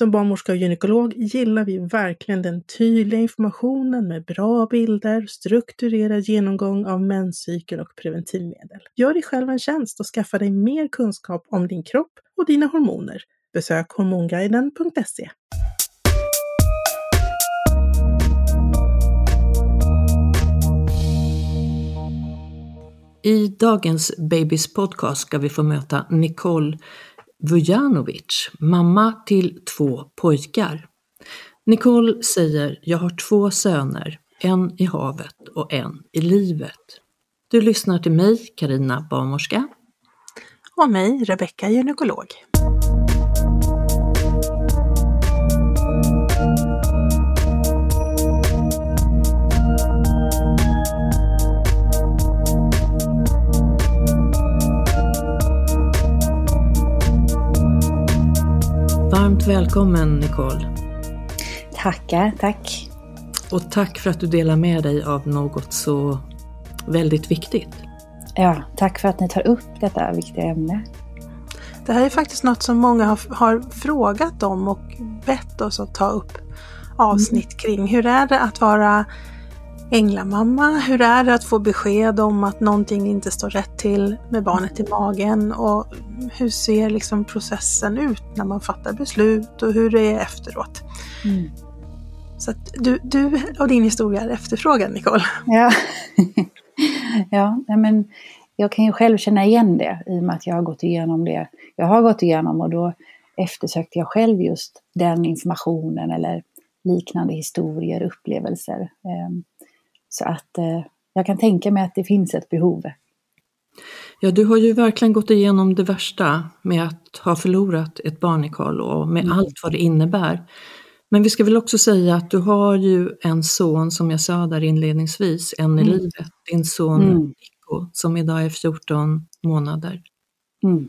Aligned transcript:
Som 0.00 0.10
barnmorska 0.10 0.52
och 0.52 0.58
gynekolog 0.58 1.14
gillar 1.16 1.64
vi 1.64 1.78
verkligen 1.78 2.42
den 2.42 2.62
tydliga 2.62 3.20
informationen 3.20 4.08
med 4.08 4.24
bra 4.24 4.66
bilder, 4.66 5.26
strukturerad 5.26 6.20
genomgång 6.20 6.86
av 6.86 7.02
menscykel 7.02 7.80
och 7.80 7.96
preventivmedel. 8.02 8.80
Gör 8.96 9.14
dig 9.14 9.22
själv 9.22 9.50
en 9.50 9.58
tjänst 9.58 10.00
och 10.00 10.06
skaffa 10.06 10.38
dig 10.38 10.50
mer 10.50 10.88
kunskap 10.88 11.46
om 11.48 11.68
din 11.68 11.82
kropp 11.82 12.12
och 12.36 12.46
dina 12.46 12.66
hormoner. 12.66 13.22
Besök 13.52 13.90
hormonguiden.se. 13.90 15.30
I 23.22 23.48
dagens 23.48 24.12
Babys 24.18 24.74
podcast 24.74 25.20
ska 25.20 25.38
vi 25.38 25.48
få 25.48 25.62
möta 25.62 26.06
Nicole 26.10 26.78
Vujanovic, 27.42 28.50
mamma 28.58 29.12
till 29.26 29.60
två 29.76 30.04
pojkar. 30.16 30.86
Nicole 31.66 32.22
säger, 32.22 32.78
jag 32.82 32.98
har 32.98 33.28
två 33.28 33.50
söner, 33.50 34.20
en 34.40 34.80
i 34.80 34.84
havet 34.84 35.48
och 35.54 35.72
en 35.72 36.02
i 36.12 36.20
livet. 36.20 37.00
Du 37.50 37.60
lyssnar 37.60 37.98
till 37.98 38.12
mig, 38.12 38.48
Karina 38.56 39.06
barnmorska. 39.10 39.68
Och 40.76 40.90
mig, 40.90 41.24
Rebecka 41.24 41.70
gynekolog. 41.70 42.26
Varmt 59.20 59.46
välkommen 59.46 60.18
Nicole. 60.18 60.76
Tackar, 61.74 62.32
tack. 62.38 62.90
Och 63.50 63.70
tack 63.70 63.98
för 63.98 64.10
att 64.10 64.20
du 64.20 64.26
delar 64.26 64.56
med 64.56 64.82
dig 64.82 65.02
av 65.02 65.28
något 65.28 65.72
så 65.72 66.18
väldigt 66.86 67.30
viktigt. 67.30 67.68
Ja, 68.34 68.62
tack 68.76 68.98
för 68.98 69.08
att 69.08 69.20
ni 69.20 69.28
tar 69.28 69.46
upp 69.46 69.80
detta 69.80 70.12
viktiga 70.12 70.44
ämne. 70.44 70.84
Det 71.86 71.92
här 71.92 72.06
är 72.06 72.08
faktiskt 72.08 72.44
något 72.44 72.62
som 72.62 72.76
många 72.76 73.04
har, 73.04 73.34
har 73.34 73.60
frågat 73.70 74.42
om 74.42 74.68
och 74.68 74.96
bett 75.26 75.60
oss 75.60 75.80
att 75.80 75.94
ta 75.94 76.08
upp 76.08 76.32
avsnitt 76.96 77.56
kring. 77.56 77.86
Hur 77.86 78.06
är 78.06 78.26
det 78.26 78.40
att 78.40 78.60
vara 78.60 79.04
änglamamma? 79.90 80.78
Hur 80.78 81.00
är 81.00 81.24
det 81.24 81.34
att 81.34 81.44
få 81.44 81.58
besked 81.58 82.20
om 82.20 82.44
att 82.44 82.60
någonting 82.60 83.06
inte 83.06 83.30
står 83.30 83.50
rätt 83.50 83.78
till 83.78 84.16
med 84.30 84.44
barnet 84.44 84.80
i 84.80 84.84
magen? 84.90 85.52
Och 85.52 85.86
hur 86.32 86.48
ser 86.48 86.90
liksom 86.90 87.24
processen 87.24 87.98
ut 87.98 88.22
när 88.36 88.44
man 88.44 88.60
fattar 88.60 88.92
beslut 88.92 89.62
och 89.62 89.72
hur 89.72 89.90
det 89.90 90.12
är 90.12 90.20
efteråt? 90.20 90.82
Mm. 91.24 91.50
Så 92.38 92.50
att 92.50 92.74
du, 92.74 92.98
du 93.02 93.40
och 93.58 93.68
din 93.68 93.84
historia 93.84 94.20
är 94.20 94.28
efterfrågad, 94.28 94.92
Nicole. 94.92 95.24
Ja, 95.46 95.70
ja 97.30 97.76
men 97.76 98.04
jag 98.56 98.72
kan 98.72 98.84
ju 98.84 98.92
själv 98.92 99.16
känna 99.16 99.44
igen 99.44 99.78
det 99.78 100.02
i 100.06 100.18
och 100.18 100.22
med 100.22 100.36
att 100.36 100.46
jag 100.46 100.54
har 100.54 100.62
gått 100.62 100.82
igenom 100.82 101.24
det 101.24 101.48
jag 101.76 101.86
har 101.86 102.02
gått 102.02 102.22
igenom 102.22 102.60
och 102.60 102.70
då 102.70 102.92
eftersökte 103.36 103.98
jag 103.98 104.08
själv 104.08 104.40
just 104.40 104.82
den 104.94 105.24
informationen 105.24 106.10
eller 106.10 106.42
liknande 106.84 107.34
historier, 107.34 108.02
upplevelser. 108.02 108.90
Så 110.12 110.24
att 110.24 110.58
eh, 110.58 110.80
jag 111.12 111.26
kan 111.26 111.38
tänka 111.38 111.70
mig 111.70 111.84
att 111.84 111.94
det 111.94 112.04
finns 112.04 112.34
ett 112.34 112.48
behov. 112.48 112.82
Ja, 114.20 114.30
du 114.30 114.44
har 114.44 114.56
ju 114.56 114.72
verkligen 114.72 115.12
gått 115.12 115.30
igenom 115.30 115.74
det 115.74 115.82
värsta 115.82 116.44
med 116.62 116.84
att 116.84 117.16
ha 117.24 117.36
förlorat 117.36 118.00
ett 118.04 118.20
barn, 118.20 118.40
Nicole, 118.40 118.82
och 118.82 119.08
med 119.08 119.24
mm. 119.24 119.38
allt 119.38 119.54
vad 119.62 119.72
det 119.72 119.78
innebär. 119.78 120.44
Men 121.10 121.22
vi 121.22 121.30
ska 121.30 121.44
väl 121.44 121.56
också 121.56 121.78
säga 121.78 122.14
att 122.14 122.30
du 122.30 122.38
har 122.38 122.76
ju 122.76 123.10
en 123.20 123.42
son, 123.42 123.90
som 123.90 124.10
jag 124.10 124.20
sa 124.20 124.46
där 124.46 124.60
inledningsvis, 124.60 125.54
en 125.58 125.78
i 125.78 125.82
mm. 125.82 125.94
livet, 125.94 126.28
din 126.50 126.64
son 126.64 127.02
mm. 127.02 127.18
Nico, 127.18 127.90
som 127.92 128.16
idag 128.16 128.44
är 128.44 128.50
14 128.50 129.26
månader. 129.42 130.02
Mm. 130.62 130.88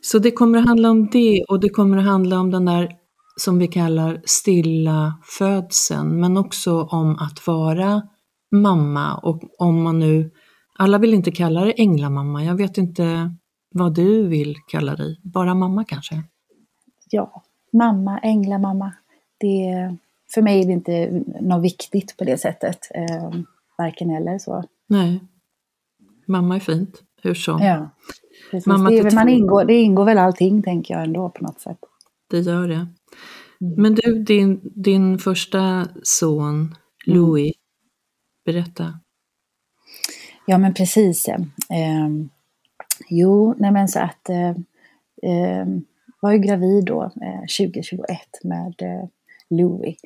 Så 0.00 0.18
det 0.18 0.30
kommer 0.30 0.58
att 0.58 0.66
handla 0.66 0.90
om 0.90 1.08
det 1.10 1.44
och 1.48 1.60
det 1.60 1.68
kommer 1.68 1.98
att 1.98 2.04
handla 2.04 2.40
om 2.40 2.50
den 2.50 2.64
där 2.64 2.88
som 3.38 3.58
vi 3.58 3.68
kallar 3.68 4.22
stilla 4.24 5.14
födseln, 5.38 6.20
men 6.20 6.36
också 6.36 6.82
om 6.82 7.18
att 7.18 7.46
vara 7.46 8.02
mamma 8.50 9.14
och 9.14 9.42
om 9.58 9.82
man 9.82 9.98
nu, 9.98 10.30
alla 10.78 10.98
vill 10.98 11.14
inte 11.14 11.30
kalla 11.30 11.64
det 11.64 11.72
änglamamma, 11.72 12.44
jag 12.44 12.54
vet 12.54 12.78
inte 12.78 13.34
vad 13.74 13.94
du 13.94 14.28
vill 14.28 14.56
kalla 14.68 14.96
dig, 14.96 15.20
bara 15.22 15.54
mamma 15.54 15.84
kanske? 15.84 16.22
Ja, 17.10 17.42
mamma, 17.72 18.18
änglamamma. 18.18 18.92
Det, 19.40 19.96
för 20.34 20.42
mig 20.42 20.62
är 20.62 20.66
det 20.66 20.72
inte 20.72 21.22
något 21.40 21.64
viktigt 21.64 22.16
på 22.16 22.24
det 22.24 22.38
sättet, 22.38 22.78
eh, 22.94 23.30
varken 23.78 24.10
eller 24.10 24.38
så. 24.38 24.64
Nej, 24.86 25.20
mamma 26.26 26.56
är 26.56 26.60
fint, 26.60 27.02
hur 27.22 27.34
så. 27.34 27.58
Ja, 27.60 27.90
precis. 28.50 28.66
Mamma 28.66 28.90
det, 28.90 29.14
man 29.14 29.28
ingår, 29.28 29.64
det 29.64 29.74
ingår 29.74 30.04
väl 30.04 30.18
allting 30.18 30.62
tänker 30.62 30.94
jag 30.94 31.04
ändå 31.04 31.30
på 31.30 31.44
något 31.44 31.60
sätt. 31.60 31.78
Det 32.30 32.40
gör 32.40 32.68
det. 32.68 32.86
Mm. 33.60 33.82
Men 33.82 33.94
du, 33.94 34.22
din, 34.22 34.60
din 34.62 35.18
första 35.18 35.88
son 36.02 36.54
mm. 36.54 36.74
Louis, 37.06 37.52
berätta. 38.44 39.00
Ja 40.46 40.58
men 40.58 40.74
precis. 40.74 41.28
Eh, 41.28 41.38
jo, 43.08 43.54
nej 43.58 43.70
men 43.70 43.88
så 43.88 43.98
att 43.98 44.28
eh, 44.28 44.50
eh, 45.22 45.66
var 46.20 46.32
ju 46.32 46.38
gravid 46.38 46.84
då 46.84 47.02
eh, 47.02 47.66
2021 47.66 48.18
med 48.44 48.74
eh, 48.82 49.08
Louis. 49.50 49.96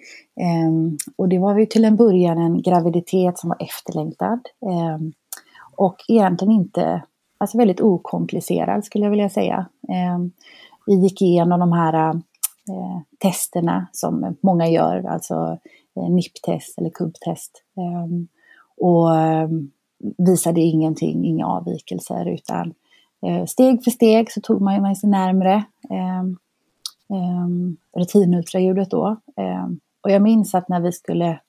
Ehm, 0.40 0.96
och 1.16 1.28
det 1.28 1.38
var 1.38 1.58
ju 1.58 1.66
till 1.66 1.84
en 1.84 1.96
början 1.96 2.38
en 2.38 2.62
graviditet 2.62 3.38
som 3.38 3.48
var 3.48 3.62
efterlängtad. 3.62 4.40
Ehm, 4.70 5.12
och 5.76 5.96
egentligen 6.08 6.52
inte, 6.52 7.02
alltså 7.38 7.58
väldigt 7.58 7.80
okomplicerad 7.80 8.84
skulle 8.84 9.04
jag 9.04 9.10
vilja 9.10 9.30
säga. 9.30 9.66
Ehm, 9.88 10.32
vi 10.86 10.94
gick 10.94 11.22
igenom 11.22 11.60
de 11.60 11.72
här 11.72 12.22
Eh, 12.68 13.00
testerna 13.18 13.86
som 13.92 14.36
många 14.40 14.68
gör, 14.68 15.04
alltså 15.04 15.58
eh, 15.96 16.10
NIP-test 16.10 16.78
eller 16.78 16.90
KUB-test. 16.90 17.62
Ehm, 17.76 18.28
och 18.76 19.16
ehm, 19.16 19.70
visade 20.18 20.60
ingenting, 20.60 21.24
inga 21.24 21.46
avvikelser 21.46 22.28
utan 22.28 22.74
eh, 23.26 23.44
steg 23.46 23.84
för 23.84 23.90
steg 23.90 24.32
så 24.32 24.40
tog 24.40 24.60
man 24.60 24.96
sig 24.96 25.10
närmre 25.10 25.64
ehm, 25.90 26.36
rutinultraljudet 27.96 28.90
då. 28.90 29.16
Och 30.02 30.10
jag 30.10 30.22
minns 30.22 30.54
att 30.54 30.68
när 30.68 30.80
vi 30.80 30.92
skulle 30.92 31.40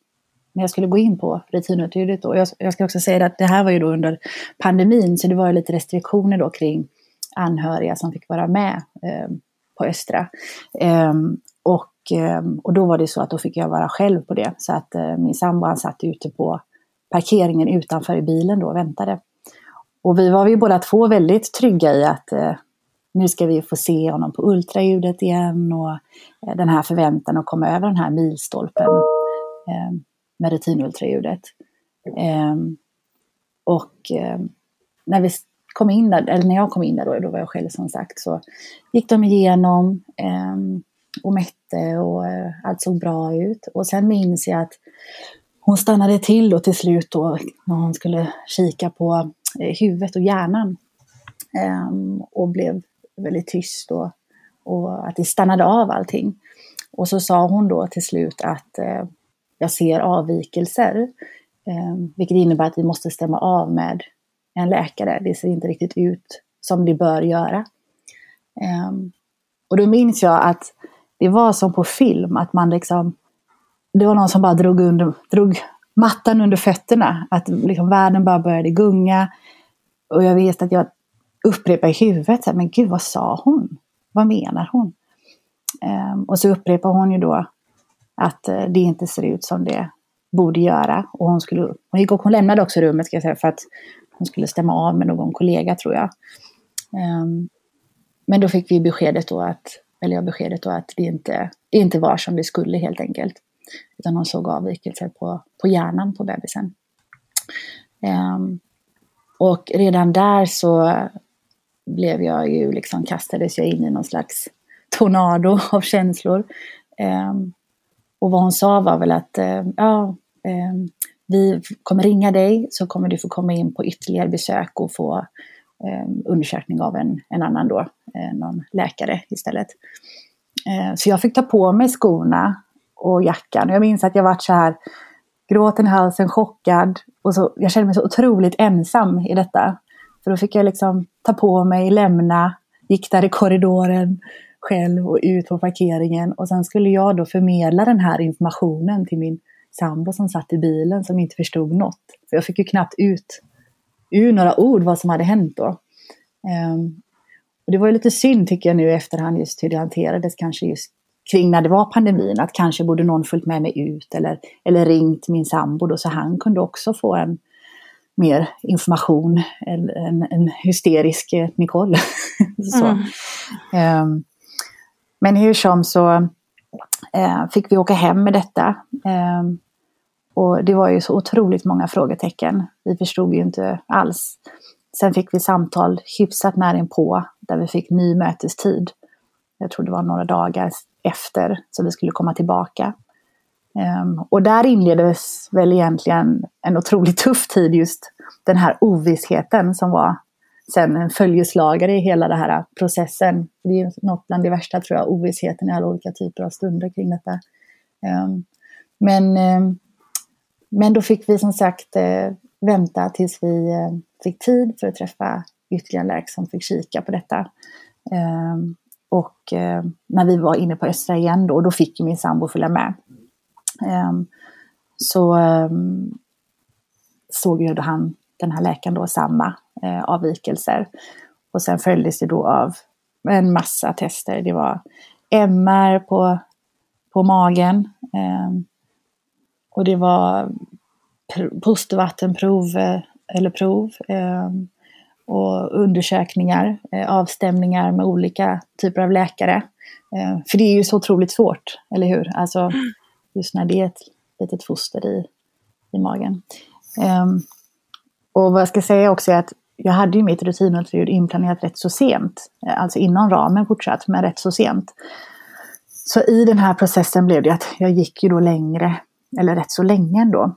när 0.54 0.64
jag 0.64 0.70
skulle 0.70 0.88
gå 0.88 0.98
in 0.98 1.18
på 1.18 1.42
rutinultraljudet 1.52 2.22
då. 2.22 2.36
Jag, 2.36 2.48
jag 2.58 2.74
ska 2.74 2.86
också 2.86 3.00
säga 3.00 3.26
att 3.26 3.38
det 3.38 3.46
här 3.46 3.64
var 3.64 3.72
ju 3.72 3.80
då 3.80 3.88
under 3.88 4.18
pandemin 4.58 5.18
så 5.18 5.28
det 5.28 5.36
var 5.36 5.48
ju 5.48 5.54
lite 5.54 5.74
restriktioner 5.74 6.38
då 6.38 6.50
kring 6.50 6.88
anhöriga 7.36 7.96
som 7.96 8.12
fick 8.12 8.30
vara 8.30 8.48
med 8.48 8.82
eh, 9.02 9.30
på 9.78 9.86
Östra. 9.86 10.28
Ehm, 10.80 11.38
och, 11.64 11.94
ehm, 12.12 12.60
och 12.64 12.74
då 12.74 12.86
var 12.86 12.98
det 12.98 13.08
så 13.08 13.22
att 13.22 13.30
då 13.30 13.38
fick 13.38 13.58
jag 13.58 13.70
vara 13.70 13.90
själv 13.90 14.22
på 14.22 14.34
det. 14.34 14.54
Så 14.58 14.74
att 14.74 14.96
eh, 14.96 15.18
min 15.18 15.34
sambo 15.34 15.66
han 15.66 15.78
satt 15.78 16.04
ute 16.04 16.30
på 16.30 16.60
parkeringen 17.12 17.68
utanför 17.68 18.16
i 18.16 18.22
bilen 18.22 18.60
då 18.60 18.68
och 18.68 18.76
väntade. 18.76 19.20
Och 20.04 20.20
vi 20.20 20.30
var 20.30 20.48
ju 20.48 20.58
båda 20.58 20.80
två 20.80 21.08
väldigt 21.08 21.54
trygga 21.54 21.94
i 21.94 22.04
att 22.04 22.32
eh, 22.32 22.56
nu 23.14 23.28
ska 23.28 23.46
vi 23.46 23.62
få 23.62 23.76
se 23.76 24.12
honom 24.12 24.32
på 24.32 24.52
ultraljudet 24.52 25.22
igen 25.22 25.74
och 25.74 25.92
eh, 26.48 26.56
den 26.56 26.70
här 26.70 26.82
förväntan 26.82 27.38
att 27.38 27.46
komma 27.46 27.68
över 27.68 27.88
den 27.88 27.98
här 27.98 28.10
milstolpen 28.10 28.88
eh, 29.68 29.92
med 30.40 30.52
rutinultraljudet. 30.52 31.42
Ehm, 32.18 32.78
och 33.64 34.12
när 35.06 35.22
vi 35.22 35.30
kom 35.74 35.90
in 35.90 36.10
där, 36.10 36.30
eller 36.30 36.48
när 36.48 36.56
jag 36.56 36.70
kom 36.70 36.84
in 36.84 36.96
där 36.96 37.06
då, 37.06 37.20
då 37.20 37.30
var 37.30 37.40
jag 37.40 37.50
själv 37.50 37.70
som 37.70 37.90
sagt, 37.90 38.20
så 38.20 38.42
gick 38.94 39.10
de 39.10 39.24
igenom 39.24 40.04
eh, 40.18 40.56
och 41.24 41.34
mätte 41.34 41.98
och 41.98 42.28
eh, 42.28 42.52
allt 42.64 42.82
såg 42.82 43.00
bra 43.00 43.36
ut. 43.36 43.68
Och 43.74 43.88
sen 43.88 44.08
minns 44.08 44.48
jag 44.48 44.62
att 44.62 44.74
hon 45.60 45.78
stannade 45.78 46.20
till 46.20 46.54
och 46.54 46.64
till 46.64 46.76
slut 46.76 47.08
då 47.12 47.38
när 47.66 47.76
hon 47.76 47.94
skulle 47.94 48.34
kika 48.48 48.90
på 48.90 49.32
eh, 49.60 49.76
huvudet 49.80 50.16
och 50.16 50.22
hjärnan. 50.22 50.78
Ehm, 51.58 52.22
och 52.32 52.48
blev 52.48 52.82
väldigt 53.16 53.48
tyst 53.48 53.90
då. 53.90 54.12
Och 54.64 55.08
att 55.08 55.16
det 55.16 55.26
stannade 55.26 55.66
av 55.66 55.92
allting. 55.92 56.36
Och 56.92 57.08
så 57.08 57.20
sa 57.20 57.48
hon 57.48 57.68
då 57.68 57.88
till 57.88 58.06
slut 58.06 58.42
att 58.44 58.80
eh, 58.80 59.06
jag 59.58 59.72
ser 59.72 60.00
avvikelser. 60.00 60.96
Eh, 61.68 61.96
vilket 62.16 62.36
innebär 62.36 62.66
att 62.66 62.78
vi 62.78 62.84
måste 62.84 63.12
stämma 63.12 63.38
av 63.38 63.72
med 63.72 64.04
en 64.54 64.70
läkare. 64.70 65.20
Det 65.24 65.36
ser 65.36 65.48
inte 65.48 65.68
riktigt 65.68 65.94
ut 65.96 66.42
som 66.62 66.86
det 66.86 66.94
bör 66.94 67.22
göra. 67.22 67.66
Um, 68.90 69.12
och 69.70 69.78
då 69.78 69.88
minns 69.88 70.24
jag 70.24 70.44
att 70.44 70.64
det 71.20 71.30
var 71.30 71.54
som 71.54 71.74
på 71.74 71.84
film, 71.84 72.38
att 72.38 72.54
man 72.54 72.70
liksom 72.70 73.16
det 73.94 74.06
var 74.06 74.16
någon 74.16 74.30
som 74.30 74.42
bara 74.42 74.54
drog, 74.54 74.80
under, 74.80 75.14
drog 75.32 75.58
mattan 75.94 76.42
under 76.42 76.58
fötterna. 76.58 77.28
Att 77.32 77.48
liksom 77.48 77.90
världen 77.90 78.24
bara 78.24 78.40
började 78.40 78.70
gunga. 78.70 79.32
Och 80.10 80.24
jag 80.24 80.36
vet 80.36 80.62
att 80.62 80.72
jag 80.72 80.88
upprepade 81.48 81.92
i 81.92 82.06
huvudet, 82.06 82.56
men 82.56 82.70
gud 82.70 82.90
vad 82.90 83.02
sa 83.02 83.42
hon? 83.44 83.78
Vad 84.12 84.28
menar 84.28 84.70
hon? 84.72 84.94
Um, 86.14 86.24
och 86.24 86.40
så 86.40 86.50
upprepar 86.50 86.90
hon 86.90 87.12
ju 87.12 87.18
då 87.18 87.46
att 88.16 88.50
uh, 88.50 88.66
det 88.70 88.80
inte 88.80 89.08
ser 89.08 89.24
ut 89.24 89.44
som 89.44 89.64
det 89.64 89.90
borde 90.32 90.60
göra. 90.60 91.08
Och 91.14 91.30
hon, 91.30 91.42
skulle, 91.42 91.62
hon, 91.92 92.02
gick 92.02 92.12
och 92.12 92.22
hon 92.22 92.32
lämnade 92.32 92.62
också 92.62 92.82
rummet 92.82 93.06
ska 93.06 93.16
jag 93.16 93.24
säga, 93.24 93.36
för 93.36 93.48
att 93.48 93.60
hon 94.24 94.28
skulle 94.28 94.48
stämma 94.48 94.74
av 94.74 94.98
med 94.98 95.08
någon 95.08 95.34
kollega 95.34 95.76
tror 95.76 95.94
jag. 95.94 96.10
Ehm, 96.98 97.50
men 98.26 98.42
då 98.42 98.48
fick 98.48 98.72
vi 98.72 98.80
beskedet 98.80 99.28
då 99.28 99.42
att, 99.42 99.68
eller 100.02 100.16
jag 100.16 100.26
beskedet 100.26 100.62
då 100.62 100.70
att 100.70 100.94
det 100.98 101.04
inte, 101.04 101.52
det 101.70 101.78
inte 101.78 102.00
var 102.00 102.18
som 102.18 102.36
det 102.36 102.44
skulle 102.44 102.78
helt 102.78 103.00
enkelt. 103.00 103.34
Utan 103.98 104.16
hon 104.16 104.26
såg 104.26 104.48
avvikelser 104.48 105.10
på, 105.10 105.44
på 105.62 105.68
hjärnan 105.68 106.14
på 106.14 106.24
bebisen. 106.24 106.74
Ehm, 108.02 108.60
och 109.40 109.72
redan 109.76 110.14
där 110.14 110.46
så 110.46 110.98
blev 111.86 112.22
jag 112.22 112.50
ju 112.50 112.72
liksom, 112.72 113.04
kastades 113.04 113.58
jag 113.58 113.68
in 113.68 113.84
i 113.84 113.90
någon 113.90 114.04
slags 114.04 114.48
tornado 114.98 115.60
av 115.72 115.82
känslor. 115.82 116.44
Ehm, 116.98 117.54
och 118.20 118.32
vad 118.32 118.42
hon 118.42 118.52
sa 118.52 118.80
var 118.82 118.98
väl 118.98 119.12
att 119.12 119.38
eh, 119.38 119.64
ja, 119.78 120.16
vi 121.34 121.62
kommer 121.84 122.04
ringa 122.04 122.32
dig 122.32 122.68
så 122.70 122.88
kommer 122.88 123.08
du 123.08 123.18
få 123.18 123.28
komma 123.28 123.54
in 123.54 123.74
på 123.74 123.86
ytterligare 123.86 124.30
besök 124.30 124.72
och 124.80 124.94
få 124.94 125.18
eh, 125.84 126.10
undersökning 126.26 126.82
av 126.82 126.96
en, 126.96 127.20
en 127.30 127.44
annan 127.44 127.68
då, 127.68 127.80
eh, 127.80 128.38
någon 128.40 128.64
läkare 128.74 129.22
istället. 129.30 129.68
Eh, 130.68 130.96
så 130.96 131.10
jag 131.10 131.22
fick 131.22 131.34
ta 131.34 131.42
på 131.42 131.72
mig 131.72 131.90
skorna 131.90 132.64
och 132.96 133.24
jackan. 133.24 133.70
Och 133.70 133.76
jag 133.76 133.82
minns 133.82 134.04
att 134.04 134.16
jag 134.16 134.24
var 134.24 134.36
så 134.40 134.54
här 134.54 134.76
gråten 135.50 135.86
i 135.86 135.90
halsen, 135.90 136.30
chockad. 136.30 137.00
Och 137.22 137.36
så, 137.36 137.54
jag 137.56 137.72
kände 137.72 137.86
mig 137.86 137.96
så 137.96 138.06
otroligt 138.06 138.56
ensam 138.58 139.20
i 139.20 139.34
detta. 139.36 139.78
För 140.24 140.32
då 140.32 140.38
fick 140.38 140.56
jag 140.56 140.66
liksom 140.66 141.06
ta 141.22 141.34
på 141.34 141.64
mig, 141.64 141.92
lämna, 141.92 142.56
gick 142.90 143.12
där 143.12 143.26
i 143.26 143.30
korridoren 143.30 144.20
själv 144.60 145.08
och 145.08 145.20
ut 145.24 145.48
på 145.48 145.58
parkeringen. 145.58 146.34
Och 146.34 146.48
sen 146.48 146.64
skulle 146.64 146.90
jag 146.90 147.18
då 147.18 147.26
förmedla 147.26 147.86
den 147.86 148.00
här 148.00 148.22
informationen 148.22 149.06
till 149.06 149.18
min 149.18 149.40
sambo 149.80 150.14
som 150.14 150.30
satt 150.30 150.54
i 150.54 150.58
bilen 150.58 151.04
som 151.04 151.20
inte 151.20 151.36
förstod 151.36 151.72
något. 151.72 152.02
För 152.30 152.38
jag 152.38 152.46
fick 152.46 152.60
ju 152.60 152.64
knappt 152.64 152.94
ut 152.98 153.42
ur 154.12 154.32
några 154.34 154.60
ord 154.60 154.84
vad 154.84 155.00
som 155.00 155.10
hade 155.10 155.24
hänt 155.24 155.54
då. 155.58 155.68
Um, 156.76 157.02
och 157.66 157.72
det 157.72 157.78
var 157.78 157.88
ju 157.88 157.94
lite 157.94 158.12
synd 158.12 158.48
tycker 158.48 158.70
jag 158.70 158.78
nu 158.78 158.90
i 158.90 158.94
efterhand 158.94 159.38
just 159.38 159.64
hur 159.64 159.70
det 159.70 159.78
hanterades 159.78 160.36
kanske 160.36 160.66
just 160.66 160.92
kring 161.32 161.52
när 161.52 161.62
det 161.62 161.70
var 161.70 161.86
pandemin, 161.86 162.40
att 162.40 162.54
kanske 162.54 162.84
borde 162.84 163.04
någon 163.04 163.24
följt 163.24 163.46
med 163.46 163.62
mig 163.62 163.80
ut 163.80 164.16
eller, 164.16 164.40
eller 164.66 164.86
ringt 164.86 165.28
min 165.28 165.46
sambo 165.46 165.88
då, 165.88 165.98
så 165.98 166.10
han 166.10 166.40
kunde 166.40 166.62
också 166.62 166.94
få 166.94 167.16
en 167.16 167.38
mer 168.16 168.50
information, 168.62 169.44
en, 169.60 169.90
en, 169.90 170.28
en 170.30 170.52
hysterisk 170.64 171.34
eh, 171.34 171.50
Nicole. 171.56 171.98
så. 172.64 172.98
Mm. 173.74 174.02
Um, 174.02 174.24
men 175.22 175.36
hur 175.36 175.54
som 175.54 175.84
så 175.84 176.28
eh, 177.14 177.48
fick 177.52 177.72
vi 177.72 177.78
åka 177.78 177.94
hem 177.94 178.24
med 178.24 178.34
detta. 178.34 178.76
Eh, 179.06 179.44
och 180.34 180.64
det 180.64 180.74
var 180.74 180.90
ju 180.90 181.02
så 181.02 181.18
otroligt 181.18 181.66
många 181.66 181.88
frågetecken. 181.88 182.64
Vi 182.84 182.98
förstod 182.98 183.34
ju 183.34 183.42
inte 183.42 183.80
alls. 183.88 184.38
Sen 185.00 185.14
fick 185.14 185.34
vi 185.34 185.40
samtal 185.40 186.00
hyfsat 186.20 186.56
nära 186.56 186.86
på 186.86 187.24
där 187.40 187.58
vi 187.58 187.68
fick 187.68 187.90
ny 187.90 188.16
mötestid. 188.16 188.92
Jag 189.58 189.72
tror 189.72 189.86
det 189.86 189.92
var 189.92 190.04
några 190.04 190.26
dagar 190.26 190.72
efter, 191.04 191.60
som 191.72 191.86
vi 191.86 191.92
skulle 191.92 192.12
komma 192.12 192.34
tillbaka. 192.34 192.94
Um, 194.04 194.26
och 194.30 194.42
där 194.42 194.66
inleddes 194.66 195.50
väl 195.52 195.74
egentligen 195.74 196.44
en 196.62 196.78
otroligt 196.78 197.18
tuff 197.18 197.48
tid 197.48 197.76
just 197.76 198.12
den 198.44 198.58
här 198.58 198.78
ovissheten 198.82 199.76
som 199.76 199.92
var 199.92 200.16
sen 200.74 200.96
en 200.96 201.10
följeslagare 201.10 201.94
i 201.94 202.00
hela 202.00 202.28
den 202.28 202.38
här 202.38 202.66
processen. 202.80 203.48
Det 203.64 203.82
är 203.82 203.92
något 204.02 204.28
bland 204.28 204.44
det 204.44 204.50
värsta 204.50 204.82
tror 204.82 205.00
jag, 205.00 205.12
ovissheten 205.12 205.70
i 205.70 205.72
alla 205.72 205.88
olika 205.88 206.12
typer 206.12 206.44
av 206.44 206.50
stunder 206.50 206.90
kring 206.90 207.10
detta. 207.10 207.40
Ehm, 208.06 208.46
men, 209.00 209.38
ehm, 209.38 209.80
men 210.70 210.94
då 210.94 211.02
fick 211.02 211.30
vi 211.30 211.40
som 211.40 211.54
sagt 211.54 211.96
eh, 211.96 212.34
vänta 212.62 213.10
tills 213.10 213.40
vi 213.42 213.72
eh, 213.72 213.92
fick 214.24 214.40
tid 214.40 214.74
för 214.80 214.88
att 214.88 214.96
träffa 214.96 215.44
ytterligare 215.70 216.04
en 216.04 216.08
läkare 216.08 216.28
som 216.28 216.48
fick 216.48 216.64
kika 216.64 217.02
på 217.02 217.12
detta. 217.12 217.52
Ehm, 218.12 218.76
och 219.10 219.54
eh, 219.54 219.84
när 220.08 220.26
vi 220.26 220.38
var 220.38 220.56
inne 220.56 220.76
på 220.76 220.86
Östra 220.86 221.18
igen 221.18 221.48
då, 221.48 221.62
då 221.62 221.72
fick 221.72 222.00
min 222.00 222.18
sambo 222.18 222.48
följa 222.48 222.70
med. 222.70 222.94
Så 224.98 225.38
såg 227.30 227.62
jag 227.62 227.76
då 227.76 227.82
han, 227.82 228.16
den 228.44 228.52
här 228.52 228.64
läkaren 228.64 228.94
då, 228.94 229.08
samma 229.08 229.56
eh, 229.84 230.04
avvikelser. 230.04 230.88
Och 231.52 231.62
sen 231.62 231.80
följdes 231.80 232.20
det 232.20 232.26
då 232.26 232.48
av 232.48 232.74
en 233.30 233.54
massa 233.54 233.94
tester. 233.94 234.42
Det 234.42 234.54
var 234.54 234.82
MR 235.30 236.00
på, 236.00 236.40
på 237.14 237.24
magen. 237.24 237.90
Eh, 238.14 238.52
och 239.72 239.84
det 239.84 239.96
var 239.96 240.52
postvattenprov 241.64 242.78
eh, 242.78 243.00
eller 243.36 243.50
prov. 243.50 243.92
Ehm, 244.08 244.68
och 245.26 245.82
undersökningar, 245.82 246.80
eh, 246.92 247.10
avstämningar 247.10 247.92
med 247.92 248.06
olika 248.06 248.62
typer 248.82 249.02
av 249.02 249.12
läkare. 249.12 249.64
Eh, 250.16 250.38
för 250.48 250.58
det 250.58 250.64
är 250.64 250.76
ju 250.76 250.84
så 250.84 250.98
otroligt 250.98 251.32
svårt, 251.32 251.80
eller 251.96 252.08
hur? 252.08 252.32
Alltså 252.36 252.72
just 253.34 253.54
när 253.54 253.66
det 253.66 253.82
är 253.82 253.86
ett 253.86 254.00
litet 254.40 254.64
foster 254.64 255.06
i, 255.06 255.26
i 255.92 256.00
magen. 256.00 256.42
Ehm, 257.02 257.40
och 258.34 258.52
vad 258.52 258.62
jag 258.62 258.68
ska 258.68 258.82
säga 258.82 259.12
också 259.12 259.32
är 259.32 259.40
att 259.40 259.54
jag 259.76 259.94
hade 259.94 260.18
ju 260.18 260.24
mitt 260.24 260.44
rutinultraljud 260.44 261.10
inplanerat 261.10 261.64
rätt 261.64 261.78
så 261.78 261.90
sent, 261.90 262.52
eh, 262.68 262.82
alltså 262.82 263.00
inom 263.00 263.30
ramen 263.30 263.66
fortsatt, 263.66 264.08
men 264.08 264.22
rätt 264.22 264.40
så 264.40 264.52
sent. 264.52 264.94
Så 265.88 266.22
i 266.22 266.46
den 266.46 266.58
här 266.58 266.74
processen 266.74 267.26
blev 267.26 267.44
det 267.44 267.50
att 267.50 267.68
jag 267.80 267.92
gick 267.92 268.24
ju 268.24 268.30
då 268.30 268.40
längre, 268.40 268.96
eller 269.40 269.56
rätt 269.56 269.72
så 269.72 269.84
länge 269.84 270.22
ändå, 270.22 270.56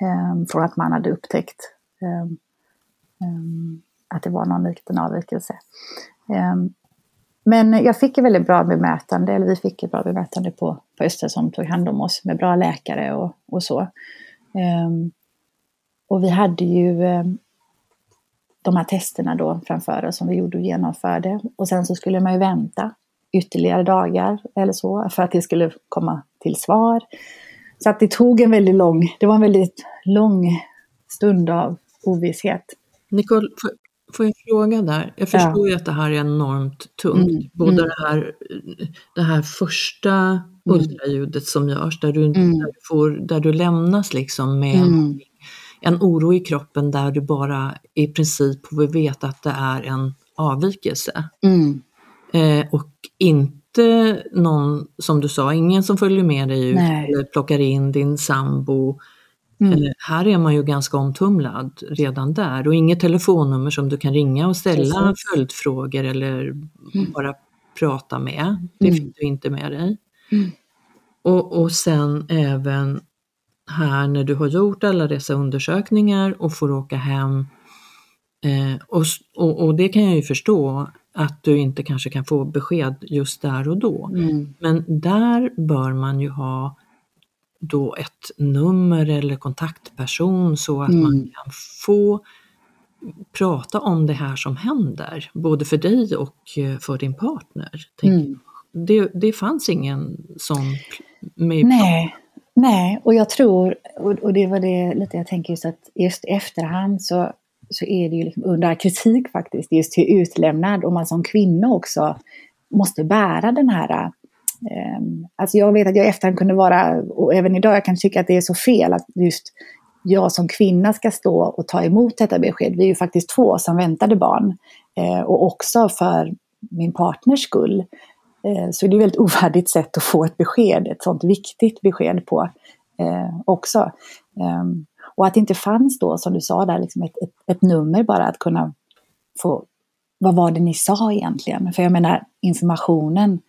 ehm, 0.00 0.46
från 0.46 0.64
att 0.64 0.76
man 0.76 0.92
hade 0.92 1.10
upptäckt 1.10 1.56
ehm, 2.02 2.36
ehm, 3.20 3.82
att 4.08 4.22
det 4.22 4.30
var 4.30 4.46
någon 4.46 4.64
liten 4.64 4.98
avvikelse. 4.98 5.54
Men 7.44 7.72
jag 7.72 7.96
fick 7.96 8.18
ett 8.18 8.24
väldigt 8.24 8.46
bra 8.46 8.64
bemötande, 8.64 9.32
eller 9.32 9.46
vi 9.46 9.56
fick 9.56 9.82
ett 9.82 9.90
bra 9.90 10.02
bemötande 10.02 10.50
på, 10.50 10.82
på 10.98 11.04
Öster 11.04 11.28
som 11.28 11.52
tog 11.52 11.64
hand 11.64 11.88
om 11.88 12.00
oss 12.00 12.24
med 12.24 12.36
bra 12.36 12.56
läkare 12.56 13.14
och, 13.14 13.36
och 13.46 13.62
så. 13.62 13.88
Och 16.08 16.22
vi 16.22 16.28
hade 16.28 16.64
ju... 16.64 17.04
Um, 17.04 17.38
de 18.66 18.76
här 18.76 18.84
testerna 18.84 19.34
då 19.34 19.60
framför 19.66 20.04
oss 20.04 20.16
som 20.16 20.28
vi 20.28 20.36
gjorde 20.36 20.58
och 20.58 20.64
genomförde. 20.64 21.40
Och 21.56 21.68
sen 21.68 21.86
så 21.86 21.94
skulle 21.94 22.20
man 22.20 22.32
ju 22.32 22.38
vänta 22.38 22.94
ytterligare 23.32 23.82
dagar 23.82 24.38
eller 24.56 24.72
så 24.72 25.08
för 25.10 25.22
att 25.22 25.32
det 25.32 25.42
skulle 25.42 25.70
komma 25.88 26.22
till 26.40 26.56
svar. 26.56 27.00
Så 27.78 27.90
att 27.90 28.00
det 28.00 28.10
tog 28.10 28.40
en 28.40 28.50
väldigt 28.50 28.74
lång, 28.74 29.16
det 29.20 29.26
var 29.26 29.34
en 29.34 29.40
väldigt 29.40 29.84
lång 30.04 30.60
stund 31.08 31.50
av 31.50 31.76
ovisshet. 32.02 32.64
Nicole, 33.10 33.48
får, 33.62 33.70
får 34.12 34.26
jag 34.26 34.34
fråga 34.48 34.82
där? 34.82 35.14
Jag 35.16 35.28
förstår 35.28 35.66
ja. 35.66 35.68
ju 35.68 35.74
att 35.74 35.84
det 35.84 35.92
här 35.92 36.10
är 36.10 36.20
enormt 36.20 36.96
tungt. 37.02 37.30
Mm. 37.30 37.50
Både 37.52 37.72
mm. 37.72 37.84
Det, 37.84 38.08
här, 38.08 38.32
det 39.14 39.22
här 39.22 39.42
första 39.42 40.12
mm. 40.12 40.42
ultraljudet 40.64 41.44
som 41.44 41.68
görs 41.68 42.00
där 42.00 42.12
du, 42.12 42.24
mm. 42.24 42.58
där, 42.58 42.66
du 42.66 42.80
får, 42.88 43.10
där 43.10 43.40
du 43.40 43.52
lämnas 43.52 44.14
liksom 44.14 44.60
med 44.60 44.76
mm. 44.76 45.20
En 45.80 45.96
oro 46.00 46.34
i 46.34 46.40
kroppen 46.40 46.90
där 46.90 47.10
du 47.10 47.20
bara 47.20 47.74
i 47.94 48.06
princip 48.06 48.66
får 48.66 48.86
veta 48.86 49.26
att 49.26 49.42
det 49.42 49.54
är 49.56 49.82
en 49.82 50.14
avvikelse. 50.36 51.24
Mm. 51.42 51.82
Eh, 52.32 52.66
och 52.72 52.90
inte 53.18 54.22
någon, 54.32 54.86
som 54.98 55.20
du 55.20 55.28
sa, 55.28 55.54
ingen 55.54 55.82
som 55.82 55.96
följer 55.96 56.24
med 56.24 56.48
dig 56.48 56.68
ut 56.68 56.76
Nej. 56.76 57.12
eller 57.12 57.24
plockar 57.24 57.58
in 57.58 57.92
din 57.92 58.18
sambo. 58.18 58.98
Mm. 59.60 59.72
Eh, 59.72 59.90
här 60.08 60.26
är 60.26 60.38
man 60.38 60.54
ju 60.54 60.62
ganska 60.62 60.96
omtumlad 60.96 61.82
redan 61.90 62.34
där 62.34 62.68
och 62.68 62.74
inget 62.74 63.00
telefonnummer 63.00 63.70
som 63.70 63.88
du 63.88 63.96
kan 63.96 64.12
ringa 64.12 64.48
och 64.48 64.56
ställa 64.56 65.00
Precis. 65.00 65.24
följdfrågor 65.30 66.04
eller 66.04 66.40
mm. 66.40 67.12
bara 67.14 67.34
prata 67.78 68.18
med. 68.18 68.68
Det 68.78 68.88
mm. 68.88 68.96
fick 69.00 69.16
du 69.16 69.26
inte 69.26 69.50
med 69.50 69.72
dig. 69.72 69.96
Mm. 70.32 70.50
Och, 71.22 71.62
och 71.62 71.72
sen 71.72 72.26
även 72.28 73.00
här 73.70 74.08
när 74.08 74.24
du 74.24 74.34
har 74.34 74.46
gjort 74.46 74.84
alla 74.84 75.06
dessa 75.06 75.34
undersökningar 75.34 76.42
och 76.42 76.52
får 76.52 76.70
åka 76.72 76.96
hem. 76.96 77.46
Eh, 78.44 78.82
och, 78.88 79.04
och, 79.36 79.64
och, 79.64 79.74
det 79.74 79.88
kan 79.88 80.04
jag 80.04 80.16
ju 80.16 80.22
förstå 80.22 80.90
att 81.14 81.42
du 81.42 81.58
inte 81.58 81.82
kanske 81.82 82.10
kan 82.10 82.24
få 82.24 82.44
besked 82.44 82.94
just 83.00 83.42
där 83.42 83.68
och 83.68 83.76
då. 83.76 84.10
Mm. 84.14 84.54
Men 84.60 84.84
där 85.00 85.66
bör 85.66 85.92
man 85.92 86.20
ju 86.20 86.28
ha 86.28 86.76
då 87.60 87.94
ett 87.94 88.30
nummer 88.38 89.10
eller 89.10 89.36
kontaktperson 89.36 90.56
så 90.56 90.82
att 90.82 90.88
mm. 90.88 91.02
man 91.02 91.12
kan 91.12 91.52
få 91.86 92.20
prata 93.38 93.80
om 93.80 94.06
det 94.06 94.12
här 94.12 94.36
som 94.36 94.56
händer, 94.56 95.30
både 95.34 95.64
för 95.64 95.76
dig 95.76 96.16
och 96.16 96.58
eh, 96.58 96.78
för 96.78 96.98
din 96.98 97.14
partner. 97.14 97.86
Mm. 98.02 98.38
Det, 98.72 99.10
det 99.14 99.32
fanns 99.32 99.68
ingen 99.68 100.16
sån 100.36 100.64
med 101.34 101.66
Nej, 101.66 102.14
nej, 102.56 103.00
och 103.04 103.14
jag 103.14 103.30
tror, 103.30 103.74
och 104.22 104.32
det 104.32 104.46
var 104.46 104.60
det 104.60 104.94
lite 104.94 105.16
jag 105.16 105.26
tänker 105.26 105.52
just 105.52 105.64
att 105.64 105.90
just 105.94 106.24
i 106.24 106.28
efterhand 106.28 107.02
så 107.02 107.32
så 107.70 107.84
är 107.84 108.10
det 108.10 108.16
ju 108.16 108.24
liksom 108.24 108.44
under 108.44 108.74
kritik 108.74 109.28
faktiskt, 109.28 109.72
just 109.72 109.98
hur 109.98 110.20
utlämnad 110.20 110.84
och 110.84 110.92
man 110.92 111.06
som 111.06 111.22
kvinna 111.22 111.68
också 111.72 112.16
måste 112.70 113.04
bära 113.04 113.52
den 113.52 113.68
här 113.68 114.10
Um, 114.96 115.26
Alltså 115.36 115.58
jag 115.58 115.72
vet 115.72 115.86
att 115.86 115.96
jag 115.96 116.06
i 116.06 116.08
efterhand 116.08 116.38
kunde 116.38 116.54
vara, 116.54 117.02
och 117.02 117.34
även 117.34 117.56
idag 117.56 117.74
jag 117.74 117.84
kan 117.84 117.96
tycka 117.96 118.20
att 118.20 118.26
det 118.26 118.36
är 118.36 118.40
så 118.40 118.54
fel 118.54 118.92
att 118.92 119.06
just 119.14 119.52
jag 120.04 120.32
som 120.32 120.48
kvinna 120.48 120.92
ska 120.92 121.10
stå 121.10 121.42
och 121.42 121.68
ta 121.68 121.82
emot 121.82 122.18
detta 122.18 122.38
besked. 122.38 122.76
Vi 122.76 122.82
är 122.82 122.88
ju 122.88 122.94
faktiskt 122.94 123.28
två 123.28 123.58
som 123.58 123.76
väntade 123.76 124.16
barn. 124.16 124.56
Eh, 124.96 125.20
och 125.20 125.46
också 125.46 125.88
för 125.88 126.32
min 126.70 126.92
partners 126.92 127.40
skull. 127.40 127.84
Eh, 128.46 128.70
så 128.70 128.86
det 128.86 128.92
är 128.92 128.96
ett 128.96 129.02
väldigt 129.02 129.20
ovärdigt 129.20 129.70
sätt 129.70 129.96
att 129.96 130.02
få 130.02 130.24
ett 130.24 130.36
besked, 130.36 130.88
ett 130.88 131.02
sånt 131.02 131.24
viktigt 131.24 131.80
besked 131.80 132.26
på 132.26 132.50
eh, 132.98 133.40
också. 133.44 133.92
Ehm, 134.40 134.86
och 135.16 135.26
att 135.26 135.34
det 135.34 135.40
inte 135.40 135.54
fanns 135.54 135.98
då, 135.98 136.18
som 136.18 136.32
du 136.32 136.40
sa 136.40 136.64
där, 136.64 136.78
liksom 136.78 137.02
ett, 137.02 137.16
ett, 137.22 137.34
ett, 137.46 137.62
nummer 137.62 138.02
bara 138.02 138.26
att 138.26 138.38
kunna 138.38 138.74
få, 139.42 139.64
vad 140.18 140.34
var 140.34 140.50
det 140.50 140.60
ni 140.60 140.74
sa 140.74 141.12
egentligen? 141.12 141.72
För 141.72 141.82
jag 141.82 141.92
menar, 141.92 142.24
informationen 142.40 143.40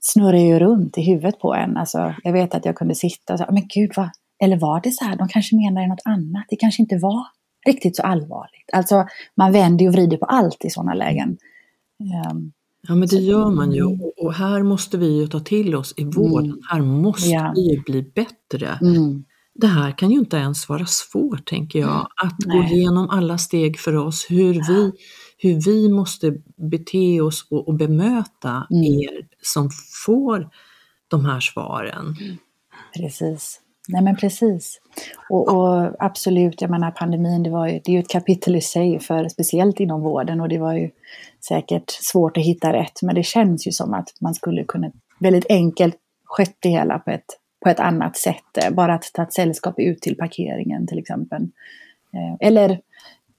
snurrar 0.00 0.38
ju 0.38 0.58
runt 0.58 0.98
i 0.98 1.02
huvudet 1.02 1.38
på 1.38 1.54
en. 1.54 1.76
Alltså, 1.76 2.14
jag 2.22 2.32
vet 2.32 2.54
att 2.54 2.64
jag 2.64 2.76
kunde 2.76 2.94
sitta 2.94 3.32
och 3.32 3.38
säga, 3.38 3.50
men 3.52 3.66
gud, 3.68 3.92
vad, 3.96 4.10
eller 4.42 4.56
var 4.56 4.80
det 4.80 4.90
så 4.90 5.04
här? 5.04 5.16
De 5.16 5.28
kanske 5.28 5.56
menade 5.56 5.86
något 5.86 6.02
annat. 6.04 6.44
Det 6.48 6.56
kanske 6.56 6.82
inte 6.82 6.98
var 6.98 7.26
riktigt 7.66 7.96
så 7.96 8.02
allvarligt. 8.02 8.70
Alltså, 8.72 9.06
man 9.34 9.52
vänder 9.52 9.86
och 9.88 9.92
vrider 9.92 10.16
på 10.16 10.26
allt 10.26 10.64
i 10.64 10.70
sådana 10.70 10.94
lägen. 10.94 11.36
Um, 12.30 12.52
Ja 12.88 12.94
men 12.94 13.08
det 13.08 13.16
gör 13.16 13.50
man 13.50 13.72
ju 13.72 13.84
och 14.16 14.34
här 14.34 14.62
måste 14.62 14.98
vi 14.98 15.18
ju 15.18 15.26
ta 15.26 15.40
till 15.40 15.74
oss 15.74 15.94
i 15.96 16.04
vården, 16.04 16.50
mm. 16.50 16.60
här 16.70 16.82
måste 16.82 17.28
ja. 17.28 17.52
vi 17.56 17.74
ju 17.74 17.82
bli 17.82 18.02
bättre. 18.02 18.78
Mm 18.82 19.24
det 19.54 19.66
här 19.66 19.98
kan 19.98 20.10
ju 20.10 20.18
inte 20.18 20.36
ens 20.36 20.68
vara 20.68 20.86
svårt, 20.86 21.46
tänker 21.46 21.78
jag, 21.78 22.08
att 22.16 22.36
Nej. 22.46 22.58
gå 22.58 22.64
igenom 22.64 23.10
alla 23.10 23.38
steg 23.38 23.78
för 23.78 23.96
oss, 23.96 24.26
hur 24.28 24.54
vi, 24.68 24.92
hur 25.38 25.60
vi 25.64 25.88
måste 25.88 26.36
bete 26.70 27.20
oss 27.20 27.46
och, 27.50 27.68
och 27.68 27.74
bemöta 27.74 28.66
mm. 28.70 28.84
er 28.84 29.26
som 29.42 29.70
får 30.06 30.50
de 31.08 31.24
här 31.24 31.40
svaren. 31.40 32.16
Precis. 32.96 33.60
Nej 33.88 34.02
men 34.02 34.16
precis. 34.16 34.80
Och, 35.30 35.48
och, 35.48 35.92
absolut, 35.98 36.60
jag 36.60 36.70
menar 36.70 36.90
pandemin, 36.90 37.42
det, 37.42 37.50
var 37.50 37.68
ju, 37.68 37.80
det 37.84 37.92
är 37.92 37.92
ju 37.92 38.00
ett 38.00 38.10
kapitel 38.10 38.56
i 38.56 38.60
sig, 38.60 39.00
för, 39.00 39.28
speciellt 39.28 39.80
inom 39.80 40.00
vården 40.00 40.40
och 40.40 40.48
det 40.48 40.58
var 40.58 40.74
ju 40.74 40.90
säkert 41.48 41.90
svårt 41.90 42.36
att 42.36 42.44
hitta 42.44 42.72
rätt, 42.72 43.02
men 43.02 43.14
det 43.14 43.22
känns 43.22 43.66
ju 43.66 43.72
som 43.72 43.94
att 43.94 44.08
man 44.20 44.34
skulle 44.34 44.64
kunna 44.64 44.90
väldigt 45.20 45.46
enkelt 45.48 45.96
skött 46.24 46.56
det 46.60 46.68
hela 46.68 46.98
på 46.98 47.10
ett 47.10 47.38
på 47.64 47.70
ett 47.70 47.80
annat 47.80 48.16
sätt. 48.16 48.64
Eh, 48.64 48.74
bara 48.74 48.94
att 48.94 49.10
ta 49.14 49.22
ett 49.22 49.32
sällskap 49.32 49.74
ut 49.78 50.02
till 50.02 50.16
parkeringen 50.16 50.86
till 50.86 50.98
exempel. 50.98 51.42
Eh, 52.12 52.48
eller 52.48 52.80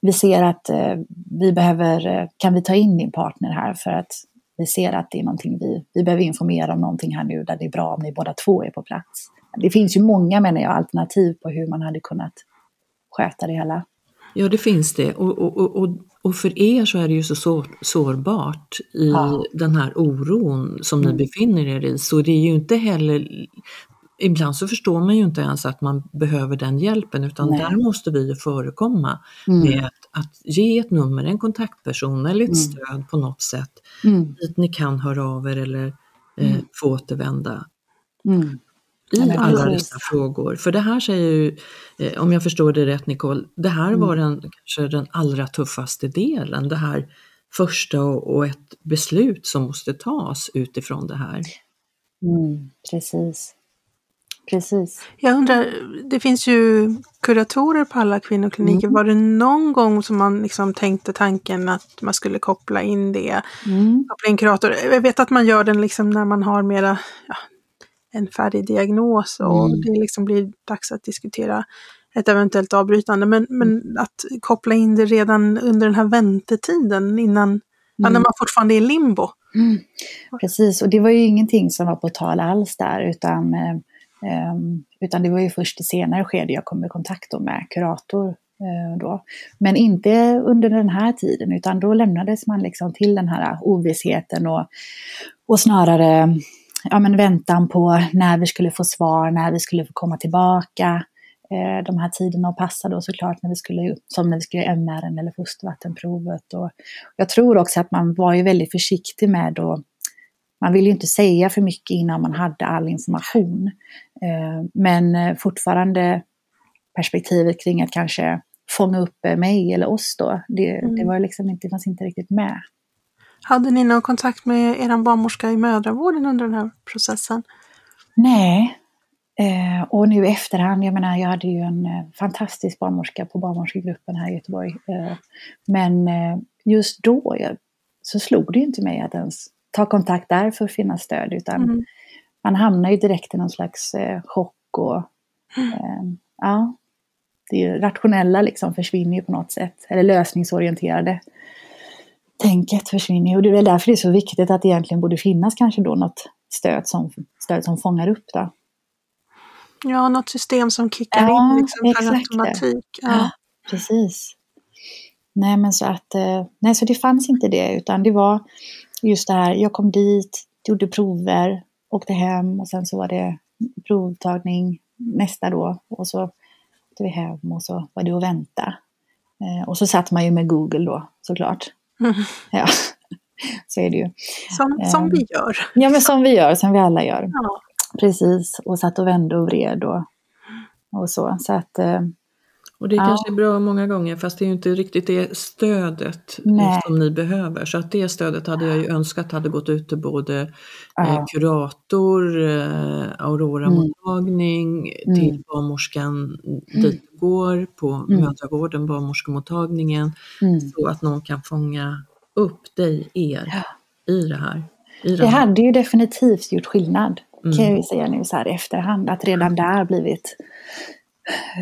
vi 0.01 0.13
ser 0.13 0.43
att 0.43 0.69
eh, 0.69 0.95
vi 1.39 1.51
behöver, 1.51 2.29
kan 2.37 2.53
vi 2.53 2.61
ta 2.61 2.75
in 2.75 2.97
din 2.97 3.11
partner 3.11 3.51
här 3.51 3.73
för 3.73 3.91
att 3.91 4.11
vi 4.57 4.65
ser 4.65 4.93
att 4.93 5.07
det 5.11 5.19
är 5.19 5.23
någonting 5.23 5.57
vi, 5.59 5.85
vi 5.93 6.03
behöver 6.03 6.23
informera 6.23 6.73
om 6.73 6.81
någonting 6.81 7.15
här 7.15 7.23
nu 7.23 7.43
där 7.43 7.57
det 7.57 7.65
är 7.65 7.69
bra 7.69 7.95
om 7.95 8.03
ni 8.03 8.11
båda 8.11 8.33
två 8.45 8.63
är 8.63 8.69
på 8.69 8.81
plats. 8.81 9.27
Det 9.57 9.69
finns 9.69 9.97
ju 9.97 10.01
många, 10.01 10.39
menar 10.39 10.61
jag, 10.61 10.71
alternativ 10.71 11.33
på 11.33 11.49
hur 11.49 11.67
man 11.67 11.81
hade 11.81 11.99
kunnat 11.99 12.33
sköta 13.09 13.47
det 13.47 13.53
hela. 13.53 13.85
Ja, 14.33 14.49
det 14.49 14.57
finns 14.57 14.93
det. 14.93 15.13
Och, 15.13 15.37
och, 15.37 15.57
och, 15.57 15.75
och 15.75 15.89
för 16.33 16.59
er 16.59 16.85
så 16.85 16.97
är 16.97 17.07
det 17.07 17.13
ju 17.13 17.23
så 17.23 17.35
sår, 17.35 17.67
sårbart 17.81 18.79
i 18.93 19.09
ja. 19.09 19.43
den 19.53 19.75
här 19.75 19.93
oron 19.95 20.79
som 20.81 21.01
mm. 21.01 21.11
ni 21.11 21.25
befinner 21.25 21.67
er 21.67 21.81
i. 21.85 21.97
Så 21.97 22.21
det 22.21 22.31
är 22.31 22.41
ju 22.41 22.55
inte 22.55 22.75
heller 22.75 23.27
ibland 24.17 24.55
så 24.55 24.67
förstår 24.67 24.99
man 24.99 25.17
ju 25.17 25.23
inte 25.23 25.41
ens 25.41 25.65
att 25.65 25.81
man 25.81 26.03
behöver 26.13 26.55
den 26.55 26.79
hjälpen 26.79 27.23
utan 27.23 27.49
Nej. 27.49 27.59
där 27.59 27.83
måste 27.83 28.11
vi 28.11 28.27
ju 28.27 28.35
förekomma 28.35 29.19
mm. 29.47 29.59
med 29.59 29.85
att, 29.85 30.19
att, 30.19 30.41
ge 30.43 30.79
ett 30.79 30.91
nummer, 30.91 31.23
en 31.23 31.39
kontaktperson 31.39 32.25
eller 32.25 32.45
ett 32.45 32.49
mm. 32.49 32.55
stöd 32.55 33.09
på 33.09 33.17
något 33.17 33.41
sätt 33.41 33.71
mm. 34.03 34.33
dit 34.33 34.57
ni 34.57 34.67
kan 34.67 34.99
höra 34.99 35.29
av 35.29 35.47
er 35.47 35.57
eller 35.57 35.87
eh, 36.37 36.51
mm. 36.51 36.65
få 36.81 36.87
återvända. 36.87 37.65
Mm. 38.25 38.59
I 39.11 39.31
alla 39.37 39.65
dessa 39.65 39.97
frågor. 40.01 40.55
För 40.55 40.71
det 40.71 40.79
här 40.79 40.99
säger 40.99 41.31
ju, 41.31 41.57
eh, 41.99 42.21
om 42.21 42.33
jag 42.33 42.43
förstår 42.43 42.73
det 42.73 42.85
rätt 42.85 43.07
Nicole, 43.07 43.43
det 43.55 43.69
här 43.69 43.87
mm. 43.87 43.99
var 43.99 44.15
den, 44.15 44.41
kanske 44.41 44.97
den 44.97 45.07
allra 45.11 45.47
tuffaste 45.47 46.07
delen. 46.07 46.69
Det 46.69 46.75
här 46.75 47.07
första 47.53 48.01
och, 48.01 48.35
och 48.35 48.45
ett 48.45 48.73
beslut 48.83 49.47
som 49.47 49.63
måste 49.63 49.93
tas 49.93 50.49
utifrån 50.53 51.07
det 51.07 51.15
här. 51.15 51.41
precis. 52.91 53.55
Precis. 54.49 55.01
Jag 55.17 55.37
undrar, 55.37 55.73
det 56.09 56.19
finns 56.19 56.47
ju 56.47 56.89
kuratorer 57.21 57.85
på 57.85 57.99
alla 57.99 58.19
kvinnokliniker. 58.19 58.87
Mm. 58.87 58.93
Var 58.93 59.03
det 59.03 59.15
någon 59.15 59.73
gång 59.73 60.03
som 60.03 60.17
man 60.17 60.41
liksom 60.41 60.73
tänkte 60.73 61.13
tanken 61.13 61.69
att 61.69 62.01
man 62.01 62.13
skulle 62.13 62.39
koppla 62.39 62.81
in 62.81 63.11
det? 63.11 63.41
Mm. 63.65 64.05
Koppla 64.09 64.29
in 64.29 64.37
kurator. 64.37 64.71
Jag 64.91 65.01
vet 65.01 65.19
att 65.19 65.29
man 65.29 65.45
gör 65.45 65.63
den 65.63 65.81
liksom 65.81 66.09
när 66.09 66.25
man 66.25 66.43
har 66.43 66.63
mera 66.63 66.97
ja, 67.27 67.35
en 68.15 68.27
färdig 68.27 68.67
diagnos 68.67 69.39
och 69.39 69.65
mm. 69.65 69.81
det 69.81 69.99
liksom 69.99 70.25
blir 70.25 70.51
dags 70.67 70.91
att 70.91 71.03
diskutera 71.03 71.63
ett 72.15 72.29
eventuellt 72.29 72.73
avbrytande. 72.73 73.25
Men, 73.25 73.47
men 73.49 73.67
mm. 73.67 73.97
att 73.99 74.25
koppla 74.39 74.75
in 74.75 74.95
det 74.95 75.05
redan 75.05 75.57
under 75.57 75.87
den 75.87 75.95
här 75.95 76.05
väntetiden 76.05 77.19
innan, 77.19 77.61
ja, 77.95 78.03
när 78.03 78.09
mm. 78.09 78.21
man 78.21 78.33
fortfarande 78.39 78.73
är 78.73 78.77
i 78.77 78.81
limbo. 78.81 79.29
Mm. 79.55 79.77
Precis, 80.41 80.81
och 80.81 80.89
det 80.89 80.99
var 80.99 81.09
ju 81.09 81.19
ingenting 81.19 81.69
som 81.69 81.87
var 81.87 81.95
på 81.95 82.09
tal 82.09 82.39
alls 82.39 82.77
där 82.77 83.09
utan 83.09 83.53
eh, 83.53 83.77
Ehm, 84.25 84.83
utan 84.99 85.23
det 85.23 85.29
var 85.29 85.39
ju 85.39 85.49
först 85.49 85.81
i 85.81 85.83
senare 85.83 86.23
skede 86.23 86.53
jag 86.53 86.65
kom 86.65 86.85
i 86.85 86.87
kontakt 86.87 87.33
med 87.39 87.67
kurator. 87.69 88.35
Eh, 88.59 88.97
då. 88.99 89.23
Men 89.57 89.75
inte 89.75 90.41
under 90.45 90.69
den 90.69 90.89
här 90.89 91.11
tiden 91.11 91.51
utan 91.51 91.79
då 91.79 91.93
lämnades 91.93 92.47
man 92.47 92.59
liksom 92.59 92.93
till 92.93 93.15
den 93.15 93.27
här 93.27 93.57
ovissheten 93.61 94.47
och, 94.47 94.67
och 95.47 95.59
snarare 95.59 96.39
ja, 96.89 96.99
men 96.99 97.17
väntan 97.17 97.69
på 97.69 98.01
när 98.13 98.37
vi 98.37 98.45
skulle 98.45 98.71
få 98.71 98.83
svar, 98.83 99.31
när 99.31 99.51
vi 99.51 99.59
skulle 99.59 99.85
få 99.85 99.91
komma 99.93 100.17
tillbaka. 100.17 101.05
Eh, 101.51 101.83
de 101.85 101.97
här 101.97 102.09
tiderna 102.09 102.49
att 102.49 102.57
passa 102.57 102.89
då 102.89 103.01
såklart 103.01 103.37
när 103.41 103.49
vi 103.49 103.55
skulle, 103.55 103.95
som 104.07 104.29
när 104.29 104.37
vi 104.37 104.41
skulle 104.41 104.63
göra 104.63 104.73
MR 104.73 105.19
eller 105.19 105.31
fostervattenprovet. 105.35 106.53
Och 106.53 106.69
jag 107.15 107.29
tror 107.29 107.57
också 107.57 107.79
att 107.79 107.91
man 107.91 108.13
var 108.13 108.33
ju 108.33 108.43
väldigt 108.43 108.71
försiktig 108.71 109.29
med 109.29 109.59
att 109.59 109.79
man 110.61 110.73
ville 110.73 110.85
ju 110.85 110.91
inte 110.91 111.07
säga 111.07 111.49
för 111.49 111.61
mycket 111.61 111.95
innan 111.95 112.21
man 112.21 112.33
hade 112.33 112.65
all 112.65 112.89
information. 112.89 113.71
Eh, 114.21 114.65
men 114.73 115.15
eh, 115.15 115.35
fortfarande 115.35 116.21
perspektivet 116.95 117.63
kring 117.63 117.81
att 117.81 117.91
kanske 117.91 118.41
fånga 118.69 118.99
upp 118.99 119.17
mig 119.37 119.73
eller 119.73 119.89
oss 119.89 120.15
då. 120.17 120.41
Det, 120.47 120.69
Mm. 120.69 120.95
det, 120.95 121.05
var 121.05 121.19
liksom 121.19 121.49
inte, 121.49 121.67
det 121.67 121.69
fanns 121.69 121.87
inte 121.87 122.03
riktigt 122.03 122.29
med. 122.29 122.61
Hade 123.47 123.71
ni 123.71 123.83
någon 123.83 124.01
kontakt 124.01 124.45
med 124.45 124.79
er 124.79 124.97
barnmorska 124.97 125.51
i 125.51 125.57
mödravården 125.57 126.25
under 126.25 126.45
den 126.45 126.53
här 126.53 126.69
processen? 126.91 127.43
Nej. 128.15 128.79
Eh, 129.39 129.87
och 129.89 130.09
nu 130.09 130.25
i 130.25 130.31
efterhand, 130.31 130.83
jag 130.83 130.93
menar 130.93 131.17
jag 131.17 131.29
hade 131.29 131.47
ju 131.47 131.59
en 131.59 131.85
eh, 131.85 132.05
fantastisk 132.19 132.79
barnmorska 132.79 133.25
på 133.25 133.39
barnmorskegruppen 133.39 134.15
här 134.15 134.31
i 134.31 134.33
Göteborg. 134.33 134.69
Eh, 134.87 135.17
men 135.67 136.07
eh, 136.07 136.37
just 136.65 137.03
då 137.03 137.35
jag, 137.39 137.57
så 138.01 138.19
slog 138.19 138.53
det 138.53 138.59
ju 138.59 138.65
inte 138.65 138.81
mig 138.83 139.01
att 139.01 139.15
ens 139.15 139.45
ta 139.71 139.85
kontakt 139.85 140.29
där 140.29 140.51
för 140.51 140.65
att 140.65 140.71
finna 140.71 140.97
stöd. 140.97 141.33
Utan 141.33 141.63
Mm. 141.63 141.83
man 142.43 142.55
hamnar 142.55 142.89
ju 142.91 142.97
direkt 142.97 143.33
i 143.33 143.37
någon 143.37 143.49
slags 143.49 143.93
eh, 143.93 144.21
chock 144.25 144.55
och 144.77 144.95
eh, 145.57 146.03
ja, 146.37 146.77
det 147.49 147.77
rationella 147.79 148.41
liksom 148.41 148.73
försvinner 148.73 149.15
ju 149.15 149.21
på 149.21 149.31
något 149.31 149.51
sätt. 149.51 149.85
Eller 149.89 150.03
lösningsorienterade 150.03 151.19
tänket 152.39 152.89
försvinner. 152.89 153.35
Och 153.35 153.41
det 153.41 153.49
är 153.49 153.53
väl 153.53 153.65
därför 153.65 153.85
det 153.85 153.93
är 153.93 153.95
så 153.95 154.11
viktigt 154.11 154.49
att 154.51 154.61
det 154.61 154.67
egentligen 154.67 155.01
borde 155.01 155.17
finnas 155.17 155.55
kanske 155.55 155.81
då 155.81 155.95
något 155.95 156.23
stöd 156.53 156.87
som, 156.87 157.11
stöd 157.43 157.63
som 157.63 157.77
fångar 157.77 158.07
upp 158.07 158.23
det. 158.33 158.49
Ja, 159.83 160.09
något 160.09 160.29
system 160.29 160.71
som 160.71 160.89
kickar 160.89 161.21
Ja, 161.29 161.51
in 161.51 161.61
liksom, 161.61 161.85
exakt. 161.89 162.07
automatik. 162.31 162.85
Ja, 163.01 163.09
Ja. 163.11 163.29
precis. 163.69 164.33
Nej, 165.35 165.57
men 165.57 165.73
så 165.73 165.85
att, 165.85 166.15
eh, 166.15 166.45
nej, 166.59 166.75
så 166.75 166.85
det 166.85 166.95
fanns 166.95 167.29
inte 167.29 167.47
det, 167.47 167.73
utan 167.75 168.03
det 168.03 168.11
var 168.11 168.39
just 169.01 169.27
det 169.27 169.33
här, 169.33 169.53
jag 169.55 169.73
kom 169.73 169.91
dit, 169.91 170.43
gjorde 170.67 170.87
prover, 170.87 171.63
åkte 171.89 172.13
hem 172.13 172.59
och 172.59 172.67
sen 172.69 172.85
så 172.85 172.97
var 172.97 173.07
det 173.07 173.37
provtagning 173.87 174.79
nästa 174.97 175.49
då 175.49 175.83
och 175.89 176.07
så 176.07 176.23
åkte 176.23 177.03
vi 177.03 177.09
hem 177.09 177.51
och 177.51 177.63
så 177.63 177.87
var 177.93 178.03
det 178.03 178.11
att 178.11 178.23
vänta. 178.23 178.73
Eh, 179.41 179.69
och 179.69 179.77
så 179.77 179.87
satt 179.87 180.11
man 180.11 180.25
ju 180.25 180.31
med 180.31 180.47
Google 180.49 180.85
då 180.85 181.09
såklart. 181.21 181.65
Mm. 181.99 182.13
Ja, 182.51 182.65
så 183.67 183.81
är 183.81 183.89
det 183.89 183.97
ju. 183.97 184.09
Som, 184.57 184.79
som 184.91 185.03
Ehm. 185.03 185.09
vi 185.09 185.25
gör. 185.29 185.57
Ja, 185.73 185.89
men 185.89 186.01
som 186.01 186.21
vi 186.21 186.35
gör, 186.35 186.55
som 186.55 186.71
vi 186.71 186.79
alla 186.79 187.03
gör. 187.03 187.29
Ja. 187.33 187.61
Precis, 187.99 188.59
och 188.65 188.79
satt 188.79 188.99
och 188.99 189.07
vände 189.07 189.37
och 189.37 189.45
vred 189.47 189.83
och, 189.83 190.05
och 190.91 191.09
så. 191.09 191.37
Så 191.39 191.53
att, 191.53 191.79
eh, 191.79 192.01
Och 192.85 192.89
det 192.89 192.95
Ja. 192.95 193.05
kanske 193.05 193.29
är 193.31 193.35
bra 193.35 193.59
många 193.59 193.87
gånger 193.87 194.15
fast 194.15 194.39
det 194.39 194.45
är 194.45 194.47
ju 194.47 194.53
inte 194.53 194.69
riktigt 194.69 195.07
det 195.07 195.37
stödet 195.37 196.39
Nej. 196.43 196.81
som 196.85 196.99
ni 196.99 197.11
behöver. 197.11 197.65
Så 197.65 197.77
att 197.77 197.91
det 197.91 198.09
stödet 198.09 198.47
hade 198.47 198.65
jag 198.67 198.77
ju 198.77 198.87
önskat 198.87 199.31
hade 199.31 199.49
gått 199.49 199.69
ut 199.69 199.89
till 199.89 199.97
både 199.97 200.41
eh, 200.41 200.47
Ja. 200.95 201.25
kurator, 201.33 202.41
eh, 202.43 203.05
Aurora-mottagning, 203.19 204.93
Mm. 205.07 205.15
till 205.19 205.43
barnmorskan 205.47 206.37
dit 206.73 207.01
du 207.11 207.17
går 207.19 207.67
på 207.79 207.89
Mm. 208.09 208.21
mödravården, 208.21 208.85
barnmorskemottagningen. 208.85 210.11
mm. 210.41 210.59
Så 210.59 210.87
att 210.87 211.01
någon 211.01 211.21
kan 211.21 211.41
fånga 211.43 212.03
upp 212.35 212.75
dig, 212.77 213.09
er, 213.13 213.43
Ja. 214.07 214.13
i 214.13 214.27
det 214.27 214.35
här. 214.37 214.63
I 215.03 215.09
Det 215.09 215.15
den 215.15 215.27
här. 215.27 215.39
hade 215.39 215.61
ju 215.61 215.71
definitivt 215.71 216.51
gjort 216.51 216.65
skillnad, 216.65 217.21
kan 217.43 217.51
Mm. 217.53 217.65
jag 217.65 217.77
ju 217.77 217.83
säga 217.83 218.07
nu 218.07 218.23
så 218.23 218.35
här 218.35 218.47
i 218.47 218.51
efterhand. 218.51 219.09
Att 219.09 219.23
redan 219.25 219.55
där 219.55 219.85
blivit 219.85 220.35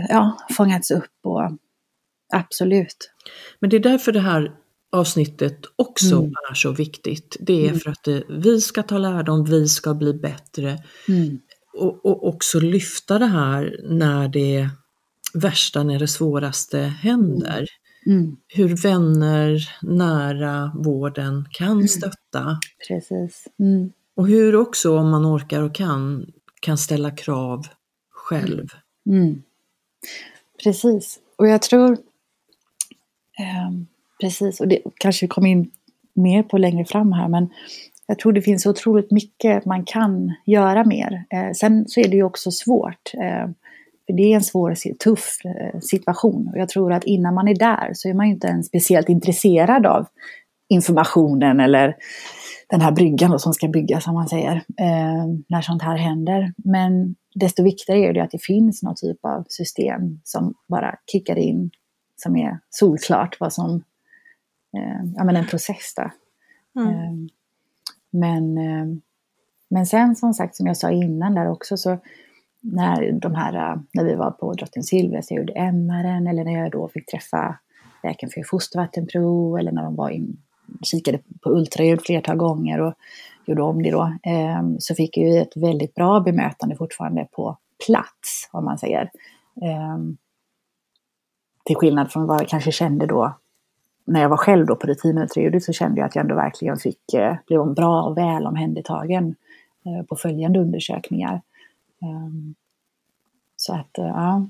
ja, 0.10 0.38
fångats 0.52 0.92
upp 0.92 1.12
och 1.24 1.42
absolut. 2.34 3.12
Men 3.60 3.70
det 3.70 3.76
är 3.78 3.80
därför 3.80 4.12
det 4.12 4.20
här 4.20 4.52
avsnittet 4.92 5.60
också 5.76 6.16
Mm. 6.16 6.34
är 6.52 6.54
så 6.54 6.72
viktigt. 6.72 7.38
Det 7.40 7.54
är 7.66 7.68
Mm. 7.68 7.80
för 7.80 7.90
att 7.90 8.04
det, 8.04 8.24
vi 8.30 8.62
ska 8.62 8.84
ta 8.84 8.98
lärdom, 8.98 9.46
vi 9.46 9.68
ska 9.68 9.94
bli 9.94 10.14
bättre. 10.14 10.78
Mm. 11.08 11.40
Och, 11.74 12.06
och 12.06 12.28
också 12.28 12.60
lyfta 12.60 13.20
det 13.20 13.26
här 13.26 13.80
när 13.84 14.28
det 14.28 14.70
värsta, 15.34 15.84
när 15.84 16.00
det 16.00 16.08
svåraste 16.08 16.78
händer. 16.80 17.68
Mm. 18.06 18.36
Hur 18.48 18.76
vänner, 18.84 19.70
nära 19.82 20.72
vården 20.76 21.46
kan 21.52 21.88
stötta. 21.88 22.60
Precis. 22.88 23.48
Mm. 23.60 23.92
Och 24.16 24.28
hur 24.28 24.56
också, 24.56 24.98
om 24.98 25.10
man 25.10 25.26
orkar 25.26 25.62
och 25.62 25.76
kan, 25.76 26.26
kan 26.62 26.78
ställa 26.78 27.12
krav 27.12 27.62
själv. 28.12 28.68
Mm. 29.10 29.42
Precis. 30.64 31.20
Och 31.36 31.48
jag 31.48 31.62
tror, 31.62 31.98
ehm, 33.40 33.88
precis, 34.22 34.62
och 34.62 34.68
det 34.68 34.80
kanske 35.00 35.26
vi 35.26 35.30
kommer 35.30 35.50
in 35.50 35.72
mer 36.14 36.44
på 36.44 36.58
längre 36.58 36.86
fram 36.86 37.12
här, 37.12 37.28
men 37.28 37.50
jag 38.08 38.20
tror 38.20 38.34
det 38.34 38.42
finns 38.42 38.64
så 38.64 38.70
otroligt 38.70 39.12
mycket 39.12 39.66
man 39.66 39.86
kan 39.86 40.34
göra 40.46 40.84
mer. 40.84 41.24
Eh, 41.30 41.52
sen 41.56 41.88
så 41.88 42.00
är 42.00 42.08
det 42.08 42.16
ju 42.16 42.24
också 42.24 42.52
svårt. 42.52 43.12
Eh, 43.14 43.50
för 44.06 44.14
det 44.14 44.24
är 44.24 44.36
en 44.36 44.44
svår, 44.44 44.94
tuff 44.94 45.38
eh, 45.46 45.80
situation. 45.80 46.50
Och 46.54 46.58
jag 46.58 46.70
tror 46.70 46.94
att 46.94 47.04
innan 47.04 47.34
man 47.34 47.48
är 47.48 47.56
där 47.56 47.92
så 47.94 48.10
är 48.10 48.14
man 48.14 48.28
ju 48.28 48.34
inte 48.34 48.48
ens 48.48 48.68
speciellt 48.68 49.10
intresserad 49.10 49.86
av 49.86 50.06
informationen 50.70 51.60
eller 51.60 51.96
den 52.70 52.82
här 52.82 52.92
bryggan 52.92 53.32
då 53.32 53.40
som 53.40 53.54
ska 53.54 53.68
byggas, 53.68 54.04
som 54.04 54.14
man 54.14 54.28
säger, 54.28 54.56
eh, 54.56 55.26
när 55.48 55.62
sånt 55.62 55.82
här 55.82 55.98
händer. 55.98 56.54
Men 56.58 57.16
desto 57.36 57.64
viktigare 57.64 58.00
är 58.00 58.14
det 58.14 58.24
att 58.24 58.32
det 58.32 58.44
finns 58.44 58.84
någon 58.84 58.96
typ 58.96 59.26
av 59.26 59.46
system 59.50 60.20
som 60.24 60.54
bara 60.68 61.00
kickar 61.12 61.36
in, 61.36 61.72
som 62.16 62.36
är 62.36 62.60
solklart 62.70 63.40
vad 63.40 63.54
som, 63.54 63.84
eh, 64.78 65.14
ja 65.16 65.24
men 65.24 65.36
en 65.36 65.48
process 65.48 65.94
där. 65.96 66.12
Mm. 66.76 66.90
Eh, 66.90 67.30
Men, 68.16 68.58
eh, 68.58 68.86
men 69.70 69.86
sen 69.86 70.16
som 70.16 70.34
sagt, 70.34 70.56
som 70.56 70.68
jag 70.68 70.78
sa 70.78 70.92
innan 70.92 71.36
där 71.36 71.48
också, 71.50 71.78
så 71.78 71.98
när, 72.62 73.12
de 73.12 73.36
här, 73.36 73.54
eh, 73.54 73.82
när 73.94 74.04
vi 74.04 74.16
var 74.16 74.32
på 74.32 74.54
Drottning 74.54 74.84
Silvia 74.84 75.22
så 75.22 75.34
jag 75.34 75.40
gjorde 75.40 75.54
MR'n 75.54 76.30
eller 76.30 76.44
när 76.44 76.60
jag 76.60 76.72
då 76.72 76.88
fick 76.88 77.06
träffa 77.06 77.60
läkaren 78.04 78.32
för 78.32 78.44
fostervattenprov 78.44 79.58
eller 79.58 79.72
när 79.72 79.84
de 79.84 79.96
var 79.96 80.10
in, 80.10 80.38
kikade 80.82 81.20
på 81.42 81.50
ultraljud 81.50 82.02
flertal 82.02 82.38
gånger 82.38 82.82
och 82.82 82.94
gjorde 83.46 83.62
om 83.62 83.84
det 83.84 83.92
då, 83.92 84.02
eh, 84.24 84.64
så 84.80 84.96
fick 84.96 85.18
ju 85.18 85.38
ett 85.38 85.58
väldigt 85.58 85.96
bra 85.96 86.20
bemötande 86.20 86.76
fortfarande 86.76 87.28
på 87.32 87.58
plats, 87.86 88.50
om 88.52 88.66
man 88.66 88.78
säger. 88.78 89.12
Eh, 89.62 89.98
till 91.66 91.76
skillnad 91.76 92.12
från 92.12 92.28
vad 92.28 92.42
jag 92.42 92.50
kanske 92.50 92.72
kände 92.72 93.06
då 93.06 93.34
när 94.06 94.22
jag 94.22 94.30
var 94.30 94.38
själv 94.38 94.66
då 94.66 94.76
på 94.76 94.88
rutinultraljudet 94.88 95.64
så 95.64 95.74
kände 95.74 96.00
jag 96.00 96.08
att 96.08 96.16
jag 96.16 96.22
ändå 96.22 96.36
verkligen 96.36 96.78
fick, 96.78 97.14
eh, 97.14 97.36
blev 97.48 97.74
bra 97.74 98.04
och 98.04 98.18
väl 98.18 98.48
omhändertagen 98.48 99.36
eh, 99.86 100.06
på 100.06 100.16
följande 100.16 100.60
undersökningar. 100.60 101.42
Ehm, 102.02 102.56
så 103.56 103.74
att, 103.74 103.98
eh, 103.98 104.06
ja. 104.06 104.48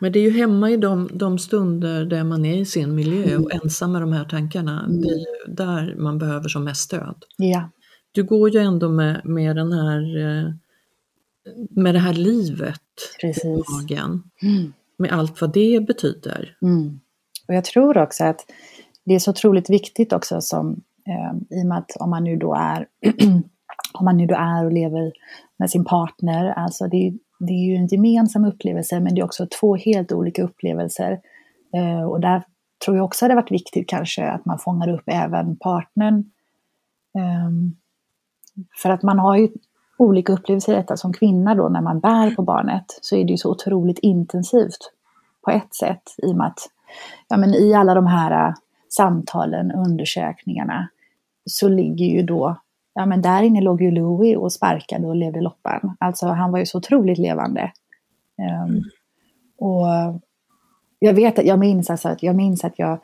Men 0.00 0.12
det 0.12 0.18
är 0.18 0.22
ju 0.22 0.38
hemma 0.38 0.70
i 0.70 0.76
de, 0.76 1.08
de 1.12 1.38
stunder 1.38 2.04
där 2.04 2.24
man 2.24 2.44
är 2.44 2.56
i 2.56 2.64
sin 2.64 2.94
miljö 2.94 3.36
och 3.36 3.54
ensam 3.54 3.92
med 3.92 4.02
de 4.02 4.12
här 4.12 4.24
tankarna. 4.24 4.86
Det 4.88 5.08
är 5.08 5.18
ju 5.18 5.54
där 5.54 5.94
man 5.98 6.18
behöver 6.18 6.48
som 6.48 6.64
mest 6.64 6.80
stöd. 6.80 7.24
Ja. 7.36 7.68
Du 8.14 8.22
går 8.24 8.50
ju 8.50 8.60
ändå 8.60 8.88
med, 8.88 9.20
med 9.24 9.56
den 9.56 9.72
här 9.72 10.16
eh, 10.18 10.50
med 11.70 11.94
det 11.94 11.98
här 11.98 12.12
livet 12.14 12.80
i 13.18 13.20
Precis. 13.20 13.44
magen. 13.70 14.22
Mm. 14.42 14.72
Med 14.96 15.12
allt 15.12 15.40
vad 15.40 15.52
det 15.52 15.86
betyder. 15.86 16.56
Mm. 16.62 17.00
Och 17.48 17.54
jag 17.54 17.64
tror 17.64 17.98
också 17.98 18.24
att 18.24 18.40
det 19.04 19.14
är 19.14 19.18
så 19.18 19.30
otroligt 19.30 19.70
viktigt 19.70 20.12
också 20.12 20.40
som 20.40 20.82
eh, 21.08 21.58
i 21.58 21.62
och 21.62 21.66
med 21.66 21.78
att 21.78 21.90
om 22.00 22.10
man 22.10 22.24
nu 22.24 22.36
då 22.36 22.54
är 22.54 22.86
om 23.92 24.04
man 24.04 24.16
nu 24.16 24.26
då 24.26 24.34
är 24.34 24.64
och 24.64 24.72
lever 24.72 25.12
med 25.56 25.70
sin 25.70 25.84
partner, 25.84 26.46
alltså 26.52 26.86
det, 26.88 26.96
är- 27.06 27.18
det 27.38 27.52
är 27.52 27.66
ju 27.66 27.74
en 27.74 27.86
gemensam 27.86 28.44
upplevelse 28.44 29.00
men 29.00 29.14
det 29.14 29.20
är 29.20 29.24
också 29.24 29.46
två 29.60 29.76
helt 29.76 30.12
olika 30.12 30.42
upplevelser. 30.42 31.20
Eh, 31.76 32.02
och 32.04 32.20
där 32.20 32.42
tror 32.84 32.96
jag 32.96 33.04
också 33.04 33.28
det 33.28 33.34
varit 33.34 33.50
viktigt 33.52 33.88
kanske 33.88 34.24
att 34.26 34.44
man 34.44 34.58
fångar 34.58 34.88
upp 34.88 35.04
även 35.06 35.56
partnern. 35.56 36.24
Ehm, 37.18 37.76
för 38.82 38.90
att 38.90 39.02
man 39.02 39.18
har 39.18 39.36
ju 39.36 39.48
olika 39.96 40.32
upplevelser 40.32 40.72
i 40.72 40.76
detta 40.76 40.96
som 40.96 41.12
kvinna 41.12 41.54
då 41.54 41.68
när 41.68 41.80
man 41.80 42.00
bär 42.00 42.30
på 42.30 42.42
barnet 42.42 42.84
så 43.00 43.16
är 43.16 43.24
det 43.24 43.30
ju 43.30 43.36
så 43.36 43.50
otroligt 43.50 43.98
intensivt 43.98 44.92
på 45.44 45.50
ett 45.50 45.74
sätt 45.74 46.02
i 46.22 46.32
och 46.32 46.36
med 46.36 46.46
att 46.46 46.58
ja, 47.28 47.36
men 47.36 47.54
i 47.54 47.74
alla 47.74 47.94
de 47.94 48.06
här 48.06 48.48
äh, 48.48 48.54
samtalen, 48.88 49.72
undersökningarna 49.72 50.88
så 51.46 51.68
ligger 51.68 52.06
ju 52.06 52.22
då, 52.22 52.56
ja 52.94 53.06
men 53.06 53.22
där 53.22 53.42
inne 53.42 53.60
låg 53.60 53.82
ju 53.82 53.90
Louis 53.90 54.36
och 54.36 54.52
sparkade 54.52 55.06
och 55.06 55.16
levde 55.16 55.40
loppan. 55.40 55.96
Alltså 56.00 56.26
han 56.26 56.52
var 56.52 56.58
ju 56.58 56.66
så 56.66 56.78
otroligt 56.78 57.18
levande. 57.18 57.72
Um, 58.66 58.82
och 59.58 59.86
jag 60.98 61.14
vet 61.14 61.38
att 61.38 61.44
jag 61.44 61.58
minns 61.58 61.90
alltså 61.90 62.08
att 62.08 62.22
jag 62.22 62.36
minns 62.36 62.64
att 62.64 62.78
jag 62.78 62.98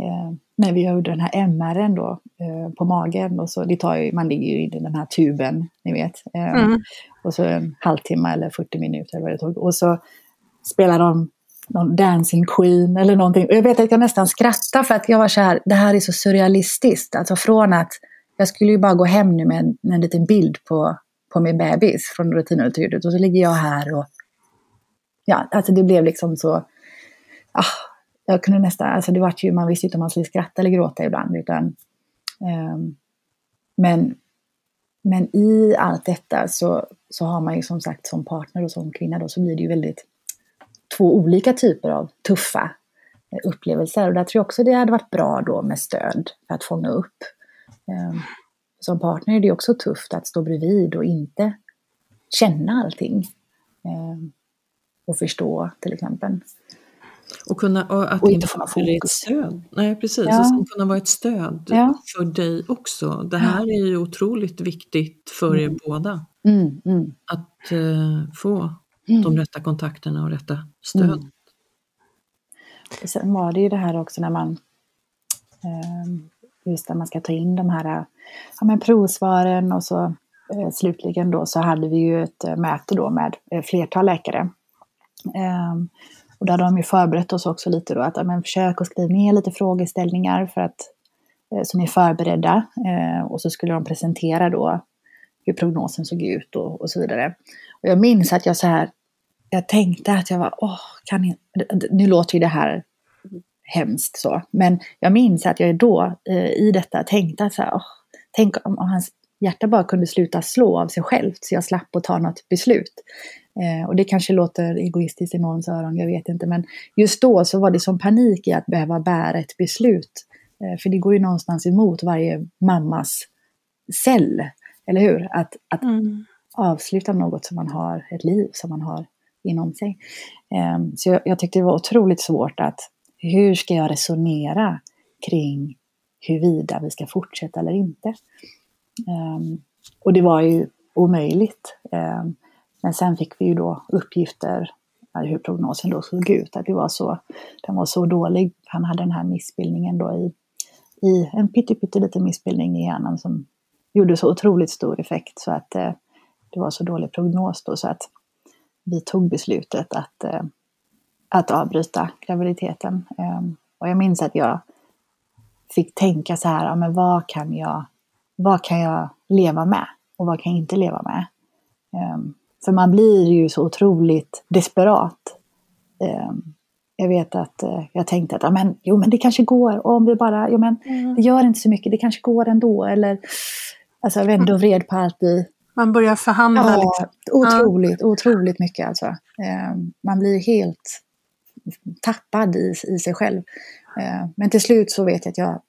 eh, 0.00 0.32
när 0.56 0.72
vi 0.72 0.86
gjorde 0.86 1.10
den 1.10 1.20
här 1.20 1.30
MR'n 1.32 1.96
då 1.96 2.20
eh, 2.40 2.72
på 2.78 2.84
magen 2.84 3.40
och 3.40 3.50
så 3.50 3.64
det 3.64 3.76
tar 3.80 3.96
ju, 3.96 4.12
man 4.12 4.28
ligger 4.28 4.46
ju 4.46 4.64
i 4.64 4.68
den 4.68 4.94
här 4.94 5.06
tuben, 5.06 5.68
ni 5.84 5.92
vet. 5.92 6.22
Ehm, 6.34 6.64
Mm. 6.64 6.82
och 7.24 7.34
så 7.34 7.44
en 7.44 7.76
halvtimme 7.80 8.32
eller 8.32 8.50
40 8.50 8.78
minuter 8.78 9.16
eller 9.16 9.22
vad 9.26 9.32
det 9.32 9.38
tog. 9.38 9.58
Och 9.58 9.74
så 9.74 9.98
spelar 10.72 10.98
de 10.98 11.30
någon 11.68 11.96
Dancing 11.96 12.44
Queen 12.46 12.96
eller 12.96 13.16
någonting. 13.16 13.46
Och 13.46 13.54
jag 13.54 13.62
vet 13.62 13.80
att 13.80 13.90
jag 13.90 14.00
nästan 14.00 14.26
skrattade 14.26 14.84
för 14.84 14.94
att 14.94 15.08
jag 15.08 15.18
var 15.18 15.28
så 15.28 15.40
här, 15.40 15.60
det 15.64 15.74
här 15.74 15.94
är 15.94 16.00
så 16.00 16.12
surrealistiskt. 16.12 17.16
Alltså 17.16 17.36
från 17.36 17.72
att 17.72 17.92
jag 18.36 18.48
skulle 18.48 18.70
ju 18.70 18.78
bara 18.78 18.94
gå 18.94 19.04
hem 19.04 19.36
nu 19.36 19.44
med 19.46 19.58
en, 19.58 19.76
med 19.82 19.94
en 19.94 20.00
liten 20.00 20.24
bild 20.24 20.56
på, 20.68 20.96
på 21.32 21.40
min 21.40 21.58
bebis 21.58 22.12
från 22.16 22.32
rutinultraljudet 22.32 23.04
och 23.04 23.12
så 23.12 23.18
ligger 23.18 23.42
jag 23.42 23.50
här 23.52 23.94
och 23.94 24.04
ja, 25.24 25.48
alltså 25.50 25.72
det 25.72 25.82
blev 25.82 26.04
liksom 26.04 26.36
så, 26.36 26.54
ah, 27.52 27.64
jag 28.32 28.42
kunde 28.42 28.60
nästan, 28.60 28.88
alltså 28.88 29.12
det 29.12 29.20
var 29.20 29.34
ju, 29.36 29.52
man 29.52 29.66
visste 29.66 29.86
inte 29.86 29.96
om 29.96 30.00
man 30.00 30.10
skulle 30.10 30.24
skratta 30.24 30.62
eller 30.62 30.70
gråta 30.70 31.04
ibland. 31.04 31.36
Utan, 31.36 31.76
um, 32.40 32.96
men, 33.76 34.14
men 35.02 35.36
i 35.36 35.76
allt 35.78 36.04
detta 36.04 36.48
så, 36.48 36.86
så 37.10 37.24
har 37.24 37.40
man 37.40 37.56
ju 37.56 37.62
som 37.62 37.80
sagt 37.80 38.06
som 38.06 38.24
partner 38.24 38.64
och 38.64 38.70
som 38.70 38.92
kvinna 38.92 39.18
då 39.18 39.28
så 39.28 39.40
blir 39.40 39.56
det 39.56 39.62
ju 39.62 39.68
väldigt 39.68 40.06
två 40.96 41.16
olika 41.16 41.52
typer 41.52 41.90
av 41.90 42.10
tuffa 42.28 42.70
eh, 43.30 43.50
upplevelser. 43.50 44.08
Och 44.08 44.14
där 44.14 44.24
tror 44.24 44.40
jag 44.40 44.46
också 44.46 44.64
det 44.64 44.72
hade 44.72 44.92
varit 44.92 45.10
bra 45.10 45.42
då 45.46 45.62
med 45.62 45.78
stöd 45.78 46.30
för 46.48 46.54
att 46.54 46.64
fånga 46.64 46.88
upp. 46.88 47.16
Um, 47.86 48.22
som 48.80 49.00
partner 49.00 49.36
är 49.36 49.40
det 49.40 49.52
också 49.52 49.74
tufft 49.74 50.14
att 50.14 50.26
stå 50.26 50.42
bredvid 50.42 50.94
och 50.94 51.04
inte 51.04 51.52
känna 52.28 52.82
allting. 52.84 53.24
Um, 53.84 54.32
och 55.04 55.18
förstå 55.18 55.70
till 55.80 55.92
exempel. 55.92 56.40
Och, 57.46 57.56
kunna, 57.56 57.86
och 57.86 58.12
att 58.12 58.22
och 58.22 58.30
inte 58.30 58.46
få 58.46 58.58
något 58.58 58.76
ett 58.76 59.10
stöd. 59.10 59.62
Nej, 59.70 59.96
precis. 59.96 60.26
Ja. 60.28 60.40
Och 60.40 60.46
sen 60.46 60.64
kunna 60.64 60.84
vara 60.84 60.98
ett 60.98 61.08
stöd 61.08 61.62
ja. 61.66 61.94
för 62.16 62.24
dig 62.24 62.64
också. 62.68 63.22
Det 63.22 63.38
här 63.38 63.62
är 63.62 63.86
ju 63.86 63.96
otroligt 63.96 64.60
viktigt 64.60 65.30
för 65.40 65.56
er 65.56 65.66
mm. 65.66 65.78
båda. 65.86 66.26
Mm, 66.44 66.80
mm. 66.84 67.14
Att 67.32 67.72
uh, 67.72 68.24
få 68.34 68.74
mm. 69.08 69.22
de 69.22 69.36
rätta 69.36 69.60
kontakterna 69.60 70.24
och 70.24 70.30
rätta 70.30 70.58
stödet. 70.82 71.16
Mm. 71.16 71.30
Sen 73.04 73.32
var 73.32 73.52
det 73.52 73.60
ju 73.60 73.68
det 73.68 73.76
här 73.76 74.00
också 74.00 74.20
när 74.20 74.30
man 74.30 74.58
ehm, 75.64 76.28
just 76.64 76.88
när 76.88 76.96
man 76.96 77.06
ska 77.06 77.20
ta 77.20 77.32
in 77.32 77.56
de 77.56 77.70
här 77.70 78.04
ja, 78.60 78.66
men 78.66 78.80
provsvaren 78.80 79.72
och 79.72 79.84
så 79.84 80.14
eh, 80.54 80.70
slutligen 80.72 81.30
då 81.30 81.46
så 81.46 81.60
hade 81.60 81.88
vi 81.88 81.96
ju 81.96 82.22
ett 82.22 82.44
eh, 82.44 82.56
möte 82.56 82.94
då 82.94 83.10
med 83.10 83.36
eh, 83.50 83.62
flertal 83.62 84.06
läkare. 84.06 84.48
Och 86.42 86.46
då 86.46 86.52
hade 86.52 86.64
de 86.64 86.76
ju 86.76 86.82
förberett 86.82 87.32
oss 87.32 87.46
också 87.46 87.70
lite 87.70 87.94
då 87.94 88.00
att 88.00 88.16
ja, 88.16 88.24
men 88.24 88.42
försök 88.42 88.80
att 88.80 88.86
skriva 88.86 89.08
ner 89.08 89.32
lite 89.32 89.50
frågeställningar 89.50 90.46
för 90.46 90.60
att, 90.60 90.76
eh, 91.54 91.62
som 91.62 91.80
är 91.80 91.86
förberedda 91.86 92.66
eh, 92.86 93.26
och 93.26 93.40
så 93.40 93.50
skulle 93.50 93.72
de 93.72 93.84
presentera 93.84 94.50
då 94.50 94.84
hur 95.46 95.52
prognosen 95.52 96.04
såg 96.04 96.22
ut 96.22 96.56
och, 96.56 96.80
och 96.80 96.90
så 96.90 97.00
vidare. 97.00 97.34
Och 97.82 97.88
jag 97.88 98.00
minns 98.00 98.32
att 98.32 98.46
jag 98.46 98.56
så 98.56 98.66
här 98.66 98.90
jag 99.50 99.68
tänkte 99.68 100.12
att 100.12 100.30
jag 100.30 100.38
var, 100.38 100.54
åh, 100.58 100.80
kan 101.04 101.24
jag, 101.24 101.36
nu 101.90 102.06
låter 102.06 102.34
ju 102.34 102.40
det 102.40 102.46
här 102.46 102.84
hemskt 103.62 104.18
så, 104.18 104.42
men 104.50 104.80
jag 105.00 105.12
minns 105.12 105.46
att 105.46 105.60
jag 105.60 105.78
då 105.78 106.16
eh, 106.28 106.50
i 106.50 106.70
detta 106.74 107.04
tänkte 107.04 107.44
att 107.44 107.54
så 107.54 107.62
här, 107.62 107.74
åh, 107.74 107.82
tänk 108.32 108.66
om, 108.66 108.78
om, 108.78 108.88
hans 108.88 109.10
hjärta 109.40 109.66
bara 109.66 109.84
kunde 109.84 110.06
sluta 110.06 110.42
slå 110.42 110.80
av 110.80 110.88
sig 110.88 111.02
självt 111.02 111.38
så 111.40 111.54
jag 111.54 111.64
slapp 111.64 111.96
att 111.96 112.04
ta 112.04 112.18
något 112.18 112.48
beslut. 112.48 112.92
Eh, 113.60 113.88
och 113.88 113.96
det 113.96 114.04
kanske 114.04 114.32
låter 114.32 114.74
egoistiskt 114.74 115.34
i 115.34 115.38
någons 115.38 115.68
öron, 115.68 115.96
jag 115.96 116.06
vet 116.06 116.28
inte, 116.28 116.46
men 116.46 116.64
just 116.96 117.20
då 117.20 117.44
så 117.44 117.60
var 117.60 117.70
det 117.70 117.80
som 117.80 117.98
panik 117.98 118.48
i 118.48 118.52
att 118.52 118.66
behöva 118.66 119.00
bära 119.00 119.38
ett 119.38 119.56
beslut. 119.56 120.26
Eh, 120.64 120.78
för 120.78 120.90
det 120.90 120.98
går 120.98 121.14
ju 121.14 121.20
någonstans 121.20 121.66
emot 121.66 122.02
varje 122.02 122.46
mammas 122.60 123.28
cell, 124.04 124.42
eller 124.86 125.00
hur? 125.00 125.28
Att, 125.30 125.56
att 125.68 125.82
mm. 125.82 126.24
avsluta 126.54 127.12
något 127.12 127.44
som 127.44 127.54
man 127.54 127.68
har, 127.68 128.06
ett 128.10 128.24
liv 128.24 128.48
som 128.52 128.70
man 128.70 128.82
har 128.82 129.06
inom 129.44 129.74
sig. 129.74 129.98
Ehm, 130.54 130.96
så 130.96 131.08
jag, 131.08 131.20
jag 131.24 131.38
tyckte 131.38 131.58
det 131.58 131.64
var 131.64 131.74
otroligt 131.74 132.20
svårt 132.20 132.60
att 132.60 132.78
hur 133.18 133.54
ska 133.54 133.74
jag 133.74 133.90
resonera 133.90 134.80
kring 135.30 135.76
huruvida 136.20 136.80
vi 136.82 136.90
ska 136.90 137.06
fortsätta 137.06 137.60
eller 137.60 137.72
inte. 137.72 138.08
Ehm, 139.08 139.62
och 140.00 140.12
det 140.12 140.22
var 140.22 140.40
ju 140.40 140.66
omöjligt. 140.94 141.78
Ehm, 141.92 142.34
men 142.82 142.94
sen 142.94 143.16
fick 143.16 143.40
vi 143.40 143.44
ju 143.44 143.54
då 143.54 143.84
uppgifter 143.88 144.70
hur 145.14 145.38
prognosen 145.38 145.90
då 145.90 146.02
såg 146.02 146.30
ut, 146.30 146.56
att 146.56 146.66
det 146.66 146.74
var 146.74 146.88
så, 146.88 147.18
den 147.66 147.76
var 147.76 147.86
så 147.86 148.06
dålig. 148.06 148.52
Han 148.66 148.84
hade 148.84 149.02
den 149.02 149.10
här 149.10 149.24
missbildningen 149.24 149.98
då 149.98 150.12
i, 150.12 150.32
i 151.08 151.30
en 151.32 151.48
pytteliten 151.48 152.24
missbildning 152.24 152.76
i 152.76 152.86
hjärnan 152.86 153.18
som 153.18 153.46
gjorde 153.92 154.16
så 154.16 154.30
otroligt 154.30 154.70
stor 154.70 155.00
effekt 155.00 155.38
så 155.38 155.50
att 155.50 155.74
eh, 155.74 155.92
det 156.50 156.60
var 156.60 156.70
så 156.70 156.84
dålig 156.84 157.12
prognos 157.12 157.64
då 157.64 157.76
så 157.76 157.88
att 157.88 158.02
vi 158.84 159.00
tog 159.00 159.28
beslutet 159.28 159.94
att, 159.94 160.24
eh, 160.24 160.42
att 161.28 161.50
avbryta 161.50 162.10
graviditeten. 162.26 163.04
Eh, 163.18 163.40
och 163.78 163.88
jag 163.88 163.96
minns 163.96 164.22
att 164.22 164.34
jag 164.34 164.60
fick 165.74 165.94
tänka 165.94 166.36
så 166.36 166.48
här, 166.48 166.76
men 166.76 166.94
vad 166.94 167.26
kan 167.26 167.54
jag, 167.54 167.84
vad 168.36 168.64
kan 168.64 168.80
jag 168.80 169.08
leva 169.28 169.64
med 169.64 169.86
och 170.16 170.26
vad 170.26 170.40
kan 170.40 170.52
jag 170.52 170.58
inte 170.58 170.76
leva 170.76 171.02
med? 171.02 171.26
Ehm, 172.02 172.34
Ehm, 172.62 172.64
för 172.64 172.72
man 172.72 172.90
blir 172.90 173.32
ju 173.32 173.48
så 173.48 173.66
otroligt 173.66 174.44
desperat. 174.48 175.38
Ehm, 176.00 176.42
jag 176.96 177.08
vet 177.08 177.34
att 177.34 177.62
eh, 177.62 177.84
jag 177.92 178.06
tänkte 178.06 178.36
att, 178.36 178.52
men, 178.52 178.76
jo 178.82 178.96
men 178.96 179.10
det 179.10 179.18
kanske 179.18 179.42
går, 179.42 179.86
och 179.86 179.92
om 179.92 180.06
vi 180.06 180.14
bara, 180.14 180.50
jo 180.50 180.58
men 180.58 180.76
mm. 180.84 181.14
det 181.14 181.22
gör 181.22 181.40
inte 181.40 181.60
så 181.60 181.68
mycket, 181.68 181.92
det 181.92 181.98
kanske 181.98 182.20
går 182.20 182.48
ändå. 182.48 182.84
Eller, 182.84 183.18
alltså 184.00 184.20
jag 184.20 184.26
vände 184.26 184.52
och 184.52 184.60
vred 184.60 184.88
på 184.88 184.96
allt 184.96 185.22
i, 185.22 185.46
man 185.74 185.92
börjar 185.92 186.16
förhandla. 186.16 186.62
Ja, 186.62 186.76
liksom. 186.76 187.06
otroligt, 187.32 188.00
ja. 188.00 188.06
otroligt 188.06 188.58
mycket 188.58 188.88
alltså. 188.88 189.06
Eh, 189.06 189.76
man 190.02 190.18
blir 190.18 190.38
helt 190.38 191.02
tappad 192.00 192.56
i, 192.56 192.74
i 192.88 192.98
sig 192.98 193.14
själv. 193.14 193.42
Eh, 194.00 194.26
men 194.36 194.50
till 194.50 194.60
slut 194.60 194.90
så 194.90 195.04
vet 195.04 195.24
jag 195.24 195.30
att 195.30 195.38
jag 195.38 195.62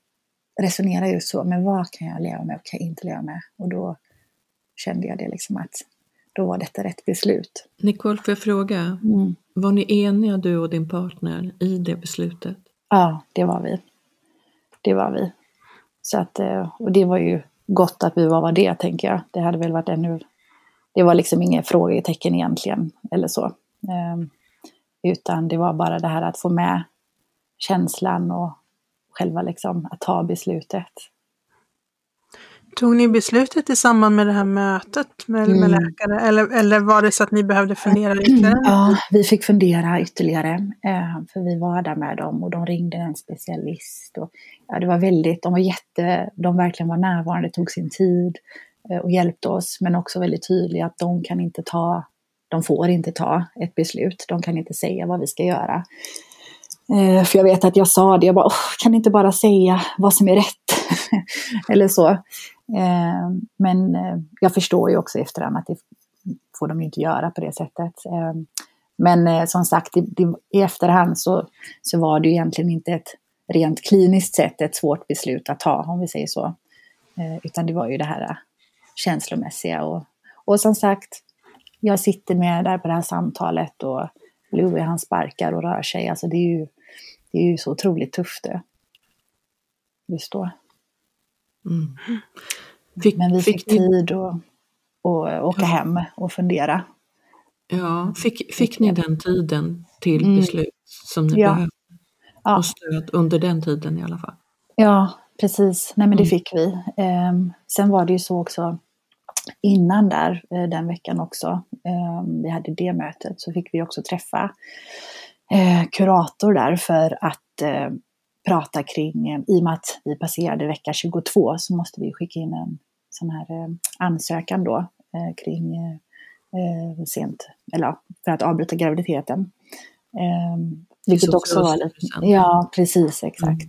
resonerar 0.61 1.05
just 1.05 1.27
så, 1.27 1.43
men 1.43 1.63
vad 1.63 1.91
kan 1.91 2.07
jag 2.07 2.21
leva 2.21 2.43
med 2.43 2.55
och 2.55 2.65
kan 2.65 2.79
jag 2.79 2.87
inte 2.87 3.07
leva 3.07 3.21
med? 3.21 3.41
Och 3.57 3.69
då 3.69 3.97
kände 4.75 5.07
jag 5.07 5.17
det 5.17 5.27
liksom 5.27 5.57
att 5.57 5.71
då 6.33 6.45
var 6.45 6.57
detta 6.57 6.83
rätt 6.83 7.05
beslut. 7.05 7.67
Nicole, 7.77 8.17
får 8.17 8.31
jag 8.31 8.39
fråga? 8.39 8.79
Mm. 9.03 9.35
Var 9.53 9.71
ni 9.71 10.03
eniga 10.03 10.37
du 10.37 10.57
och 10.57 10.69
din 10.69 10.89
partner 10.89 11.51
i 11.59 11.77
det 11.77 11.95
beslutet? 11.95 12.57
Ja, 12.89 13.21
det 13.33 13.43
var 13.43 13.61
vi. 13.61 13.81
Det 14.81 14.93
var 14.93 15.11
vi. 15.11 15.31
Så 16.01 16.17
att, 16.19 16.39
eh, 16.39 16.71
och 16.79 16.91
det 16.91 17.05
var 17.05 17.17
ju 17.17 17.41
gott 17.67 18.03
att 18.03 18.17
vi 18.17 18.27
var 18.27 18.51
det, 18.51 18.75
tänker 18.75 19.07
jag. 19.07 19.21
Det 19.31 19.39
hade 19.39 19.57
väl 19.57 19.71
varit 19.71 19.89
ännu... 19.89 20.19
Det 20.93 21.03
var 21.03 21.13
liksom 21.13 21.41
inget 21.41 21.67
frågetecken 21.67 22.35
egentligen, 22.35 22.91
eller 23.11 23.27
så. 23.27 23.45
Um, 24.15 24.29
utan 25.03 25.47
det 25.47 25.57
var 25.57 25.73
bara 25.73 25.99
det 25.99 26.07
här 26.07 26.21
att 26.21 26.37
få 26.37 26.49
med 26.49 26.83
känslan 27.57 28.31
och 28.31 28.51
själva 29.09 29.41
liksom 29.41 29.87
att 29.91 29.99
ta 29.99 30.23
beslutet. 30.23 30.91
Tog 32.75 32.95
ni 32.95 33.07
beslutet 33.07 33.69
i 33.69 33.75
samband 33.75 34.15
med 34.15 34.27
det 34.27 34.33
här 34.33 34.45
mötet 34.45 35.07
med, 35.27 35.43
mm. 35.43 35.59
med 35.59 35.69
läkare 35.71 36.27
eller, 36.27 36.59
eller 36.59 36.79
var 36.79 37.01
det 37.01 37.11
så 37.11 37.23
att 37.23 37.31
ni 37.31 37.43
behövde 37.43 37.75
fundera 37.75 38.15
ytterligare? 38.15 38.59
Ja, 38.63 38.97
vi 39.11 39.23
fick 39.23 39.43
fundera 39.43 40.01
ytterligare. 40.01 40.53
Eh, 40.85 41.23
för 41.33 41.39
vi 41.39 41.59
var 41.59 41.81
där 41.81 41.95
med 41.95 42.17
dem 42.17 42.43
och 42.43 42.51
de 42.51 42.65
ringde 42.65 42.97
en 42.97 43.15
specialist. 43.15 44.17
Och, 44.17 44.31
ja, 44.67 44.79
det 44.79 44.87
var 44.87 44.97
väldigt, 44.97 45.41
de 45.41 45.51
var 45.51 45.59
jätte, 45.59 46.29
de 46.35 46.57
verkligen 46.57 46.87
var 46.87 46.97
närvarande, 46.97 47.49
tog 47.49 47.71
sin 47.71 47.89
tid 47.89 48.37
eh, 48.91 48.97
och 48.97 49.11
hjälpte 49.11 49.49
oss. 49.49 49.77
Men 49.81 49.95
också 49.95 50.19
väldigt 50.19 50.47
tydliga 50.47 50.85
att 50.85 50.97
de 50.97 51.23
kan 51.23 51.39
inte 51.39 51.63
ta, 51.65 52.03
de 52.47 52.63
får 52.63 52.89
inte 52.89 53.11
ta 53.11 53.45
ett 53.61 53.75
beslut. 53.75 54.25
De 54.27 54.41
kan 54.41 54.57
inte 54.57 54.73
säga 54.73 55.05
vad 55.05 55.19
vi 55.19 55.27
ska 55.27 55.43
göra. 55.43 55.83
Eh, 56.89 57.23
för 57.23 57.39
jag 57.39 57.43
vet 57.43 57.63
att 57.63 57.75
jag 57.75 57.87
sa 57.87 58.17
det, 58.17 58.25
jag 58.25 58.35
bara, 58.35 58.49
kan 58.79 58.93
inte 58.93 59.09
bara 59.09 59.31
säga 59.31 59.81
vad 59.97 60.13
som 60.13 60.27
är 60.27 60.35
rätt? 60.35 60.89
Eller 61.69 61.87
så. 61.87 62.09
Eh, 62.77 63.29
men 63.57 63.95
eh, 63.95 64.17
jag 64.41 64.53
förstår 64.53 64.91
ju 64.91 64.97
också 64.97 65.19
efterhand 65.19 65.57
att 65.57 65.67
det 65.67 65.77
får 66.59 66.67
de 66.67 66.79
ju 66.79 66.85
inte 66.85 67.01
göra 67.01 67.31
på 67.31 67.41
det 67.41 67.55
sättet. 67.55 68.05
Eh, 68.05 68.33
men 68.95 69.27
eh, 69.27 69.45
som 69.45 69.65
sagt, 69.65 69.97
i, 69.97 70.61
efterhand 70.61 71.19
så, 71.19 71.47
så 71.81 71.99
var 71.99 72.19
det 72.19 72.27
ju 72.27 72.33
egentligen 72.33 72.71
inte 72.71 72.91
ett 72.91 73.15
rent 73.47 73.81
kliniskt 73.81 74.35
sett 74.35 74.61
ett 74.61 74.75
svårt 74.75 75.07
beslut 75.07 75.49
att 75.49 75.59
ta, 75.59 75.83
om 75.87 75.99
vi 75.99 76.07
säger 76.07 76.27
så. 76.27 76.45
Eh, 77.17 77.37
utan 77.43 77.65
det 77.65 77.73
var 77.73 77.87
ju 77.87 77.97
det 77.97 78.05
här 78.05 78.37
känslomässiga. 78.95 79.83
Och, 79.83 80.03
och 80.45 80.59
som 80.59 80.75
sagt, 80.75 81.19
jag 81.79 81.99
sitter 81.99 82.35
med 82.35 82.65
där 82.65 82.77
på 82.77 82.87
det 82.87 82.93
här 82.93 83.01
samtalet 83.01 83.83
och 83.83 84.07
Louie 84.53 84.83
han 84.83 84.99
sparkar 84.99 85.51
och 85.51 85.61
rör 85.61 85.81
sig. 85.81 86.07
Alltså 86.07 86.27
det 86.27 86.37
är 86.37 86.59
ju, 86.59 86.67
det 87.31 87.37
är 87.37 87.51
ju 87.51 87.57
så 87.57 87.71
otroligt 87.71 88.13
tufft 88.13 88.43
det. 88.43 88.61
Just 90.07 90.31
då. 90.31 90.49
Mm. 91.65 91.97
Fick, 93.03 93.17
Men 93.17 93.33
vi 93.33 93.41
fick, 93.41 93.55
fick 93.55 93.65
tid 93.65 94.11
att 94.11 94.35
åka 95.43 95.61
ja. 95.61 95.67
hem 95.67 95.99
och 96.15 96.31
fundera. 96.31 96.83
Ja, 97.67 98.13
fick, 98.17 98.53
fick 98.53 98.79
ni 98.79 98.91
den 98.91 99.19
tiden 99.19 99.85
till 100.01 100.23
mm. 100.23 100.35
beslut 100.35 100.69
som 100.85 101.27
ni 101.27 101.41
ja. 101.41 101.53
behövde? 101.53 101.71
Ja. 102.43 102.57
Och 102.57 102.65
stöd 102.65 103.09
under 103.13 103.39
den 103.39 103.61
tiden 103.61 103.97
i 103.99 104.03
alla 104.03 104.17
fall? 104.17 104.35
Ja, 104.75 105.13
precis. 105.39 105.93
Nej 105.95 106.07
men 106.07 106.17
det 106.17 106.23
mm. 106.23 106.29
fick 106.29 106.53
vi. 106.53 106.65
Um, 107.03 107.53
sen 107.67 107.89
var 107.89 108.05
det 108.05 108.13
ju 108.13 108.19
så 108.19 108.41
också 108.41 108.77
innan 109.61 110.09
där, 110.09 110.43
uh, 110.53 110.69
den 110.69 110.87
veckan 110.87 111.19
också, 111.19 111.63
vi 112.43 112.49
hade 112.49 112.73
det 112.73 112.93
mötet, 112.93 113.41
så 113.41 113.51
fick 113.53 113.69
vi 113.73 113.81
också 113.81 114.01
träffa 114.01 114.43
uh, 115.53 115.83
kurator 115.91 116.53
där 116.53 116.75
för 116.75 117.17
att 117.21 117.61
uh, 117.63 117.97
prata 118.47 118.83
kring, 118.83 119.29
eh, 119.29 119.39
i 119.47 119.59
och 119.59 119.63
med 119.63 119.73
att 119.73 119.99
vi 120.03 120.15
passerade 120.15 120.67
vecka 120.67 120.93
22 120.93 121.55
så 121.57 121.75
måste 121.75 122.01
vi 122.01 122.13
skicka 122.13 122.39
in 122.39 122.53
en 122.53 122.79
sån 123.09 123.29
här 123.29 123.41
eh, 123.51 123.69
ansökan 123.99 124.63
då 124.63 124.77
eh, 124.77 125.35
kring 125.43 125.73
sent, 127.07 127.47
eller 127.73 127.95
för 128.25 128.31
att 128.31 128.41
avbryta 128.41 128.75
graviditeten. 128.75 129.51
Vilket 131.07 131.33
också 131.33 131.59
var 131.59 131.77
lite, 131.77 131.95
ja, 132.21 132.71
precis, 132.75 133.23
exakt. 133.23 133.67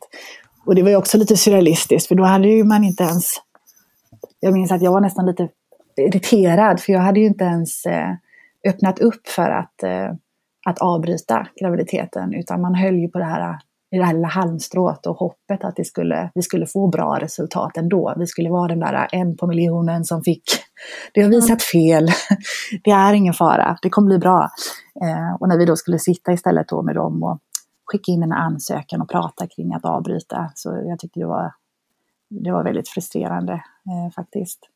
Och 0.67 0.75
det 0.75 0.83
var 0.83 0.91
ju 0.91 0.97
också 0.97 1.19
lite 1.19 1.37
surrealistiskt, 1.37 2.09
för 2.09 2.15
då 2.15 2.25
hade 2.25 2.49
ju 2.49 2.65
man 2.65 2.85
inte 2.85 3.03
ens... 3.03 3.31
Jag 4.41 4.53
minns 4.53 4.73
att 4.73 4.83
jag 4.83 4.93
var 4.93 5.01
nästan 5.01 5.27
lite 5.27 5.49
irriterad, 5.97 6.81
för 6.81 6.93
jag 6.93 7.01
hade 7.01 7.21
ju 7.21 7.27
inte 7.27 7.45
ens 7.45 7.87
eh, 7.87 8.11
öppnat 8.69 8.99
upp 8.99 9.29
för 9.29 9.51
att, 9.51 9.83
eh, 9.83 10.13
att 10.67 10.79
avbryta 10.79 11.47
graviditeten, 11.61 12.35
utan 12.35 12.61
man 12.61 12.75
höll 12.75 12.95
ju 12.95 13.09
på 13.09 13.19
det 13.19 13.25
här, 13.25 13.59
i 13.91 13.99
det 13.99 14.05
här 14.05 14.15
lilla 14.15 14.29
halmstrået 14.29 15.07
och 15.07 15.17
hoppet 15.17 15.65
att 15.65 15.77
det 15.77 15.85
skulle, 15.85 16.31
vi 16.35 16.43
skulle 16.43 16.67
få 16.67 16.89
bra 16.89 17.19
resultat 17.21 17.77
ändå. 17.77 18.15
Vi 18.17 18.27
skulle 18.27 18.51
vara 18.51 18.69
den 18.69 18.81
där 18.81 19.09
en 19.13 19.37
på 19.37 19.47
miljonen 19.47 20.05
som 20.05 20.23
fick, 20.23 20.45
det 21.15 21.23
har 21.23 21.31
visat 21.31 21.63
fel, 21.63 22.09
det 22.85 22.91
är 22.91 23.15
ingen 23.15 23.35
fara, 23.35 23.79
det 23.83 23.91
kommer 23.91 24.09
bli 24.09 24.19
bra. 24.19 24.49
Eh, 25.03 25.35
och 25.41 25.49
när 25.49 25.59
vi 25.59 25.65
då 25.65 25.77
skulle 25.77 25.99
sitta 25.99 26.33
istället 26.33 26.69
då 26.69 26.83
med 26.83 26.95
dem 26.95 27.23
och 27.23 27.39
skicka 27.85 28.13
in 28.13 28.23
en 28.23 28.33
ansökan 28.33 29.01
och 29.01 29.11
prata 29.11 29.47
kring 29.47 29.75
att 29.75 29.85
avbryta. 29.85 30.51
Så 30.55 30.83
jag 30.89 30.99
tyckte 30.99 31.21
det 31.21 31.27
var, 31.27 31.53
det 32.31 32.53
var 32.53 32.65
väldigt 32.65 32.89
frustrerande 32.89 33.53
eh, 33.53 34.13
faktiskt. 34.15 34.69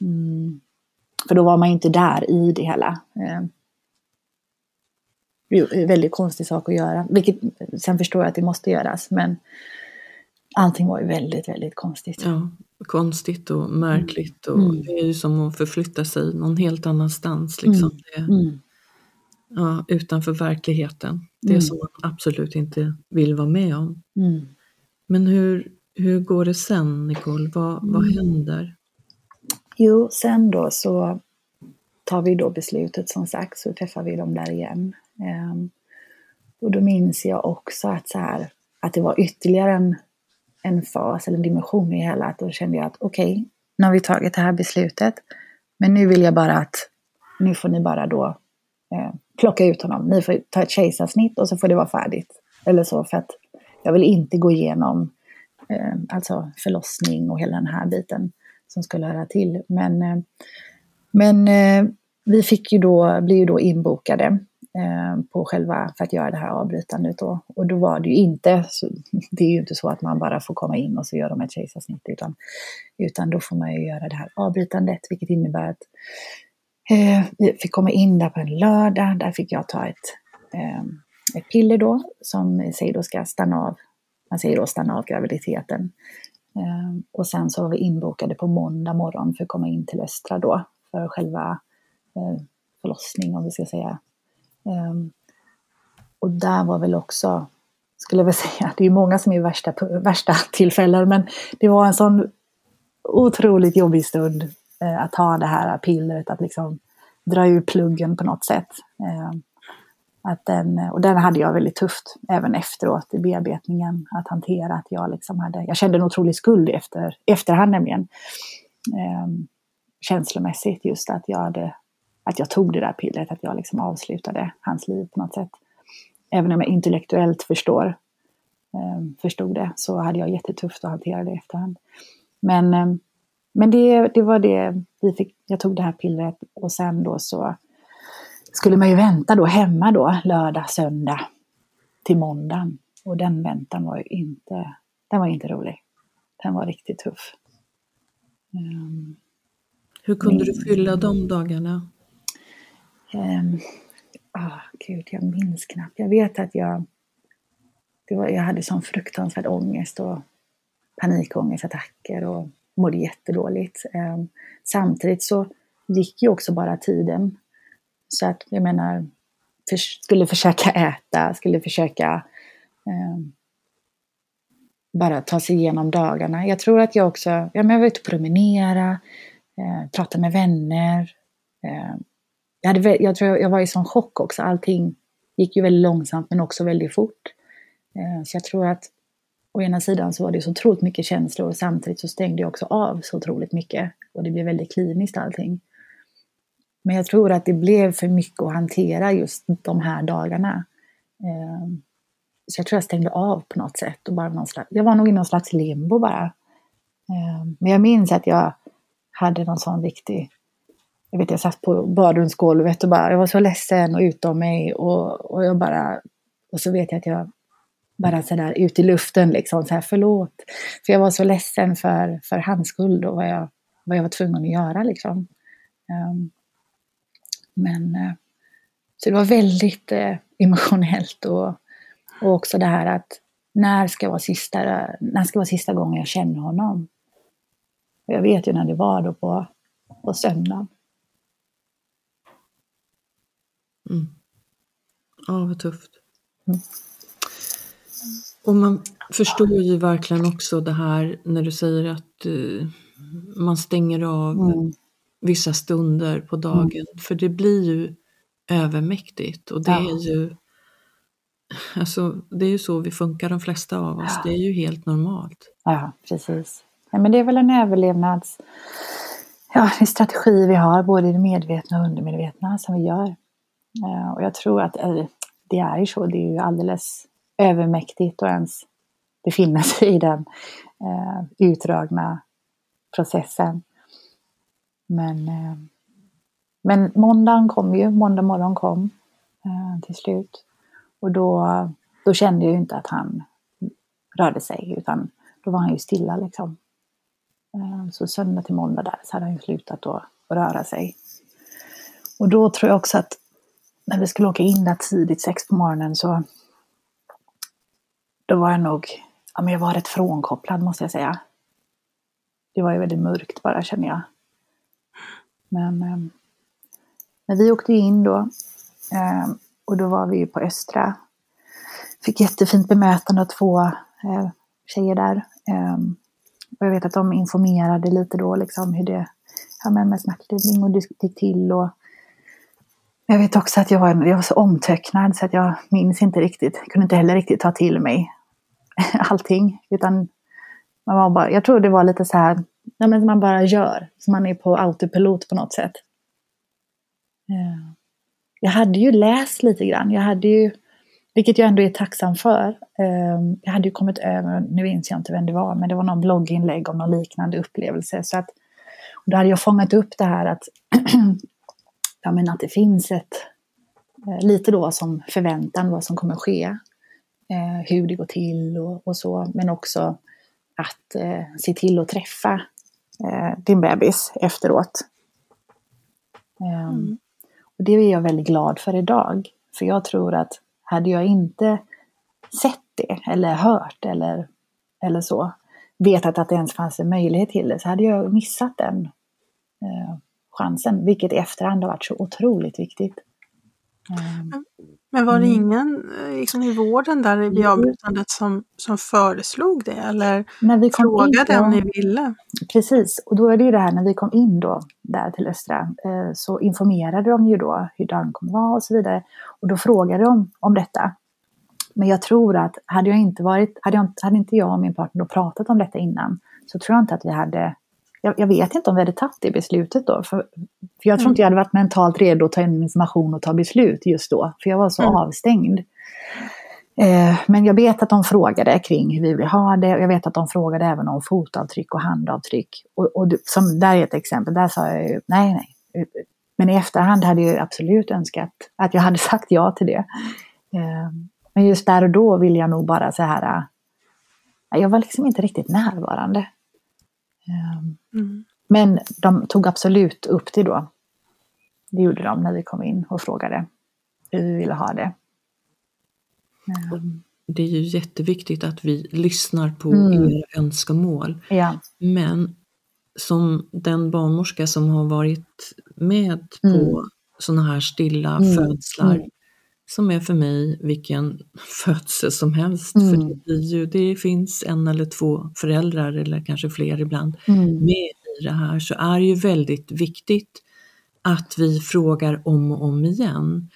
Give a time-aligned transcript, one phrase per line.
[0.00, 0.60] Mm.
[1.28, 3.00] För då var man ju inte där i det hela.
[3.16, 3.42] Eh,
[5.50, 7.06] det är en väldigt konstig sak att göra.
[7.10, 7.38] Vilket,
[7.82, 9.36] sen förstår jag att det måste göras, men
[10.56, 12.22] allting var ju väldigt, väldigt konstigt.
[12.24, 14.82] Ja, konstigt och märkligt och Mm.
[14.82, 17.62] det är ju som att förflytta sig någon helt annanstans.
[17.62, 17.90] Liksom.
[18.16, 18.60] Det, Mm.
[19.48, 21.20] ja, utanför verkligheten.
[21.42, 21.60] Det Mm.
[21.60, 24.02] som man absolut inte vill vara med om.
[24.16, 24.46] Mm.
[25.06, 27.50] Men hur, hur går det sen Nicole?
[27.54, 28.14] Vad, vad Mm.
[28.16, 28.76] händer?
[29.82, 31.18] Jo, sen då så
[32.04, 34.92] tar vi då beslutet som sagt, så träffar vi dem där igen.
[35.52, 35.70] Um,
[36.60, 39.96] och då minns jag också att, så här, att det var ytterligare en,
[40.62, 42.24] en fas eller en dimension i hela.
[42.24, 43.44] Att då kände jag att okej,
[43.78, 45.14] nu har vi tagit det här beslutet.
[45.78, 46.74] Men nu vill jag bara att,
[47.38, 48.38] nu får ni bara då
[48.94, 50.08] eh, plocka ut honom.
[50.08, 52.42] Ni får ta ett kejsarsnitt och så får det vara färdigt.
[52.66, 53.30] Eller så, för att
[53.82, 55.10] jag vill inte gå igenom
[55.68, 58.32] eh, alltså förlossning och hela den här biten
[58.72, 59.62] som skulle höra till.
[59.68, 60.18] Men, eh,
[61.12, 61.90] men eh,
[62.24, 64.24] vi fick ju då, blev ju då inbokade
[64.78, 67.40] eh, på själva, för att göra det här avbrytandet då.
[67.56, 68.88] Och då var det ju inte, så,
[69.30, 71.40] det är ju inte så att man bara får komma in och så gör de
[71.40, 72.34] ett kejsarsnitt, utan,
[72.98, 75.82] utan då får man ju göra det här avbrytandet, vilket innebär att
[76.90, 79.96] eh, vi fick komma in där på en lördag, där fick jag ta ett,
[80.54, 80.82] eh,
[81.38, 83.76] ett piller då, som säger då ska stanna av,
[84.30, 85.92] man säger då stanna av graviditeten.
[86.54, 90.00] Ehm, och sen så var vi inbokade på måndag morgon för att komma in till
[90.00, 91.60] Östra då, för själva
[92.16, 92.42] eh,
[92.80, 93.98] förlossning om vi ska säga.
[94.64, 95.10] Ehm,
[96.18, 97.46] och där var väl också,
[97.96, 101.26] skulle jag väl säga, det är många som är värsta, värsta tillfällen, men
[101.60, 102.30] det var en sån
[103.08, 104.42] otroligt jobbig stund
[104.80, 106.78] eh, att ta det här pillret, att liksom
[107.24, 108.68] dra ur pluggen på något sätt.
[108.98, 109.42] Ehm,
[110.22, 114.74] att den, eh, och den hade jag väldigt tufft även efteråt i bearbetningen att hantera.
[114.74, 118.08] Att jag, liksom hade, jag kände en otrolig skuld efter, efterhand nämligen.
[118.94, 119.26] Eh,
[120.00, 121.74] känslomässigt just att jag, hade,
[122.24, 125.50] att jag tog det där pillret, att jag liksom avslutade hans liv på något sätt.
[126.30, 127.86] Även om jag intellektuellt förstår,
[128.74, 131.78] eh, förstod det så hade jag jättetufft att hantera det i efterhand.
[132.40, 132.94] Men, eh,
[133.52, 137.18] men det, det var det, vi fick, jag tog det här pillret och sen då
[137.18, 137.54] så
[138.52, 141.20] skulle man ju vänta då hemma då lördag, söndag
[142.04, 142.78] till måndagen.
[143.04, 144.74] Och den väntan var ju inte,
[145.08, 145.76] den var inte rolig.
[146.42, 147.34] Den var riktigt tuff.
[148.54, 149.16] Um,
[150.02, 151.88] Hur kunde du fylla de dagarna?
[153.14, 153.60] um,
[154.32, 155.98] ah, gud, jag minns knappt.
[155.98, 156.84] Jag vet att jag,
[158.08, 160.18] det var, jag hade sån fruktansvärd ångest och
[161.02, 163.82] panikångestattacker och mådde jättedåligt.
[163.94, 164.28] Um,
[164.64, 165.46] samtidigt så
[165.88, 167.36] gick ju också bara tiden.
[168.14, 169.06] Så att jag menar,
[169.70, 172.24] för, skulle försöka äta, skulle försöka
[172.86, 173.18] eh,
[174.92, 176.46] bara ta sig igenom dagarna.
[176.46, 179.00] Jag tror att jag också, ja men jag var ute och promenera,
[179.58, 181.14] eh, prata med vänner.
[181.66, 181.94] Eh,
[182.60, 184.96] jag, hade, jag tror jag var i sån chock också, allting
[185.36, 187.34] gick ju väldigt långsamt men också väldigt fort.
[187.94, 188.84] Eh, så jag tror att
[189.52, 192.48] å ena sidan så var det så otroligt mycket känslor och samtidigt så stängde jag
[192.48, 193.92] också av så otroligt mycket.
[194.12, 195.60] Och det blev väldigt kliniskt allting.
[196.82, 200.64] Men jag tror att det blev för mycket att hantera just de här dagarna.
[201.22, 201.68] Eh,
[202.46, 204.08] så jag tror jag stängde av på något sätt.
[204.08, 206.24] Och bara någon slags, jag var nog i någon slags limbo bara.
[207.08, 208.54] Eh, men jag minns att jag
[209.10, 210.30] hade någon sån riktig...
[211.12, 214.74] Jag vet, jag satt på badrumsgolvet och bara, jag var så ledsen och utom mig.
[214.74, 216.00] Och, och jag bara...
[216.52, 217.30] Och så vet jag att jag
[217.96, 220.34] bara sådär ut i luften liksom, så här förlåt.
[220.86, 223.48] För jag var så ledsen för, för hans skull och vad jag,
[223.84, 225.26] vad jag var tvungen att göra liksom.
[226.10, 226.30] Um,
[227.62, 228.12] men uh,
[228.96, 231.48] så det var väldigt uh, emotionellt och,
[232.22, 233.20] och också det här att
[233.52, 234.58] när ska vara sista,
[235.00, 236.88] när ska vara sista gången jag känner honom?
[238.06, 239.46] Och jag vet ju när det var då på,
[240.02, 240.66] på söndagen.
[243.90, 244.06] Mm.
[245.26, 245.90] Ja, vad tufft.
[246.46, 246.60] Mm.
[248.44, 252.68] Och man förstår ju verkligen också det här när du säger att uh,
[253.36, 254.72] man stänger av Mm.
[255.20, 256.86] Vissa stunder på dagen.
[257.00, 257.94] För det blir ju
[258.50, 259.78] övermäktigt och det Ja.
[259.90, 260.36] är ju
[261.76, 264.12] alltså, det är ju så vi funkar de flesta av oss.
[264.16, 264.20] Ja.
[264.24, 265.54] Det är ju helt normalt.
[265.64, 266.64] Ja, precis.
[266.92, 268.38] Nej, men det är väl en överlevnads...
[269.54, 273.06] Ja, en strategi vi har, både i det medvetna och undermedvetna, som vi gör.
[273.86, 275.04] Eh, Och jag tror att eh,
[275.50, 277.06] det är ju så, det är ju alldeles
[277.38, 278.60] övermäktigt att ens
[279.24, 280.18] befinna sig i den
[280.84, 282.20] eh, utdragna
[282.96, 283.62] processen.
[284.90, 285.54] Men, eh,
[286.62, 288.90] men måndagen kom ju, måndag morgon kom
[289.44, 290.44] eh, till slut.
[291.00, 291.46] Och då,
[292.04, 293.22] då kände jag ju inte att han
[294.18, 295.10] rörde sig, utan
[295.44, 296.56] då var han ju stilla liksom.
[297.54, 300.96] Eh, så söndag till måndag där så hade han ju slutat att röra sig.
[302.18, 303.12] Och då tror jag också att
[303.86, 306.22] när vi skulle åka in där tidigt, sex på morgonen, så
[308.26, 308.86] då var jag nog,
[309.34, 311.20] ja men jag var rätt frånkopplad måste jag säga.
[312.54, 314.00] Det var ju väldigt mörkt bara känner jag.
[315.50, 315.98] Men, eh,
[317.26, 318.16] men vi åkte in då
[318.92, 319.28] eh,
[319.64, 320.94] och då var vi ju på Östra.
[322.04, 324.28] Fick jättefint bemötande av två eh,
[324.66, 325.26] tjejer där.
[326.60, 329.06] Och jag vet att de informerade lite då liksom hur det
[329.64, 331.52] ja, men med smärtlindring och det gick till.
[331.52, 331.70] Och
[333.06, 336.20] jag vet också att jag var, jag var så omtöcknad så att jag minns inte
[336.20, 338.10] riktigt, kunde inte heller riktigt ta till mig
[338.92, 339.60] allting.
[339.70, 340.08] Utan
[340.86, 342.44] man var bara, jag tror det var lite så här,
[342.80, 345.72] ja, men man bara gör, så man är på autopilot på något sätt.
[347.26, 347.74] Ja.
[348.40, 350.50] Jag hade ju läst lite grann, jag hade ju,
[351.14, 355.00] vilket jag ändå är tacksam för, eh, jag hade ju kommit över, nu minns jag
[355.00, 358.04] inte vem det var, men det var någon blogginlägg om någon liknande upplevelse.
[358.04, 358.30] Så att,
[358.94, 360.42] och då hade jag fångat upp det här att,
[362.02, 363.14] ja, men att det finns ett,
[364.06, 366.56] eh, lite då som förväntan vad som kommer ske,
[367.66, 369.98] hur det går till och, och så, men också
[370.60, 372.42] att eh, se till att träffa
[373.04, 374.80] eh, din bebis efteråt.
[376.40, 376.98] Mm.
[377.58, 379.28] och det är jag väldigt glad för idag.
[379.58, 380.32] För jag tror att
[380.62, 381.58] hade jag inte
[382.42, 384.28] sett det eller hört eller,
[384.84, 385.32] eller så,
[385.78, 388.84] vetat att det ens fanns en möjlighet till det, så hade jag missat den
[389.64, 389.96] eh,
[390.30, 390.84] chansen.
[390.84, 392.94] Vilket i efterhand har varit så otroligt viktigt.
[393.90, 394.44] Mm.
[394.92, 395.42] Men var det Mm.
[395.42, 399.72] ingen eh, liksom, i vården där vid avbrytandet som, som föreslog det?
[399.72, 402.14] Eller när frågade in, om ni ville?
[402.52, 405.26] Precis, och då är det ju det här när vi kom in då där till
[405.26, 409.02] Östra eh, så informerade de ju då hur dagen kommer vara och så vidare.
[409.40, 410.92] Och då frågade de om detta.
[411.74, 414.60] Men jag tror att hade jag inte varit, hade, jag, inte- hade inte jag och
[414.60, 417.54] min partner då pratat om detta innan så tror jag inte att vi hade,
[418.00, 420.02] jag, jag vet inte om vi hade tagit det beslutet då.
[420.02, 420.16] För,
[420.82, 423.34] för jag tror inte jag hade varit mentalt redo att ta in information och ta
[423.34, 424.34] beslut just då.
[424.42, 424.94] För jag var så Mm.
[424.94, 425.58] avstängd.
[426.80, 429.88] Eh, Men jag vet att de frågade kring hur vi vill ha det och jag
[429.88, 432.48] vet att de frågade även om fotavtryck och handavtryck.
[432.76, 435.86] Och, och som där är ett exempel, där sa jag ju nej, nej.
[436.38, 439.84] Men i efterhand hade jag absolut önskat att jag hade sagt ja till det.
[440.54, 440.90] Eh,
[441.34, 445.06] Men just där och då vill jag nog bara så här, eh, jag var liksom
[445.06, 446.26] inte riktigt närvarande.
[447.30, 447.62] Eh,
[448.00, 448.24] Mm.
[448.48, 450.72] Men de tog absolut upp det då.
[451.70, 453.46] Det gjorde de när vi kom in och frågade
[454.10, 454.94] hur vi ville ha det.
[456.48, 456.82] Eh,
[457.26, 459.92] Det är ju jätteviktigt att vi lyssnar på Mm.
[460.08, 461.18] era önskemål.
[461.30, 461.60] Ja.
[461.78, 462.36] Men
[462.98, 466.88] som den barnmorska som har varit med på Mm.
[467.18, 468.34] sådana här stilla Mm.
[468.34, 469.08] födslar Mm.
[469.76, 471.18] Som är för mig vilken
[471.64, 472.76] födsel som helst.
[472.76, 472.90] Mm.
[472.90, 477.54] För det, ju, det finns en eller två föräldrar eller kanske fler ibland Mm.
[477.64, 480.42] med i det här så är det ju väldigt viktigt
[481.02, 483.48] att vi frågar om och om igen.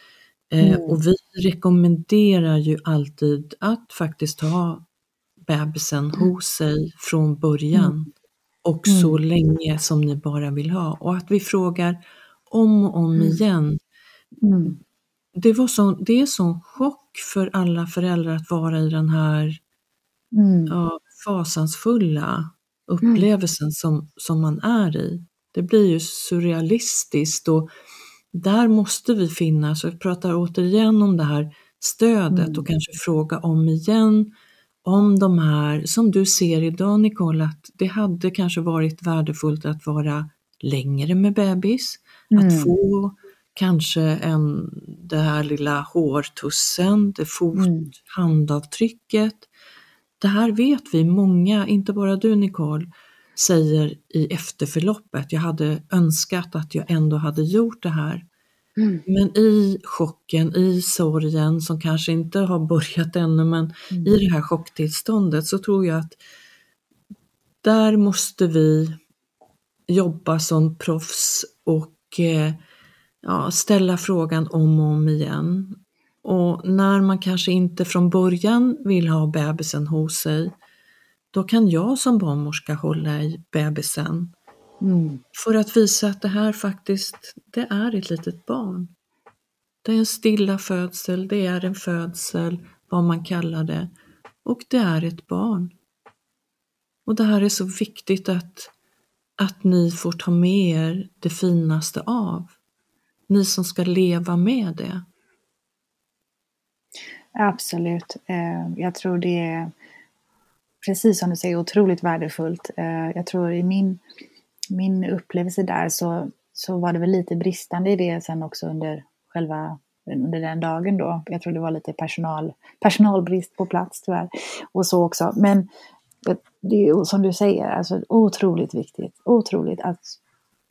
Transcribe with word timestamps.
Eh, 0.53 0.69
Mm. 0.75 0.81
och 0.91 1.07
vi 1.07 1.15
rekommenderar 1.43 2.57
ju 2.59 2.79
alltid 2.85 3.55
att 3.61 3.93
faktiskt 3.93 4.41
ha 4.41 4.87
bebisen 5.47 6.11
hos 6.11 6.45
sig 6.47 6.93
från 6.99 7.39
början 7.39 8.13
och 8.63 8.89
Mm. 8.89 9.01
så 9.03 9.19
länge 9.19 9.79
som 9.79 10.01
ni 10.01 10.17
bara 10.17 10.51
vill 10.51 10.71
ha. 10.71 10.97
Och 11.01 11.17
att 11.17 11.31
vi 11.31 11.41
frågar 11.41 11.97
om 12.51 12.85
och 12.85 12.97
om 12.97 13.23
igen. 13.23 13.79
Mm. 15.35 15.41
Det, 15.43 15.53
var 15.53 15.67
så, 15.67 15.91
det 15.93 16.21
är 16.21 16.27
sån 16.27 16.61
chock 16.61 17.17
för 17.35 17.51
alla 17.53 17.87
föräldrar 17.87 18.37
att 18.37 18.51
vara 18.51 18.81
i 18.81 18.89
den 18.89 19.09
här 19.09 19.59
Mm. 20.37 20.67
ja, 20.67 20.99
fasansfulla 21.27 22.51
upplevelsen 22.87 23.71
som, 23.73 24.09
som 24.17 24.41
man 24.41 24.61
är 24.61 24.97
i. 24.97 25.25
Det 25.55 25.63
blir 25.63 25.87
ju 25.91 26.01
surrealistiskt 26.01 27.49
och 27.49 27.69
där 28.33 28.69
måste 28.69 29.15
vi 29.15 29.29
finnas. 29.29 29.85
Jag 29.85 30.01
pratar 30.01 30.35
återigen 30.35 31.03
om 31.03 31.17
det 31.17 31.25
här 31.25 31.55
stödet 31.85 32.49
Mm. 32.49 32.59
och 32.59 32.67
kanske 32.67 32.93
fråga 33.05 33.39
om 33.39 33.69
igen 33.69 34.33
om 34.83 35.19
de 35.19 35.39
här, 35.39 35.83
som 35.87 36.11
du 36.11 36.27
ser 36.27 36.63
idag 36.63 37.01
Nicole, 37.01 37.45
att 37.45 37.71
det 37.75 37.87
hade 37.87 38.31
kanske 38.31 38.61
varit 38.61 39.07
värdefullt 39.07 39.65
att 39.65 39.87
vara 39.87 40.31
längre 40.63 41.15
med 41.15 41.35
bebis, 41.35 41.95
Mm. 42.31 42.47
att 42.47 42.63
få 42.63 43.15
kanske 43.55 44.01
en, 44.03 44.71
det 45.09 45.17
här 45.19 45.45
lilla 45.45 45.81
hårtussen, 45.81 47.13
det 47.13 47.25
fot, 47.27 47.57
Mm. 47.57 47.91
handavtrycket. 48.17 49.35
Det 50.19 50.29
här 50.29 50.53
vet 50.53 50.83
vi 50.93 51.05
många, 51.05 51.67
inte 51.67 51.93
bara 51.93 52.17
du 52.17 52.35
Nicole, 52.35 52.87
säger 53.39 53.95
i 54.09 54.27
efterförloppet. 54.35 55.33
Jag 55.33 55.41
hade 55.41 55.83
önskat 55.93 56.55
att 56.57 56.75
jag 56.75 56.91
ändå 56.91 57.17
hade 57.17 57.43
gjort 57.43 57.83
det 57.83 57.89
här. 57.89 58.27
Mm. 58.77 59.03
Men 59.07 59.37
i 59.39 59.81
chocken, 59.85 60.57
i 60.57 60.83
sorgen 60.83 61.61
som 61.61 61.81
kanske 61.81 62.13
inte 62.13 62.39
har 62.39 62.59
börjat 62.67 63.17
ännu, 63.17 63.45
men 63.45 63.73
Mm. 63.91 64.07
i 64.07 64.19
det 64.19 64.33
här 64.33 64.43
chocktillståndet 64.43 65.47
så 65.47 65.59
tror 65.59 65.87
jag 65.87 65.99
att 65.99 66.13
där 67.61 67.97
måste 67.97 68.47
vi 68.47 68.97
jobba 69.87 70.39
som 70.39 70.79
proffs 70.79 71.45
och 71.65 72.21
eh, 72.21 72.53
ja, 73.25 73.51
ställa 73.51 73.97
frågan 73.97 74.49
om 74.51 74.81
och 74.81 74.87
om 74.87 75.09
igen. 75.09 75.75
Och 76.23 76.69
när 76.69 77.01
man 77.01 77.19
kanske 77.19 77.53
inte 77.53 77.85
från 77.85 78.11
början 78.11 78.77
vill 78.85 79.09
ha 79.09 79.27
bebisen 79.27 79.87
hos 79.87 80.17
sig, 80.17 80.51
då 81.31 81.45
kan 81.45 81.69
jag 81.69 81.99
som 81.99 82.19
barnmorska 82.19 82.75
hålla 82.75 83.23
i 83.23 83.45
bebisen 83.53 84.33
Mm. 84.81 85.19
för 85.45 85.55
att 85.55 85.77
visa 85.77 86.09
att 86.09 86.23
det 86.23 86.29
här 86.29 86.53
faktiskt, 86.53 87.35
det 87.45 87.67
är 87.71 87.95
ett 87.95 88.11
litet 88.11 88.47
barn. 88.47 88.89
Det 89.83 89.93
är 89.93 89.97
en 89.97 90.07
stilla 90.07 90.59
födsel, 90.59 91.29
det 91.29 91.47
är 91.47 91.65
en 91.65 91.75
födsel, 91.75 92.59
vad 92.91 93.05
man 93.05 93.25
kallar 93.25 93.65
det, 93.65 93.89
och 94.45 94.65
det 94.69 94.77
är 94.77 95.05
ett 95.05 95.27
barn. 95.27 95.71
Och 97.07 97.15
det 97.15 97.25
här 97.25 97.43
är 97.43 97.49
så 97.49 97.65
viktigt 97.65 98.29
att, 98.29 98.71
att 99.43 99.65
ni 99.65 99.91
får 99.91 100.13
ta 100.13 100.31
med 100.31 100.69
er 100.69 101.09
det 101.19 101.31
finaste 101.31 102.01
av. 102.01 102.47
Ni 103.35 103.45
som 103.45 103.65
ska 103.65 103.83
leva 103.83 104.37
med 104.37 104.75
det. 104.77 105.03
Absolut. 107.33 108.17
Eh, 108.27 108.69
jag 108.77 108.95
tror 108.95 109.19
det 109.19 109.39
är 109.41 109.71
precis 110.87 111.19
som 111.19 111.31
du 111.31 111.37
säger 111.37 111.57
otroligt 111.57 112.03
värdefullt. 112.05 112.71
Eh, 112.77 113.11
jag 113.15 113.27
tror 113.27 113.53
i 113.53 113.63
min, 113.63 113.99
min 114.71 115.05
upplevelse 115.05 115.63
där 115.63 115.89
så, 115.89 116.31
så 116.53 116.79
var 116.79 116.93
det 116.93 116.99
väl 116.99 117.11
lite 117.11 117.37
bristande 117.37 117.91
i 117.91 117.97
det 117.97 118.25
sen 118.25 118.43
också 118.43 118.67
under 118.67 119.05
själva 119.29 119.79
under 120.11 120.41
den 120.41 120.61
dagen 120.61 120.97
då. 120.97 121.23
Jag 121.27 121.43
tror 121.43 121.53
det 121.53 121.61
var 121.61 121.71
lite 121.71 121.93
personal, 121.93 122.53
personalbrist 122.81 123.57
på 123.57 123.67
plats 123.67 124.03
tyvärr. 124.03 124.29
Och 124.73 124.87
så 124.87 125.05
också. 125.05 125.33
Men 125.37 125.69
det- 126.27 126.39
det 126.61 126.77
är 126.77 126.87
ju 126.97 127.05
som 127.05 127.23
du 127.23 127.33
säger, 127.33 127.67
alltså 127.71 128.03
otroligt 128.09 128.75
viktigt. 128.75 129.15
Otroligt 129.25 129.81
att 129.81 130.01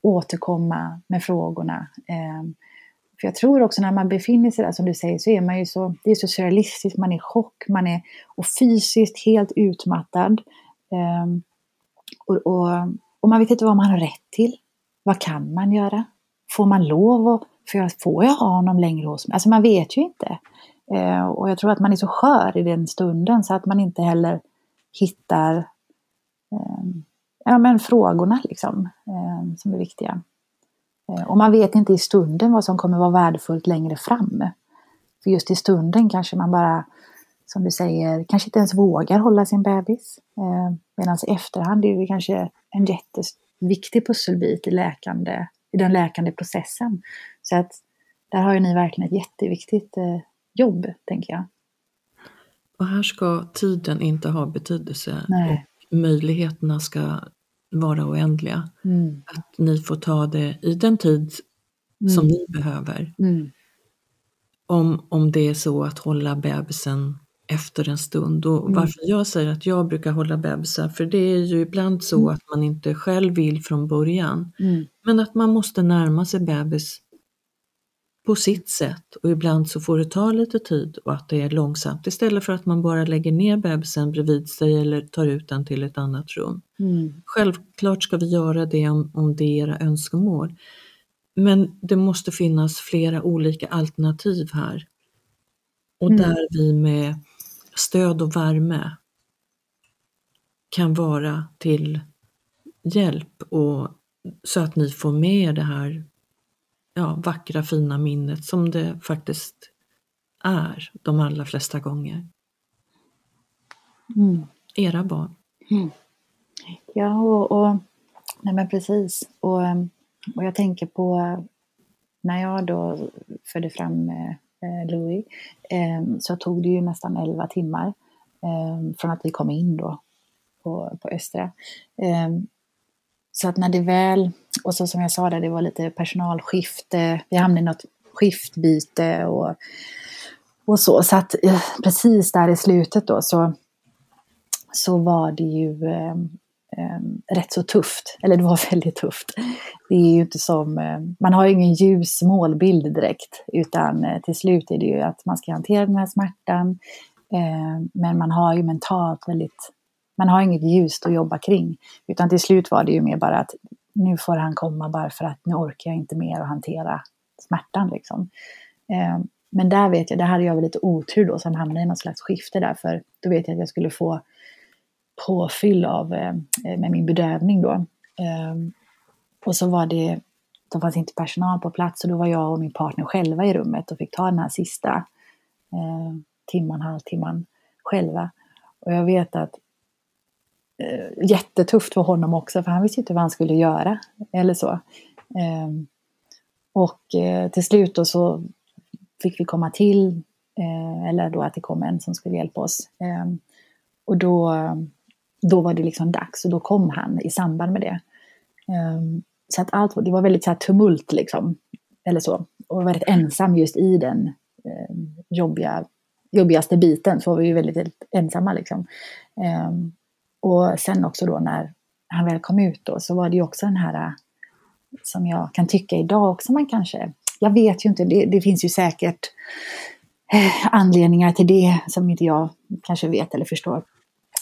återkomma 0.03 1.01
med 1.07 1.23
frågorna. 1.23 1.87
Eh, 2.07 2.43
För 3.21 3.27
jag 3.27 3.35
tror 3.35 3.61
också 3.61 3.81
när 3.81 3.91
man 3.91 4.09
befinner 4.09 4.51
sig 4.51 4.65
där 4.65 4.71
som 4.71 4.85
du 4.85 4.93
säger 4.93 5.17
så 5.17 5.29
är 5.29 5.41
man 5.41 5.59
ju 5.59 5.65
så, 5.65 5.95
det 6.03 6.11
är 6.11 6.15
så 6.15 6.27
surrealistiskt, 6.27 6.99
man 6.99 7.11
är 7.11 7.15
i 7.15 7.19
chock, 7.19 7.63
man 7.69 7.87
är 7.87 8.01
och 8.35 8.45
fysiskt 8.59 9.25
helt 9.25 9.51
utmattad. 9.55 10.41
Ehm, 10.91 11.41
och, 12.27 12.35
och, 12.35 12.67
och 13.19 13.29
man 13.29 13.39
vet 13.39 13.51
inte 13.51 13.65
vad 13.65 13.77
man 13.77 13.91
har 13.91 13.97
rätt 13.97 14.31
till. 14.31 14.55
Vad 15.03 15.19
kan 15.19 15.53
man 15.53 15.71
göra? 15.71 16.03
Får 16.51 16.65
man 16.65 16.87
lov 16.87 17.27
att, 17.27 17.41
får 17.71 17.81
jag, 17.81 17.91
får 17.99 18.23
jag 18.23 18.33
ha 18.33 18.47
honom 18.55 18.79
längre 18.79 19.07
hos 19.07 19.27
mig? 19.27 19.33
Alltså 19.33 19.49
man 19.49 19.61
vet 19.61 19.97
ju 19.97 20.01
inte. 20.01 20.39
Eh, 20.95 21.25
och 21.27 21.49
jag 21.49 21.57
tror 21.57 21.71
att 21.71 21.79
man 21.79 21.91
är 21.91 21.95
så 21.95 22.07
skör 22.07 22.57
i 22.57 22.63
den 22.63 22.87
stunden 22.87 23.43
så 23.43 23.53
att 23.53 23.65
man 23.65 23.79
inte 23.79 24.01
heller 24.01 24.41
hittar 24.99 25.67
ehm, 26.51 27.03
ja, 27.45 27.57
men 27.57 27.79
frågorna 27.79 28.41
liksom, 28.43 28.89
ehm, 29.07 29.57
som 29.57 29.73
är 29.73 29.77
viktiga. 29.77 30.21
Eh, 31.09 31.23
Och 31.27 31.37
man 31.37 31.51
vet 31.51 31.75
inte 31.75 31.93
i 31.93 31.97
stunden 31.97 32.51
vad 32.51 32.63
som 32.63 32.77
kommer 32.77 32.97
vara 32.97 33.09
värdefullt 33.09 33.67
längre 33.67 33.95
fram. 33.95 34.43
För 35.23 35.29
just 35.29 35.51
i 35.51 35.55
stunden 35.55 36.09
kanske 36.09 36.35
man 36.35 36.51
bara, 36.51 36.85
som 37.45 37.63
du 37.63 37.71
säger, 37.71 38.25
kanske 38.27 38.47
inte 38.47 38.59
ens 38.59 38.73
vågar 38.73 39.19
hålla 39.19 39.45
sin 39.45 39.63
bebis. 39.63 40.19
Eh, 40.37 40.75
Medan 40.97 41.17
i 41.27 41.31
efterhand 41.33 41.85
är 41.85 41.99
det 41.99 42.07
kanske 42.07 42.49
en 42.69 42.85
jätteviktig 42.85 44.07
pusselbit 44.07 44.67
i, 44.67 44.71
läkande, 44.71 45.47
i 45.71 45.77
den 45.77 45.91
läkande 45.93 46.31
processen. 46.31 47.01
Så 47.41 47.55
att 47.55 47.71
där 48.31 48.41
har 48.41 48.53
ju 48.53 48.59
ni 48.59 48.73
verkligen 48.73 49.07
ett 49.07 49.15
jätteviktigt 49.15 49.97
eh, 49.97 50.19
jobb, 50.53 50.85
tänker 51.05 51.33
jag. 51.33 51.43
Och 52.79 52.85
här 52.87 53.03
ska 53.03 53.45
tiden 53.53 54.01
inte 54.01 54.29
ha 54.29 54.45
betydelse. 54.45 55.25
Nej. 55.29 55.65
Möjligheterna 55.93 56.79
ska 56.79 57.19
vara 57.71 58.05
oändliga. 58.09 58.69
Mm. 58.85 59.23
Att 59.25 59.57
ni 59.57 59.77
får 59.77 59.95
ta 59.95 60.27
det 60.27 60.57
i 60.61 60.73
den 60.75 60.97
tid 60.97 61.31
som 62.15 62.27
ni 62.27 62.45
behöver. 62.49 63.13
Mm. 63.19 63.49
Om, 64.65 65.05
om 65.09 65.31
det 65.31 65.47
är 65.47 65.53
så 65.53 65.83
att 65.83 65.99
hålla 65.99 66.35
bebisen 66.35 67.17
efter 67.47 67.89
en 67.89 67.97
stund. 67.97 68.45
Och 68.45 68.61
Mm. 68.61 68.73
varför 68.73 68.99
jag 69.09 69.27
säger 69.27 69.51
att 69.51 69.65
jag 69.65 69.87
brukar 69.87 70.11
hålla 70.11 70.37
bebisar, 70.37 70.89
för 70.89 71.05
det 71.05 71.17
är 71.17 71.37
ju 71.37 71.59
ibland 71.61 72.03
så 72.03 72.29
att 72.29 72.41
man 72.55 72.63
inte 72.63 72.95
själv 72.95 73.35
vill 73.35 73.63
från 73.63 73.87
början. 73.87 74.51
Mm. 74.59 74.85
Men 75.05 75.19
att 75.19 75.35
man 75.35 75.49
måste 75.49 75.83
närma 75.83 76.25
sig 76.25 76.39
bebis 76.39 76.99
på 78.25 78.35
sitt 78.35 78.69
sätt 78.69 79.15
och 79.23 79.29
ibland 79.29 79.69
så 79.69 79.81
får 79.81 79.97
det 79.97 80.05
ta 80.05 80.31
lite 80.31 80.59
tid 80.59 80.97
och 80.97 81.13
att 81.13 81.29
det 81.29 81.41
är 81.41 81.49
långsamt 81.49 82.07
istället 82.07 82.43
för 82.43 82.53
att 82.53 82.65
man 82.65 82.81
bara 82.81 83.05
lägger 83.05 83.31
ner 83.31 83.57
bebisen 83.57 84.11
bredvid 84.11 84.49
sig 84.49 84.81
eller 84.81 85.01
tar 85.01 85.27
ut 85.27 85.47
den 85.47 85.65
till 85.65 85.83
ett 85.83 85.97
annat 85.97 86.31
rum. 86.31 86.61
Mm. 86.79 87.21
Självklart 87.25 88.03
ska 88.03 88.17
vi 88.17 88.25
göra 88.29 88.65
det 88.65 88.89
om, 88.89 89.11
om 89.13 89.35
det 89.35 89.43
är 89.43 89.63
era 89.67 89.77
önskemål. 89.79 90.55
Men 91.35 91.79
det 91.81 91.95
måste 91.95 92.31
finnas 92.31 92.77
flera 92.77 93.23
olika 93.23 93.67
alternativ 93.67 94.49
här. 94.53 94.87
Och 95.99 96.11
Mm. 96.11 96.21
där 96.21 96.47
vi 96.49 96.73
med 96.73 97.15
stöd 97.75 98.21
och 98.21 98.35
värme 98.35 98.97
kan 100.69 100.93
vara 100.93 101.47
till 101.57 101.99
hjälp 102.93 103.43
och 103.49 103.87
så 104.43 104.59
att 104.59 104.75
ni 104.75 104.89
får 104.89 105.11
med 105.11 105.35
er 105.49 105.53
det 105.53 105.63
här 105.63 106.05
ja, 106.93 107.19
vackra 107.25 107.63
fina 107.63 107.97
minnet 107.97 108.45
som 108.45 108.71
det 108.71 108.99
faktiskt 109.03 109.55
är 110.43 110.91
de 111.01 111.19
allra 111.19 111.45
flesta 111.45 111.79
gånger. 111.79 112.27
Mm. 114.15 114.45
Era 114.75 115.03
barn. 115.03 115.35
Ja, 116.93 117.19
och, 117.19 117.51
och 117.51 117.77
nej 118.41 118.53
men 118.53 118.69
precis. 118.69 119.29
Och, 119.39 119.65
ehm, 119.65 119.89
och 120.35 120.43
jag 120.43 120.55
tänker 120.55 120.85
på 120.85 121.37
när 122.21 122.41
jag 122.41 122.65
då 122.65 123.09
födde 123.53 123.69
fram 123.69 124.09
eh, 124.09 124.91
Louis 124.91 125.25
eh, 125.69 126.17
så 126.19 126.35
tog 126.35 126.63
det 126.63 126.69
ju 126.69 126.81
nästan 126.81 127.17
11 127.17 127.47
timmar 127.47 127.87
eh, 128.43 128.95
från 128.97 129.11
att 129.11 129.21
vi 129.23 129.31
kom 129.31 129.49
in 129.49 129.77
då 129.77 130.01
på, 130.63 130.97
på 131.01 131.09
Östra. 131.09 131.51
Så 133.35 133.49
att 133.49 133.57
när 133.57 133.69
det 133.69 133.79
väl, 133.79 134.31
och 134.63 134.75
så 134.75 134.87
som 134.87 135.01
jag 135.01 135.11
sa 135.11 135.29
där, 135.29 135.39
det 135.39 135.49
var 135.49 135.61
lite 135.61 135.89
personalskifte, 135.89 137.21
vi 137.29 137.37
hamnade 137.37 137.61
i 137.61 137.63
något 137.63 137.85
skiftbyte 138.13 139.25
och, 139.25 139.55
och 140.65 140.79
så. 140.79 141.03
Så 141.03 141.15
att 141.15 141.35
eh, 141.43 141.61
precis 141.83 142.31
där 142.31 142.49
i 142.49 142.55
slutet 142.55 143.07
då 143.07 143.21
så, 143.21 143.53
så 144.71 144.97
var 144.97 145.31
det 145.31 145.43
ju 145.43 145.85
eh, 145.85 146.15
eh, 146.77 147.35
rätt 147.35 147.53
så 147.53 147.63
tufft. 147.63 148.17
Eller 148.23 148.37
det 148.37 148.43
var 148.43 148.59
väldigt 148.71 148.95
tufft. 148.95 149.31
Det 149.89 149.95
är 149.95 150.15
ju 150.15 150.21
inte 150.21 150.39
som, 150.39 150.77
eh, 150.77 150.99
man 151.19 151.33
har 151.33 151.45
ju 151.45 151.51
ingen 151.51 151.73
ljus 151.73 152.21
målbild 152.21 152.93
direkt. 152.93 153.43
Utan 153.53 154.03
eh, 154.03 154.21
till 154.21 154.35
slut 154.35 154.71
är 154.71 154.77
det 154.77 154.85
ju 154.85 155.01
att 155.01 155.25
man 155.25 155.37
ska 155.37 155.51
hantera 155.51 155.85
den 155.85 155.97
här 155.97 156.05
smärtan. 156.05 156.79
Eh, 157.33 157.85
men 157.93 158.17
man 158.17 158.31
har 158.31 158.53
ju 158.53 158.63
mentalt 158.63 159.19
väldigt, 159.27 159.72
man 160.17 160.29
har 160.29 160.41
inget 160.41 160.63
ljust 160.63 161.05
att 161.05 161.13
jobba 161.13 161.37
kring. 161.37 161.77
Utan 162.07 162.29
till 162.29 162.39
slut 162.39 162.71
var 162.71 162.83
det 162.83 162.91
ju 162.91 163.01
mer 163.01 163.17
bara 163.17 163.37
att 163.37 163.51
nu 163.93 164.17
får 164.17 164.35
han 164.35 164.55
komma 164.55 164.89
bara 164.89 165.09
för 165.09 165.25
att 165.25 165.39
nu 165.43 165.55
orkar 165.55 165.91
jag 165.91 165.97
inte 165.97 166.15
mer 166.15 166.39
att 166.39 166.47
hantera 166.47 167.01
smärtan 167.41 167.89
liksom. 167.89 168.29
Eh, 168.89 169.19
men 169.49 169.69
där 169.69 169.89
vet 169.89 170.09
jag, 170.09 170.19
där 170.19 170.25
hade 170.25 170.43
jag 170.43 170.55
väl 170.55 170.63
lite 170.63 170.79
otur 170.81 171.25
då 171.25 171.39
som 171.39 171.55
hamnade 171.55 171.81
i 171.81 171.85
något 171.85 171.99
slags 171.99 172.21
skifte 172.21 172.59
där. 172.59 172.73
För 172.73 173.03
då 173.23 173.29
vet 173.29 173.47
jag 173.47 173.55
att 173.55 173.59
jag 173.59 173.69
skulle 173.69 173.89
få 173.89 174.21
påfyll 175.27 175.85
av, 175.85 176.13
eh, 176.13 176.35
eh 176.65 176.79
med 176.79 176.91
min 176.91 177.05
bedövning 177.05 177.61
då. 177.61 177.71
Eh, 178.19 178.55
och 179.45 179.55
så 179.55 179.69
var 179.69 179.85
det, 179.85 180.19
då 180.71 180.79
fanns 180.79 180.97
inte 180.97 181.13
personal 181.13 181.59
på 181.59 181.71
plats 181.71 182.03
och 182.03 182.09
då 182.09 182.17
var 182.17 182.27
jag 182.27 182.51
och 182.51 182.59
min 182.59 182.73
partner 182.73 183.05
själva 183.05 183.45
i 183.45 183.53
rummet 183.53 183.91
och 183.91 183.97
fick 183.97 184.11
ta 184.11 184.25
den 184.25 184.39
här 184.39 184.49
sista 184.49 184.89
eh, 185.73 186.13
timman, 186.45 186.81
halvtimman 186.81 187.45
själva. 187.83 188.31
Och 188.79 188.93
jag 188.93 189.05
vet 189.05 189.35
att 189.35 189.55
eh, 190.77 191.29
jättetufft 191.29 191.93
för 191.93 192.01
honom 192.01 192.33
också 192.33 192.63
för 192.63 192.71
han 192.71 192.83
visste 192.83 192.99
inte 193.01 193.13
vad 193.13 193.21
han 193.21 193.29
skulle 193.29 193.53
göra 193.53 193.99
eller 194.31 194.53
så. 194.53 194.69
Eh, 195.39 195.69
och 196.73 197.15
eh, 197.15 197.51
till 197.51 197.65
slut 197.65 197.95
då 197.95 198.05
så 198.05 198.43
fick 199.23 199.39
vi 199.39 199.45
komma 199.45 199.69
till, 199.69 200.07
eh, 200.59 201.09
eller 201.09 201.29
då 201.29 201.41
att 201.41 201.53
det 201.53 201.61
kom 201.61 201.83
en 201.83 201.99
som 201.99 202.15
skulle 202.15 202.35
hjälpa 202.35 202.61
oss. 202.61 202.89
Eh, 202.99 203.33
och 204.05 204.17
då, 204.17 204.53
då 205.41 205.61
var 205.61 205.73
det 205.73 205.83
liksom 205.83 206.11
dags 206.11 206.45
och 206.45 206.51
då 206.51 206.59
kom 206.59 206.89
han 206.89 207.21
i 207.21 207.29
samband 207.29 207.71
med 207.71 207.81
det. 207.81 207.99
Ehm, 208.67 209.23
så 209.47 209.61
att 209.61 209.69
allt, 209.71 210.05
det 210.05 210.11
var 210.11 210.21
väldigt 210.21 210.43
så 210.43 210.49
här 210.49 210.57
tumult 210.57 211.11
liksom. 211.11 211.55
Eller 212.05 212.19
så. 212.19 212.45
Och 212.67 212.87
väldigt 212.87 213.07
ensam 213.07 213.55
just 213.55 213.77
i 213.77 213.97
den 213.97 214.33
ehm, 214.63 215.15
jobbiga, 215.29 215.85
jobbigaste 216.31 216.77
biten. 216.77 217.21
Så 217.21 217.31
var 217.31 217.37
vi 217.37 217.47
ju 217.47 217.53
väldigt, 217.53 217.77
väldigt 217.77 218.03
ensamma 218.11 218.53
liksom. 218.53 218.87
Ehm, 219.41 219.91
och 220.43 220.79
sen 220.79 221.05
också 221.05 221.25
då 221.25 221.39
när 221.39 221.73
han 222.07 222.25
väl 222.25 222.39
kom 222.39 222.59
ut 222.59 222.81
då 222.83 222.99
så 222.99 223.15
var 223.15 223.29
det 223.29 223.35
ju 223.35 223.41
också 223.41 223.65
den 223.65 223.75
här 223.75 223.93
äh, 223.93 224.11
som 225.03 225.27
jag 225.27 225.53
kan 225.53 225.67
tycka 225.67 225.95
idag 225.95 226.31
också 226.31 226.51
man 226.51 226.65
kanske, 226.65 227.11
jag 227.39 227.53
vet 227.53 227.85
ju 227.85 227.89
inte, 227.89 228.05
det, 228.05 228.25
det 228.25 228.41
finns 228.41 228.65
ju 228.65 228.69
säkert 228.69 229.19
eh, 230.33 230.75
anledningar 230.75 231.31
till 231.31 231.47
det 231.47 231.79
som 231.87 232.09
inte 232.09 232.23
jag 232.23 232.49
kanske 232.83 233.07
vet 233.07 233.33
eller 233.33 233.45
förstår. 233.45 233.83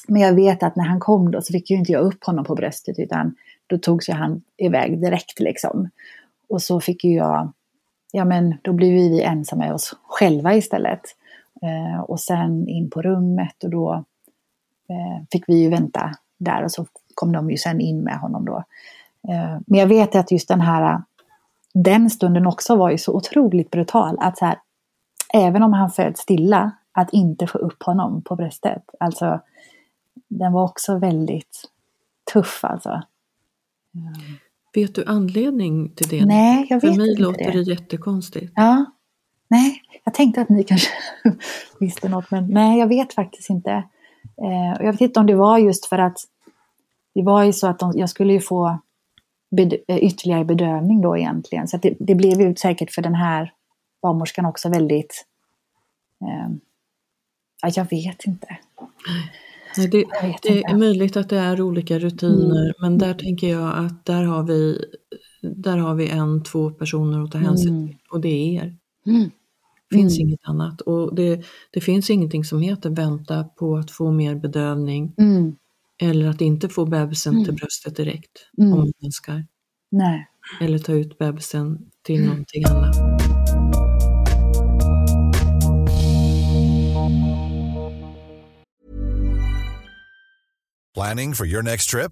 Men 0.08 0.22
jag 0.22 0.34
vet 0.34 0.64
att 0.64 0.76
när 0.76 0.84
han 0.84 0.99
kom 0.99 1.32
då 1.32 1.41
så 1.41 1.54
fick 1.54 1.70
ju 1.70 1.78
inte 1.78 1.91
jag 1.91 2.02
upp 2.02 2.24
honom 2.24 2.45
på 2.45 2.56
bröstet 2.56 2.99
utan 2.99 3.36
då 3.68 3.78
togs 3.78 4.10
ju 4.10 4.14
han 4.14 4.41
iväg 4.58 5.02
direkt 5.02 5.39
liksom. 5.39 5.89
Och 6.49 6.62
så 6.62 6.80
fick 6.80 7.04
ju 7.04 7.14
jag 7.14 7.54
ja 8.12 8.26
men 8.26 8.56
då 8.62 8.74
blev 8.74 8.93
vi 8.93 9.22
ensamma 9.22 9.64
med 9.64 9.74
oss 9.74 9.95
själva 10.04 10.56
istället. 10.56 11.02
Eh, 11.62 12.02
och 12.02 12.20
sen 12.20 12.68
in 12.68 12.89
på 12.89 13.02
rummet 13.02 13.64
och 13.64 13.70
då 13.70 14.06
fick 15.32 15.44
vi 15.48 15.62
ju 15.64 15.70
vänta 15.70 16.12
där 16.38 16.64
och 16.64 16.72
så 16.72 16.86
kom 17.16 17.32
de 17.32 17.52
ju 17.52 17.58
sen 17.58 17.82
in 17.82 18.04
med 18.04 18.20
honom 18.20 18.46
då. 18.46 18.64
Eh, 19.30 19.60
men 19.68 19.80
jag 19.80 19.88
vet 19.88 20.16
att 20.16 20.32
just 20.32 20.48
den 20.48 20.62
här, 20.62 21.02
den 21.74 22.10
stunden 22.10 22.48
också 22.48 22.76
var 22.76 22.92
ju 22.92 22.98
så 22.98 23.14
otroligt 23.14 23.72
brutal. 23.72 24.18
Att 24.20 24.38
så 24.38 24.46
här, 24.46 24.58
även 25.34 25.64
om 25.64 25.74
han 25.74 25.92
föds 25.92 26.22
stilla, 26.22 26.72
att 26.92 27.14
inte 27.14 27.48
få 27.48 27.58
upp 27.58 27.84
honom 27.84 28.22
på 28.22 28.36
bröstet. 28.36 28.84
Alltså, 29.00 29.39
den 30.28 30.54
var 30.54 30.64
också 30.64 30.98
väldigt 30.98 31.70
tuff 32.34 32.60
alltså. 32.64 33.02
Vet 34.74 34.96
du 34.96 35.06
anledning 35.06 35.89
till 35.89 36.08
det? 36.08 36.26
Nej, 36.26 36.68
jag 36.70 36.82
vet 36.82 36.89
För 36.92 36.98
mig 36.98 37.10
inte 37.10 37.22
låter 37.22 37.52
det. 37.52 37.52
det 37.52 37.72
jättekonstigt. 37.72 38.54
Ja. 38.56 38.86
Nej, 39.48 39.82
jag 40.04 40.14
tänkte 40.14 40.42
att 40.42 40.50
ni 40.50 40.64
kanske 40.64 40.89
visste 41.80 42.10
något, 42.10 42.32
men 42.32 42.48
nej, 42.48 42.80
jag 42.80 42.88
vet 42.88 43.14
faktiskt 43.14 43.50
inte. 43.50 43.84
Eh, 44.44 44.80
och 44.80 44.86
jag 44.86 44.92
vet 44.92 45.02
inte 45.02 45.20
om 45.20 45.26
det 45.26 45.36
var 45.36 45.58
just 45.58 45.86
för 45.86 45.98
att 45.98 46.18
det 47.16 47.22
var 47.24 47.44
ju 47.44 47.54
så 47.54 47.68
att 47.68 47.80
de, 47.80 47.94
jag 47.96 48.10
skulle 48.10 48.34
ju 48.34 48.39
få 48.39 48.80
bed, 49.56 49.74
eh, 49.88 49.98
ytterligare 49.98 50.46
bedövning 50.46 51.02
då 51.02 51.18
egentligen. 51.18 51.68
Så 51.68 51.78
det, 51.78 51.96
det 52.00 52.16
blev 52.16 52.42
ju 52.42 52.56
säkert 52.56 52.92
för 52.92 53.02
den 53.02 53.16
här 53.16 53.54
barnmorskan 54.02 54.46
också 54.46 54.70
väldigt... 54.70 55.26
Eh, 56.22 56.52
ja, 57.62 57.72
jag 57.76 57.89
vet 57.89 58.26
inte. 58.26 58.58
Nej, 59.78 59.88
det, 59.92 60.06
det 60.42 60.64
är 60.64 60.78
möjligt 60.78 61.18
att 61.18 61.30
det 61.30 61.38
är 61.39 61.62
olika 61.62 62.00
rutiner, 62.00 62.64
Mm. 62.64 62.74
men 62.80 62.98
där 62.98 63.14
tänker 63.14 63.48
jag 63.48 63.86
att 63.86 64.06
där 64.06 64.24
har 64.24 64.44
vi, 64.44 64.86
där 65.42 65.78
har 65.78 65.96
vi 65.96 66.10
en, 66.10 66.44
två 66.44 66.70
personer 66.70 67.24
att 67.24 67.32
ta 67.32 67.38
hänsyn 67.38 67.76
Mm. 67.76 67.88
till 67.88 67.98
och 68.12 68.22
det 68.22 68.30
är 68.30 68.64
er. 68.64 68.76
Mm. 69.06 69.32
Det 69.92 69.98
finns 69.98 70.18
Mm. 70.20 70.28
inget 70.28 70.39
annat 70.44 70.82
och 70.82 71.16
det, 71.16 71.44
det 71.72 71.82
finns 71.82 72.10
ingenting 72.10 72.44
som 72.46 72.62
heter 72.62 72.89
vänta 72.89 73.44
på 73.44 73.78
att 73.78 73.92
få 73.92 74.12
mer 74.12 74.36
bedövning 74.36 75.14
Mm. 75.18 75.56
eller 76.02 76.28
att 76.30 76.42
inte 76.42 76.70
få 76.70 76.86
bebisen 76.86 77.34
Mm. 77.34 77.46
till 77.46 77.54
bröstet 77.54 77.96
direkt 77.96 78.32
Mm. 78.58 78.74
om 78.74 78.80
man 78.80 78.92
önskar. 79.06 79.46
Nej. 79.92 80.28
Eller 80.62 80.80
ta 80.80 80.94
ut 80.94 81.18
bebisen 81.18 81.89
till 82.04 82.16
Mm. 82.16 82.30
någonting 82.30 82.64
annat. 82.70 82.96
Planning 90.94 91.34
for 91.34 91.46
your 91.46 91.64
next 91.64 91.89
trip? 91.89 92.12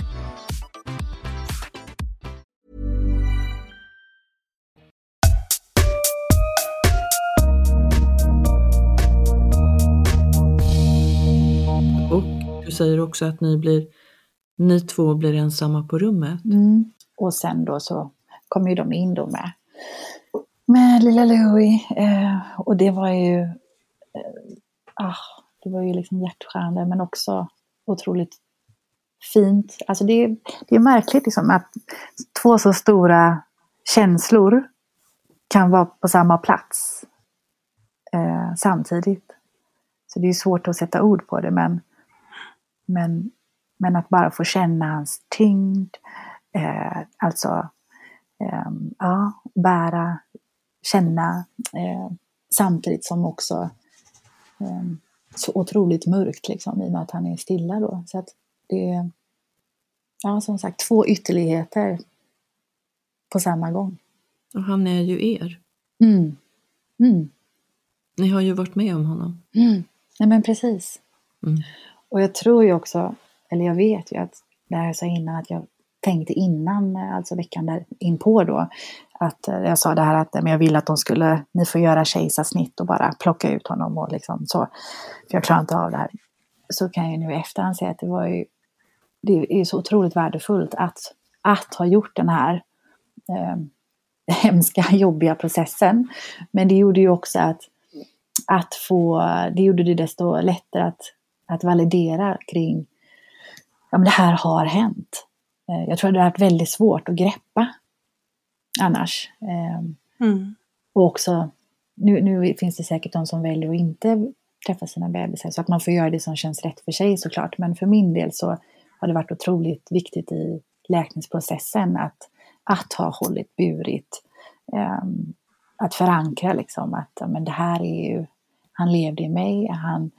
Du 12.71 12.75
säger 12.77 12.99
också 12.99 13.25
att 13.25 13.41
ni, 13.41 13.57
blir, 13.57 13.87
ni 14.57 14.79
två 14.81 15.15
blir 15.15 15.33
ensamma 15.33 15.83
på 15.83 15.97
rummet. 15.99 16.45
Mm. 16.45 16.91
Och 17.17 17.33
sen 17.33 17.65
då 17.65 17.79
så 17.79 18.11
kom 18.47 18.67
ju 18.67 18.75
de 18.75 18.93
in 18.93 19.13
då 19.13 19.27
med, 19.27 19.51
med 20.65 21.03
lilla 21.03 21.25
Louie. 21.25 21.85
Eh, 21.97 22.39
och 22.59 22.77
det 22.77 22.91
var 22.91 23.09
ju, 23.09 23.41
eh, 23.41 23.49
ah, 24.95 25.15
det 25.63 25.69
var 25.69 25.81
ju 25.81 25.93
liksom 25.93 26.21
hjärtskärande 26.21 26.85
men 26.85 27.01
också 27.01 27.47
otroligt 27.85 28.35
fint. 29.33 29.77
Alltså 29.87 30.03
det, 30.03 30.13
är- 30.13 30.37
det 30.67 30.75
är 30.75 30.79
märkligt 30.79 31.25
liksom 31.25 31.49
att 31.49 31.71
två 32.41 32.57
så 32.57 32.73
stora 32.73 33.43
känslor 33.95 34.63
kan 35.47 35.71
vara 35.71 35.85
på 35.85 36.07
samma 36.07 36.37
plats 36.37 37.05
eh, 38.11 38.53
samtidigt. 38.57 39.31
Så 40.07 40.19
det 40.19 40.27
är 40.29 40.33
svårt 40.33 40.67
att 40.67 40.75
sätta 40.75 41.01
ord 41.03 41.27
på 41.27 41.39
det 41.39 41.51
men, 41.51 41.81
men, 42.93 43.31
men 43.77 43.95
att 43.95 44.09
bara 44.09 44.31
få 44.31 44.43
känna 44.43 44.85
hans 44.85 45.21
tyngd, 45.29 45.95
eh, 46.53 47.01
alltså 47.17 47.69
eh, 48.39 48.71
ja, 48.97 49.31
bära, 49.55 50.19
känna 50.81 51.45
eh, 51.73 52.11
samtidigt 52.49 53.05
som 53.05 53.25
också 53.25 53.69
eh, 54.59 54.83
så 55.35 55.51
otroligt 55.55 56.05
mörkt 56.05 56.47
liksom 56.47 56.81
i 56.81 56.87
och 56.87 56.91
med 56.91 57.01
att 57.01 57.11
han 57.11 57.25
är 57.25 57.37
stilla 57.37 57.79
då. 57.79 58.03
Så 58.07 58.17
att 58.17 58.29
det 58.67 58.89
är, 58.89 59.09
ja 60.23 60.41
som 60.41 60.59
sagt, 60.59 60.87
två 60.87 61.07
ytterligheter 61.07 61.99
på 63.29 63.39
samma 63.39 63.71
gång. 63.71 63.97
Och 64.53 64.63
han 64.63 64.87
är 64.87 65.01
ju 65.01 65.33
er. 65.33 65.59
Mm. 66.03 66.37
Mm. 66.99 67.29
Ni 68.17 68.27
har 68.27 68.41
ju 68.41 68.53
varit 68.53 68.75
med 68.75 68.95
om 68.95 69.05
honom. 69.05 69.41
Mm. 69.55 69.83
Nej 70.19 70.29
men 70.29 70.43
precis. 70.43 71.01
Mm. 71.47 71.61
Och 72.11 72.21
jag 72.21 72.35
tror 72.35 72.63
ju 72.63 72.73
också, 72.73 73.15
eller 73.49 73.65
jag 73.65 73.75
vet 73.75 74.11
ju 74.11 74.17
att 74.17 74.33
det 74.69 74.75
här 74.75 74.85
jag 74.85 74.95
sa 74.95 75.05
innan 75.05 75.35
att 75.35 75.49
jag 75.49 75.65
tänkte 75.99 76.33
innan, 76.33 76.95
alltså 76.95 77.35
veckan 77.35 77.65
där 77.65 77.85
inpå 77.99 78.43
då, 78.43 78.69
att 79.19 79.47
eh, 79.47 79.59
jag 79.59 79.79
sa 79.79 79.95
det 79.95 80.01
här 80.01 80.15
att 80.15 80.35
eh, 80.35 80.41
men 80.41 80.51
jag 80.51 80.59
vill 80.59 80.75
att 80.75 80.85
de 80.85 80.97
skulle, 80.97 81.45
ni 81.51 81.65
får 81.65 81.81
göra 81.81 82.05
kejsarsnitt 82.05 82.79
och 82.79 82.85
bara 82.85 83.13
plocka 83.19 83.51
ut 83.51 83.67
honom 83.67 83.97
och 83.97 84.11
liksom 84.11 84.45
så. 84.45 84.67
För 85.29 85.37
jag 85.37 85.43
klarar 85.43 85.61
inte 85.61 85.77
av 85.77 85.91
det 85.91 85.97
här. 85.97 86.09
Så 86.69 86.89
kan 86.89 87.03
jag 87.03 87.11
ju 87.11 87.17
nu 87.17 87.33
i 87.33 87.37
efterhand 87.37 87.77
säga 87.77 87.91
att 87.91 87.99
det 87.99 88.07
var 88.07 88.27
ju, 88.27 88.45
det 89.21 89.61
är 89.61 89.63
så 89.63 89.79
otroligt 89.79 90.15
värdefullt 90.15 90.73
att, 90.75 90.99
att 91.41 91.75
ha 91.75 91.85
gjort 91.85 92.15
den 92.15 92.29
här 92.29 92.63
eh, 93.29 93.55
hemska, 94.43 94.85
jobbiga 94.91 95.35
processen. 95.35 96.09
Men 96.51 96.67
det 96.67 96.75
gjorde 96.75 96.99
ju 96.99 97.09
också 97.09 97.39
att, 97.39 97.61
att 98.47 98.75
få, 98.75 99.19
det 99.55 99.61
gjorde 99.61 99.83
det 99.83 99.93
desto 99.93 100.41
lättare 100.41 100.83
att, 100.83 101.01
att 101.51 101.63
validera 101.63 102.37
kring, 102.47 102.85
ja 103.91 103.97
men 103.97 104.05
det 104.05 104.11
här 104.11 104.33
har 104.33 104.65
hänt. 104.65 105.27
Eh, 105.69 105.89
Jag 105.89 105.97
tror 105.97 106.11
det 106.11 106.19
har 106.19 106.29
varit 106.29 106.41
väldigt 106.41 106.69
svårt 106.69 107.09
att 107.09 107.15
greppa 107.15 107.67
annars. 108.81 109.29
Eh, 109.41 109.81
Mm. 110.21 110.55
Och 110.93 111.05
också, 111.05 111.49
nu, 111.95 112.21
nu 112.21 112.53
finns 112.59 112.77
det 112.77 112.83
säkert 112.83 113.13
de 113.13 113.25
som 113.25 113.41
väljer 113.41 113.69
att 113.69 113.75
inte 113.75 114.31
träffa 114.67 114.87
sina 114.87 115.09
bebisar, 115.09 115.49
så 115.49 115.61
att 115.61 115.67
man 115.67 115.79
får 115.79 115.93
göra 115.93 116.09
det 116.09 116.19
som 116.19 116.35
känns 116.35 116.61
rätt 116.61 116.79
för 116.79 116.91
sig 116.91 117.17
såklart. 117.17 117.57
Men 117.57 117.75
för 117.75 117.85
min 117.85 118.13
del 118.13 118.33
så 118.33 118.57
har 118.99 119.07
det 119.07 119.13
varit 119.13 119.31
otroligt 119.31 119.87
viktigt 119.91 120.31
i 120.31 120.61
läkningsprocessen 120.89 121.97
att, 121.97 122.17
att 122.63 122.93
ha 122.93 123.09
hållit, 123.19 123.55
burit, 123.55 124.23
ehm, 124.73 125.33
att 125.77 125.95
förankra 125.95 126.53
liksom 126.53 126.93
att 126.93 127.29
men 127.29 127.43
det 127.43 127.51
här 127.51 127.81
är 127.81 128.09
ju, 128.09 128.25
han 128.71 128.91
levde 128.91 129.23
i 129.23 129.29
mig, 129.29 129.67
han, 129.67 130.11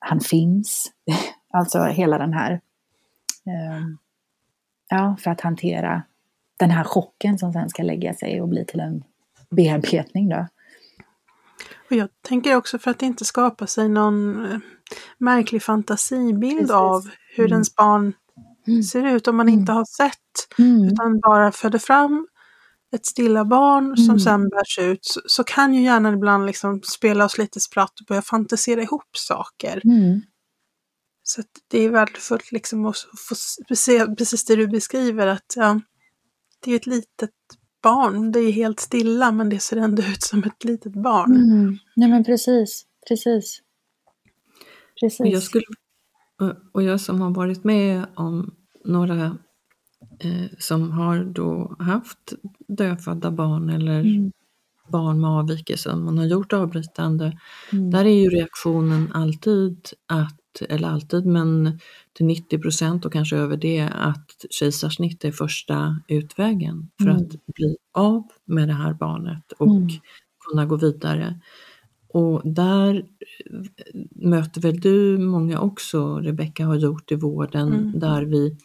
han 0.00 0.20
finns. 0.20 0.92
alltså 1.52 1.82
hela 1.84 2.18
den 2.18 2.32
här, 2.32 2.60
ehm, 3.46 3.98
ja, 4.88 5.16
för 5.20 5.30
att 5.30 5.40
hantera 5.40 6.02
den 6.58 6.70
här 6.70 6.84
chocken 6.84 7.38
som 7.38 7.52
sen 7.52 7.68
ska 7.68 7.82
lägga 7.82 8.14
sig 8.14 8.40
och 8.42 8.48
bli 8.48 8.64
till 8.64 8.80
en 8.80 9.04
bearbetning 9.50 10.28
då. 10.28 10.46
Och 11.90 11.96
jag 11.96 12.08
tänker 12.22 12.56
också 12.56 12.78
för 12.78 12.90
att 12.90 13.02
inte 13.02 13.24
skapa 13.24 13.66
sig 13.66 13.88
någon 13.88 14.46
eh, 14.52 14.58
märklig 15.18 15.62
fantasibild 15.62 16.58
Precis. 16.58 16.70
av 16.70 17.10
hur 17.36 17.44
Mm. 17.44 17.52
ens 17.52 17.76
barn 17.76 18.12
Mm. 18.66 18.82
ser 18.82 19.04
ut 19.06 19.28
om 19.28 19.36
man 19.36 19.48
Mm. 19.48 19.60
inte 19.60 19.72
har 19.72 19.84
sett 19.84 20.58
Mm. 20.58 20.84
utan 20.84 21.20
bara 21.20 21.52
föder 21.52 21.78
fram 21.78 22.26
ett 22.92 23.06
stilla 23.06 23.44
barn 23.44 23.96
som 23.96 24.20
sen 24.20 24.48
bärs 24.48 24.78
ut 24.78 25.04
så, 25.04 25.20
så 25.26 25.44
kan 25.44 25.74
ju 25.74 25.82
hjärnan 25.82 26.14
ibland 26.14 26.46
liksom 26.46 26.82
spela 26.82 27.24
oss 27.24 27.38
lite 27.38 27.60
spratt 27.60 28.00
och 28.00 28.06
börja 28.06 28.22
fantisera 28.22 28.82
ihop 28.82 29.16
saker. 29.16 29.80
Mm. 29.84 30.20
Så 31.22 31.40
att 31.40 31.46
det 31.68 31.78
är 31.78 31.90
värdefullt 31.90 32.52
liksom 32.52 32.86
att 32.86 32.96
få 33.68 33.74
se 33.74 34.06
precis 34.06 34.44
det 34.44 34.56
du 34.56 34.68
beskriver 34.68 35.26
att 35.26 35.54
ja, 35.56 35.80
det 36.64 36.72
är 36.72 36.76
ett 36.76 36.86
litet 36.86 37.30
barn, 37.82 38.32
det 38.32 38.40
är 38.40 38.52
helt 38.52 38.80
stilla 38.80 39.32
men 39.32 39.48
det 39.48 39.58
ser 39.58 39.76
ändå 39.76 40.02
ut 40.02 40.22
som 40.22 40.44
ett 40.44 40.64
litet 40.64 40.92
barn. 40.92 41.36
Mm. 41.36 41.78
Nej 41.96 42.10
men 42.10 42.24
precis, 42.24 42.86
precis. 43.08 43.60
Precis. 45.00 45.20
Och 45.20 45.26
jag, 45.26 45.42
skulle, 45.42 45.64
och 46.72 46.82
jag 46.82 47.00
som 47.00 47.20
har 47.20 47.30
varit 47.30 47.64
med 47.64 48.06
om 48.14 48.54
några 48.84 49.38
som 50.58 50.90
har 50.90 51.24
då 51.24 51.76
haft 51.78 52.32
dödfödda 52.68 53.30
barn 53.30 53.70
eller 53.70 54.00
Mm. 54.00 54.32
barn 54.88 55.20
med 55.20 55.30
avvikelse, 55.30 55.96
man 55.96 56.18
har 56.18 56.24
gjort 56.26 56.52
avbrytande, 56.52 57.38
Mm. 57.72 57.90
där 57.90 58.04
är 58.04 58.14
ju 58.22 58.28
reaktionen 58.30 59.12
alltid 59.12 59.88
att, 60.06 60.62
eller 60.68 60.88
alltid, 60.88 61.26
men 61.26 61.78
till 62.12 62.26
90 62.26 62.58
procent 62.58 63.04
och 63.04 63.12
kanske 63.12 63.36
över 63.36 63.56
det, 63.56 63.80
att 63.94 64.44
kejsarsnitt 64.50 65.24
är 65.24 65.32
första 65.32 66.00
utvägen 66.08 66.90
för 67.02 67.08
Mm. 67.10 67.16
att 67.16 67.46
bli 67.54 67.76
av 67.92 68.22
med 68.44 68.68
det 68.68 68.74
här 68.74 68.94
barnet 68.94 69.52
och 69.58 69.66
Mm. 69.76 69.88
kunna 70.50 70.66
gå 70.66 70.76
vidare. 70.76 71.40
Och 72.08 72.42
där 72.44 72.94
eh, 72.96 73.60
möter 74.10 74.60
väl 74.60 74.80
du 74.80 75.18
många 75.18 75.60
också, 75.60 76.16
Rebecka 76.18 76.66
har 76.66 76.76
gjort 76.76 77.12
i 77.12 77.14
vården, 77.14 77.68
Mm. 77.72 77.98
där 78.00 78.22
vi, 78.22 78.56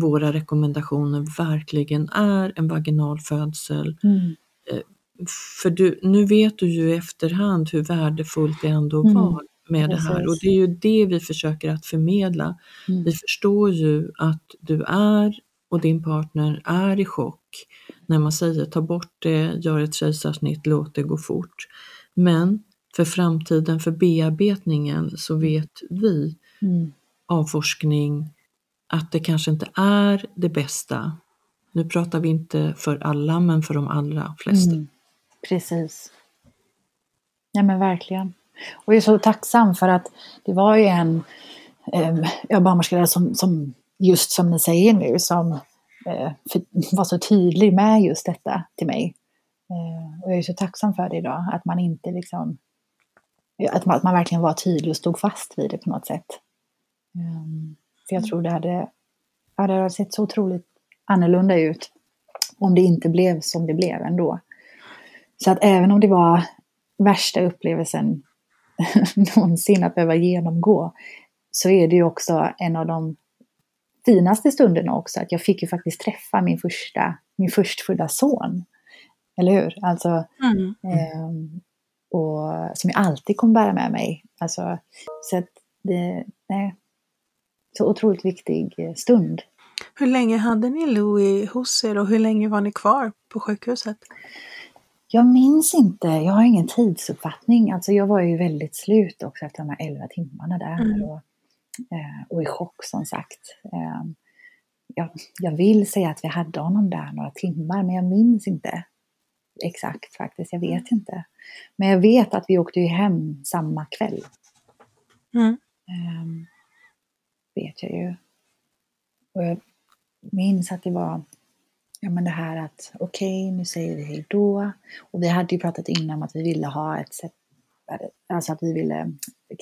våra 0.00 0.32
rekommendationer 0.32 1.24
verkligen 1.38 2.08
är 2.08 2.52
en 2.56 2.68
vaginal 2.68 3.20
födsel. 3.20 3.96
Mm. 4.02 4.34
För 5.62 5.70
du, 5.70 5.98
nu 6.02 6.24
vet 6.26 6.58
du 6.58 6.68
ju 6.68 6.90
i 6.90 6.96
efterhand 6.96 7.68
hur 7.72 7.82
värdefullt 7.82 8.62
det 8.62 8.68
ändå 8.68 9.00
Mm. 9.00 9.14
var 9.14 9.42
med 9.68 9.90
det 9.90 9.96
här 10.00 10.28
och 10.28 10.36
det 10.40 10.46
är 10.48 10.54
ju 10.54 10.66
det 10.66 11.06
vi 11.06 11.20
försöker 11.20 11.70
att 11.70 11.86
förmedla. 11.86 12.56
Mm. 12.88 13.04
Vi 13.04 13.12
förstår 13.12 13.70
ju 13.70 14.10
att 14.18 14.42
du 14.60 14.82
är 14.88 15.34
och 15.70 15.80
din 15.80 16.02
partner 16.02 16.62
är 16.64 17.00
i 17.00 17.04
chock 17.04 17.40
när 18.06 18.18
man 18.18 18.32
säger 18.32 18.64
ta 18.64 18.80
bort 18.82 19.12
det, 19.18 19.52
gör 19.60 19.80
ett 19.80 19.94
kejsarsnitt, 19.94 20.66
låt 20.66 20.94
det 20.94 21.02
gå 21.02 21.16
fort. 21.18 21.66
Men 22.14 22.62
för 22.96 23.04
framtiden, 23.04 23.80
för 23.80 23.90
bearbetningen 23.90 25.10
så 25.16 25.36
vet 25.36 25.70
vi 25.90 26.36
Mm. 26.62 26.92
av 27.26 27.44
forskning 27.44 28.34
att 28.88 29.12
det 29.12 29.20
kanske 29.20 29.50
inte 29.50 29.70
är 29.76 30.26
det 30.34 30.48
bästa. 30.48 31.12
Nu 31.72 31.84
pratar 31.84 32.20
vi 32.20 32.28
inte 32.28 32.74
för 32.76 32.98
alla 33.02 33.40
men 33.40 33.62
för 33.62 33.74
de 33.74 33.88
allra 33.88 34.34
flesta. 34.38 34.72
Mm. 34.72 34.88
Precis. 35.48 36.12
Ja 37.52 37.62
men 37.62 37.78
verkligen. 37.78 38.34
Och 38.84 38.94
jag 38.94 38.96
är 38.96 39.00
så 39.00 39.18
tacksam 39.18 39.74
för 39.74 39.88
att 39.88 40.06
det 40.44 40.52
var 40.52 40.76
ju 40.76 40.84
en 40.84 41.24
eh, 41.92 42.60
barnmorska 42.60 42.96
där 42.96 43.06
som, 43.06 43.34
som 43.34 43.74
just 43.98 44.30
som 44.30 44.50
ni 44.50 44.58
säger 44.58 44.92
nu 44.92 45.18
som 45.18 45.52
eh, 46.06 46.32
för, 46.52 46.62
var 46.96 47.04
så 47.04 47.18
tydlig 47.18 47.74
med 47.74 48.02
just 48.02 48.26
detta 48.26 48.62
till 48.76 48.86
mig. 48.86 49.14
Eh, 49.70 50.24
och 50.24 50.30
jag 50.30 50.38
är 50.38 50.42
så 50.42 50.54
tacksam 50.54 50.94
för 50.94 51.08
det 51.08 51.16
idag, 51.16 51.44
att 51.52 51.64
man 51.64 51.78
inte 51.78 52.10
liksom 52.10 52.58
att 53.72 53.86
man, 53.86 53.96
att 53.96 54.02
man 54.02 54.14
verkligen 54.14 54.42
var 54.42 54.52
tydlig 54.52 54.90
och 54.90 54.96
stod 54.96 55.18
fast 55.18 55.58
vid 55.58 55.70
det 55.70 55.78
på 55.78 55.90
något 55.90 56.06
sätt. 56.06 56.26
Um, 57.14 57.76
för 58.08 58.16
jag 58.16 58.24
tror 58.24 58.42
det 58.42 58.50
hade, 58.50 58.88
ja, 59.56 59.66
det 59.66 59.72
hade 59.72 59.90
sett 59.90 60.14
så 60.14 60.22
otroligt 60.22 60.66
annorlunda 61.04 61.58
ut 61.58 61.92
om 62.58 62.74
det 62.74 62.80
inte 62.80 63.08
blev 63.08 63.40
som 63.40 63.66
det 63.66 63.74
blev 63.74 64.02
ändå. 64.02 64.40
Så 65.36 65.50
att 65.50 65.58
även 65.62 65.92
om 65.92 66.00
det 66.00 66.08
var 66.08 66.42
värsta 66.98 67.40
upplevelsen 67.40 68.22
någonsin 69.36 69.84
att 69.84 69.94
behöva 69.94 70.14
genomgå 70.14 70.92
så 71.50 71.68
är 71.70 71.88
det 71.88 71.96
ju 71.96 72.02
också 72.02 72.52
en 72.58 72.76
av 72.76 72.86
de 72.86 73.16
finaste 74.04 74.50
stunderna 74.50 74.94
också. 74.94 75.20
Att 75.20 75.32
jag 75.32 75.40
fick 75.40 75.62
ju 75.62 75.68
faktiskt 75.68 76.00
träffa 76.00 76.42
min 76.42 76.58
första, 76.58 77.18
min 77.36 77.50
förstfödda 77.50 78.08
son. 78.08 78.64
Eller 79.40 79.52
hur? 79.52 79.74
Alltså, 79.82 80.24
Mm. 80.42 80.74
Ehm, 80.82 81.60
och 82.10 82.50
som 82.74 82.90
jag 82.90 83.00
alltid 83.06 83.36
kommer 83.36 83.54
bära 83.54 83.72
med 83.72 83.92
mig. 83.92 84.22
Alltså, 84.40 84.78
så 85.22 85.38
att 85.38 85.48
det, 85.82 86.24
nej, 86.48 86.74
så 87.78 87.90
otroligt 87.90 88.24
viktig 88.24 88.74
eh, 88.78 88.94
stund. 88.94 89.42
Hur 89.94 90.06
länge 90.06 90.36
hade 90.36 90.70
ni 90.70 90.86
Louie 90.86 91.46
hos 91.46 91.84
er 91.84 91.98
och 91.98 92.06
hur 92.06 92.18
länge 92.18 92.48
var 92.48 92.60
ni 92.60 92.72
kvar 92.72 93.12
på 93.28 93.40
sjukhuset? 93.40 93.96
Jag 95.08 95.26
minns 95.26 95.74
inte, 95.74 96.08
jag 96.08 96.32
har 96.32 96.42
ingen 96.42 96.68
tidsuppfattning. 96.68 97.72
Alltså 97.72 97.92
jag 97.92 98.06
var 98.06 98.20
ju 98.20 98.36
väldigt 98.36 98.76
slut 98.76 99.22
också 99.22 99.44
efter 99.44 99.58
de 99.58 99.68
här 99.68 99.86
11 99.88 100.06
timmarna 100.08 100.58
där. 100.58 100.80
Mm. 100.82 101.02
Och, 101.02 101.20
eh, 101.78 102.26
och 102.28 102.42
i 102.42 102.46
chock 102.46 102.84
som 102.84 103.04
sagt. 103.04 103.40
Eh, 103.72 104.10
jag, 104.94 105.10
jag 105.40 105.56
vill 105.56 105.90
säga 105.90 106.10
att 106.10 106.20
vi 106.22 106.28
hade 106.28 106.60
honom 106.60 106.90
där 106.90 107.12
några 107.12 107.30
timmar 107.30 107.82
men 107.82 107.94
jag 107.94 108.04
minns 108.04 108.46
inte 108.46 108.84
exakt 109.64 110.16
faktiskt. 110.16 110.52
Jag 110.52 110.60
vet 110.60 110.90
inte. 110.90 111.24
Men 111.76 111.88
jag 111.88 112.00
vet 112.00 112.34
att 112.34 112.44
vi 112.48 112.58
åkte 112.58 112.80
ju 112.80 112.86
hem 112.86 113.44
samma 113.44 113.86
kväll. 113.90 114.24
Mm. 115.34 115.58
Ehm, 115.88 116.46
vet 117.60 117.82
jag 117.82 117.92
ju. 117.92 118.14
Och 119.34 119.44
jag 119.44 119.60
minns 120.20 120.72
att 120.72 120.82
det 120.82 120.90
var 120.90 121.22
ja, 122.00 122.10
men 122.10 122.24
det 122.24 122.30
här 122.30 122.56
att 122.56 122.92
okej, 123.00 123.50
nu 123.50 123.64
säger 123.64 123.96
vi 123.96 124.02
hej 124.02 124.26
då. 124.28 124.72
Och 125.10 125.22
vi 125.22 125.28
hade 125.28 125.54
ju 125.54 125.60
pratat 125.60 125.88
innan 125.88 126.16
om 126.16 126.22
att 126.22 126.36
vi 126.36 126.42
ville 126.42 126.66
ha 126.66 126.98
ett 126.98 127.14
sätt, 127.14 127.32
alltså 128.28 128.52
att 128.52 128.62
vi 128.62 128.72
ville 128.72 129.12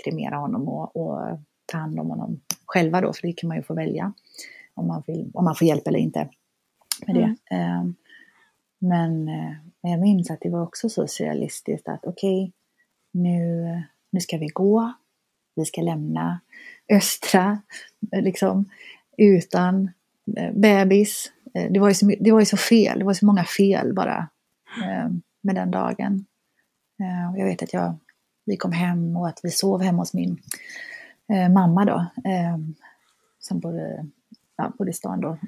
kremera 0.04 0.36
honom 0.36 0.68
och, 0.68 0.96
och 0.96 1.38
ta 1.66 1.78
hand 1.78 2.00
om 2.00 2.10
honom 2.10 2.40
själva 2.66 3.00
då, 3.00 3.12
för 3.12 3.26
det 3.26 3.32
kan 3.32 3.48
man 3.48 3.56
ju 3.56 3.62
få 3.62 3.74
välja 3.74 4.12
om 4.74 4.86
man, 4.86 5.02
vill, 5.06 5.30
om 5.34 5.44
man 5.44 5.54
får 5.54 5.68
hjälp 5.68 5.86
eller 5.86 5.98
inte 5.98 6.28
med 7.06 7.16
det. 7.16 7.54
Ehm, 7.54 7.94
men, 8.78 9.24
men 9.82 9.92
jag 9.92 10.00
minns 10.00 10.30
att 10.30 10.40
det 10.40 10.50
var 10.50 10.62
också 10.62 10.88
så 10.88 11.06
surrealistiskt 11.06 11.88
att 11.88 12.04
okej, 12.04 12.52
nu, 13.12 13.64
nu 14.10 14.20
ska 14.20 14.38
vi 14.38 14.46
gå, 14.46 14.92
vi 15.54 15.64
ska 15.64 15.80
lämna 15.80 16.40
Östra, 16.88 17.62
eh, 18.12 18.22
liksom, 18.22 18.70
utan 19.16 19.90
eh, 20.36 20.52
bebis. 20.52 21.32
Eh, 21.54 21.72
det 21.72 21.80
var, 21.80 21.88
ju 21.88 21.94
så, 21.94 22.12
det 22.20 22.32
var 22.32 22.40
ju 22.40 22.46
så 22.46 22.56
fel, 22.56 22.98
det 22.98 23.04
var 23.04 23.14
så 23.14 23.26
många 23.26 23.44
fel 23.44 23.94
bara 23.94 24.28
med 25.42 25.54
den 25.54 25.70
dagen. 25.70 26.26
Jag 27.36 27.44
vet 27.44 27.62
att 27.62 27.72
jag, 27.72 27.98
vi 28.44 28.56
kom 28.56 28.72
hem 28.72 29.16
och 29.16 29.28
att 29.28 29.40
vi 29.42 29.50
sov 29.50 29.82
hemma 29.82 29.98
hos 29.98 30.14
min 30.14 30.38
mamma 31.54 31.84
då, 31.84 32.06
som 33.38 33.60
bodde, 33.60 34.06
ja, 34.56 34.72
bodde 34.78 34.90
i 34.90 34.94
stan 34.94 35.20
då. 35.20 35.38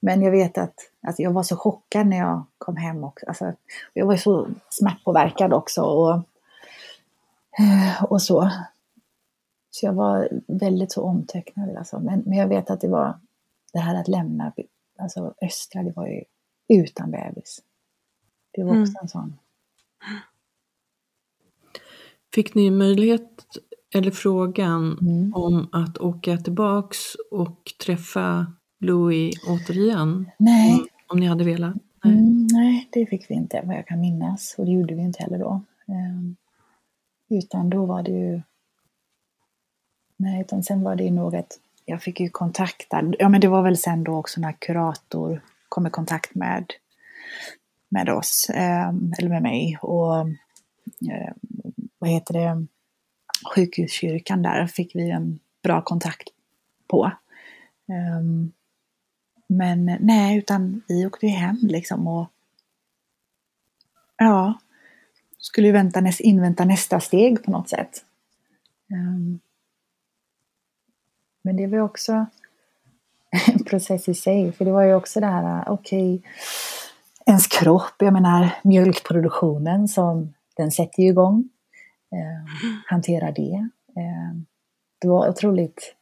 Men 0.00 0.22
jag 0.22 0.30
vet 0.30 0.58
att 0.58 0.74
alltså 1.06 1.22
jag 1.22 1.32
var 1.32 1.42
så 1.42 1.56
chockad 1.56 2.06
när 2.06 2.18
jag 2.18 2.46
kom 2.58 2.76
hem 2.76 3.04
också. 3.04 3.26
Alltså, 3.26 3.52
jag 3.92 4.06
var 4.06 4.16
så 4.16 4.48
smärtpåverkad 4.70 5.52
också 5.52 5.82
och, 5.82 6.22
och 8.10 8.22
så. 8.22 8.50
Så 9.80 9.86
jag 9.86 9.92
var 9.92 10.28
väldigt 10.46 10.92
så 10.92 11.02
omtöcknad. 11.02 11.76
Alltså. 11.76 12.00
Men, 12.00 12.20
men 12.26 12.38
jag 12.38 12.48
vet 12.48 12.70
att 12.70 12.80
det 12.80 12.88
var 12.88 13.20
det 13.72 13.78
här 13.78 13.94
att 14.00 14.08
lämna 14.08 14.52
alltså 14.98 15.34
Östra, 15.42 15.82
det 15.82 15.92
var 15.96 16.06
ju 16.06 16.22
utan 16.68 17.10
bebis. 17.10 17.62
Det 18.52 18.62
var 18.64 18.70
också 18.70 18.90
Mm. 18.92 18.94
en 19.02 19.08
sån. 19.08 19.36
Fick 22.34 22.54
ni 22.54 22.70
möjlighet 22.70 23.44
eller 23.94 24.10
frågan 24.10 24.98
Mm. 25.00 25.34
om 25.34 25.68
att 25.72 25.98
åka 25.98 26.36
tillbaks 26.36 26.98
och 27.30 27.72
träffa 27.84 28.46
Louis 28.80 29.34
återigen? 29.48 30.30
Nej, 30.38 30.72
Om, 30.72 30.86
om 31.08 31.20
ni 31.20 31.26
hade 31.26 31.44
velat? 31.44 31.74
Nej. 32.04 32.14
Mm, 32.18 32.46
nej, 32.52 32.88
det 32.92 33.06
fick 33.06 33.30
vi 33.30 33.34
inte 33.34 33.62
vad 33.66 33.76
jag 33.76 33.86
kan 33.86 34.00
minnas. 34.00 34.54
Och 34.58 34.64
det 34.64 34.70
gjorde 34.72 34.94
vi 34.94 35.02
inte 35.02 35.22
heller 35.22 35.38
då. 35.38 35.62
Ehm, 35.88 36.36
utan 37.28 37.70
då 37.70 37.86
var 37.86 38.02
det 38.02 38.10
ju... 38.12 38.42
Nej, 40.20 40.40
utan 40.40 40.62
sen 40.62 40.82
var 40.82 40.96
det 40.96 41.04
ju 41.04 41.10
nog 41.10 41.36
att 41.36 41.58
Jag 41.84 42.02
fick 42.02 42.20
ju 42.20 42.28
kontakta... 42.28 43.12
Ja, 43.18 43.28
men 43.28 43.40
det 43.40 43.48
var 43.48 43.62
väl 43.62 43.76
sen 43.76 44.04
då 44.04 44.16
också 44.16 44.40
när 44.40 44.52
kurator 44.52 45.44
kom 45.68 45.86
i 45.86 45.90
kontakt 45.90 46.34
med, 46.34 46.72
med 47.88 48.08
oss, 48.08 48.50
eh, 48.50 48.88
eller 49.18 49.28
med 49.28 49.42
mig. 49.42 49.78
Och 49.82 50.18
eh, 51.10 51.32
vad 51.98 52.10
heter 52.10 52.34
det? 52.34 52.66
Sjukhuskyrkan 53.54 54.42
där 54.42 54.66
fick 54.66 54.94
vi 54.94 55.10
en 55.10 55.40
bra 55.62 55.82
kontakt 55.82 56.28
på. 56.88 57.12
Um, 58.18 58.52
men 59.46 59.96
nej, 60.00 60.38
utan 60.38 60.82
vi 60.88 61.06
åkte 61.06 61.26
ju 61.26 61.32
hem 61.32 61.58
liksom 61.62 62.06
och 62.06 62.28
ja, 64.16 64.58
skulle 65.38 65.66
ju 65.66 65.72
vänta, 65.72 66.02
invänta 66.18 66.64
nästa 66.64 67.00
steg 67.00 67.44
på 67.44 67.50
något 67.50 67.68
sätt. 67.68 68.04
Um, 68.90 69.40
men 71.42 71.56
det 71.56 71.66
var 71.66 71.78
också 71.78 72.26
en 73.52 73.64
process 73.64 74.08
i 74.08 74.14
sig, 74.14 74.52
för 74.52 74.64
det 74.64 74.72
var 74.72 74.82
ju 74.82 74.94
också 74.94 75.20
det 75.20 75.26
här, 75.26 75.64
okej, 75.68 76.22
ens 77.26 77.46
kropp, 77.46 77.94
jag 77.98 78.12
menar 78.12 78.54
mjölkproduktionen 78.62 79.88
som 79.88 80.34
den 80.56 80.70
sätter 80.70 81.02
ju 81.02 81.08
igång. 81.08 81.48
Eh, 82.12 82.50
hantera 82.86 83.32
det. 83.32 83.68
Eh, 83.96 84.34
det 84.98 85.08
var 85.08 85.28
otroligt 85.28 85.94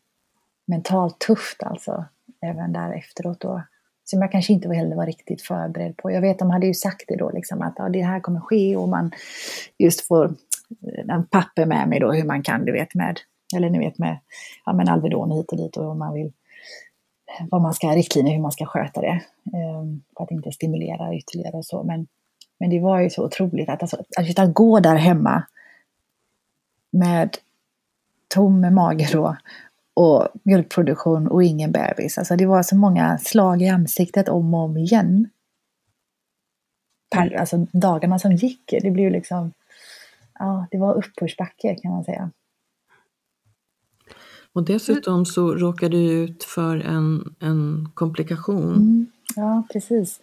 mentalt 0.67 1.19
tufft 1.19 1.63
alltså, 1.63 2.05
även 2.41 2.73
där 2.73 2.93
efteråt 2.93 3.41
då. 3.41 3.63
Som 4.05 4.23
jag 4.23 4.33
kanske 4.33 4.53
inte 4.53 4.75
heller 4.75 4.97
var 4.97 5.07
riktigt 5.07 5.43
förberedd 5.43 5.97
på. 5.97 6.11
Jag 6.11 6.21
vet, 6.21 6.39
de 6.39 6.51
hade 6.51 6.67
ju 6.67 6.75
sagt 6.75 7.05
det 7.09 7.17
då, 7.17 7.31
liksom, 7.31 7.63
att 7.63 7.75
ja, 7.77 7.89
det 7.89 8.03
här 8.03 8.21
kommer 8.21 8.41
ske 8.41 8.77
och 8.77 8.89
man 8.89 9.11
just 9.79 10.01
får 10.01 10.25
eh, 10.25 11.15
en 11.15 11.27
papper 11.27 11.67
med 11.67 11.89
mig 11.89 12.01
då 12.01 12.13
hur 12.13 12.25
man 12.25 12.43
kan, 12.43 12.65
du 12.65 12.73
vet, 12.73 12.95
med, 12.95 13.21
eller 13.57 13.71
ni 13.71 13.79
vet 13.79 13.99
med, 13.99 14.19
ja 14.65 14.73
men 14.73 14.89
Alvedon 14.89 15.31
hit 15.31 15.53
och 15.53 15.59
dit 15.59 15.77
och 15.77 15.91
om 15.91 15.99
man 15.99 16.15
vill, 16.15 16.33
vad 17.51 17.63
man 17.63 17.75
ska, 17.75 17.87
ha 17.87 17.97
riktlinjer 17.97 18.35
hur 18.35 18.43
man 18.43 18.53
ska 18.53 18.67
sköta 18.67 19.01
det. 19.01 19.21
Eh, 19.45 19.85
för 20.17 20.25
att 20.25 20.31
inte 20.31 20.53
stimulera 20.53 21.15
ytterligare 21.15 21.57
och 21.57 21.65
så. 21.65 21.83
Men, 21.83 22.07
men 22.59 22.71
det 22.71 22.81
var 22.81 23.01
ju 23.01 23.11
så 23.11 23.25
otroligt 23.25 23.69
att, 23.69 23.83
alltså, 23.83 23.97
att, 24.17 24.39
att 24.39 24.55
gå 24.55 24.81
där 24.81 24.97
hemma 24.97 25.43
med 26.91 27.37
tom 28.29 28.75
mage 28.75 29.09
då 29.13 29.37
och 29.95 30.29
mjölkproduktion 30.43 31.29
och 31.29 31.45
ingen 31.45 31.73
bebis. 31.73 32.19
Alltså 32.19 32.37
det 32.37 32.47
var 32.47 32.63
så 32.63 32.77
många 32.77 33.19
slag 33.19 33.63
i 33.63 33.69
ansiktet 33.69 34.29
om 34.29 34.55
och 34.55 34.61
om 34.61 34.77
igen. 34.77 35.31
Per, 37.11 37.37
alltså 37.37 37.67
dagarna 37.73 38.19
som 38.19 38.33
gick, 38.33 38.75
det 38.83 38.91
blev 38.91 39.13
liksom, 39.13 39.53
ja 40.39 40.67
det 40.71 40.79
var 40.79 40.95
uppförsbacke 40.95 41.75
kan 41.75 41.93
man 41.93 42.05
säga. 42.05 42.31
Och 44.53 44.65
dessutom 44.65 45.27
så 45.27 45.55
råkade 45.55 45.97
du 45.97 46.13
ut 46.13 46.45
för 46.45 46.77
en, 46.77 47.35
en 47.41 47.89
komplikation. 47.95 48.75
Mm, 48.75 49.07
ja, 49.37 49.63
precis. 49.73 50.21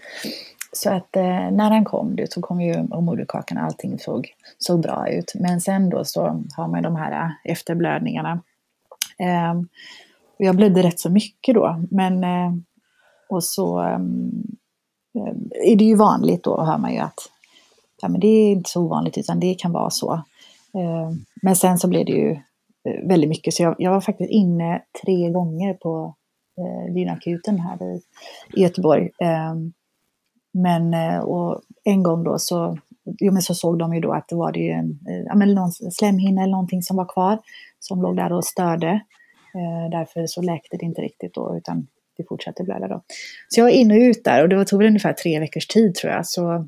Så 0.71 0.89
att 0.89 1.15
eh, 1.15 1.51
när 1.51 1.71
han 1.71 1.85
kom 1.85 2.17
så 2.29 2.41
kom 2.41 2.61
ju 2.61 2.83
moderkakan 2.83 3.57
och 3.57 3.63
allting 3.63 3.99
såg, 3.99 4.33
såg 4.57 4.81
bra 4.81 5.09
ut. 5.09 5.31
Men 5.35 5.61
sen 5.61 5.89
då 5.89 6.05
så 6.05 6.43
har 6.57 6.67
man 6.67 6.83
de 6.83 6.95
här 6.95 7.11
eh, 7.11 7.51
efterblödningarna 7.51 8.41
Eh, 9.17 9.61
jag 10.37 10.55
blödde 10.55 10.83
rätt 10.83 10.99
så 10.99 11.09
mycket 11.09 11.55
då, 11.55 11.81
men 11.91 12.23
eh, 12.23 12.53
och 13.29 13.43
så 13.43 13.79
ehm, 13.79 14.31
eh, 15.15 15.71
är 15.71 15.75
det 15.75 15.85
ju 15.85 15.95
vanligt 15.95 16.43
då, 16.43 16.63
hör 16.63 16.77
man 16.77 16.93
ju 16.93 16.99
att 16.99 17.19
ja, 18.01 18.07
men 18.07 18.19
det 18.19 18.27
är 18.27 18.51
inte 18.51 18.69
så 18.69 18.81
ovanligt 18.81 19.17
utan 19.17 19.39
det 19.39 19.53
kan 19.53 19.71
vara 19.71 19.89
så. 19.89 20.13
Ehm, 20.73 21.25
men 21.41 21.55
sen 21.55 21.77
så 21.77 21.87
blev 21.87 22.05
det 22.05 22.11
ju 22.11 22.39
Eh, 22.85 23.07
väldigt 23.07 23.29
mycket 23.29 23.53
så 23.53 23.63
jag, 23.63 23.75
jag 23.79 23.91
var 23.91 24.01
faktiskt 24.01 24.31
inne 24.31 24.81
tre 25.03 25.29
gånger 25.29 25.73
på 25.73 26.15
eh, 26.57 26.93
Lynakuten 26.93 27.59
här 27.59 27.83
i, 27.83 28.01
i 28.53 28.61
Göteborg. 28.61 29.09
Ehm, 29.19 29.27
eh, 29.27 29.71
men 30.61 30.93
och 31.21 31.61
en 31.83 32.03
gång 32.03 32.23
då 32.23 32.39
så, 32.39 32.77
jo, 33.19 33.33
men 33.33 33.41
så 33.41 33.55
såg 33.55 33.79
de 33.79 33.93
ju 33.93 34.01
då 34.01 34.13
att 34.13 34.27
det 34.27 34.35
var 34.35 34.51
det 34.51 34.59
ju 34.59 34.71
en 34.71 34.99
eh, 35.09 35.23
ja, 35.25 35.35
men 35.35 35.53
någon 35.53 35.71
slemhinna 35.71 36.41
eller 36.41 36.51
någonting 36.51 36.81
som 36.81 36.97
var 36.97 37.05
kvar 37.05 37.39
som 37.79 38.01
låg 38.01 38.15
där 38.15 38.33
och 38.33 38.45
störde. 38.45 39.01
Eh, 39.55 39.89
därför 39.91 40.27
så 40.27 40.41
läkte 40.41 40.77
det 40.77 40.85
inte 40.85 41.01
riktigt 41.01 41.33
då 41.33 41.57
utan 41.57 41.87
det 42.17 42.23
fortsatte 42.23 42.63
blöda 42.63 42.87
då. 42.87 43.03
Så 43.49 43.59
jag 43.59 43.65
var 43.65 43.71
in 43.71 43.91
och 43.91 43.97
ut 43.97 44.23
där 44.23 44.43
och 44.43 44.49
det 44.49 44.65
tog 44.65 44.79
väl 44.79 44.87
ungefär 44.87 45.13
tre 45.13 45.39
veckors 45.39 45.67
tid 45.67 45.95
tror 45.95 46.13
jag. 46.13 46.27
Så, 46.27 46.67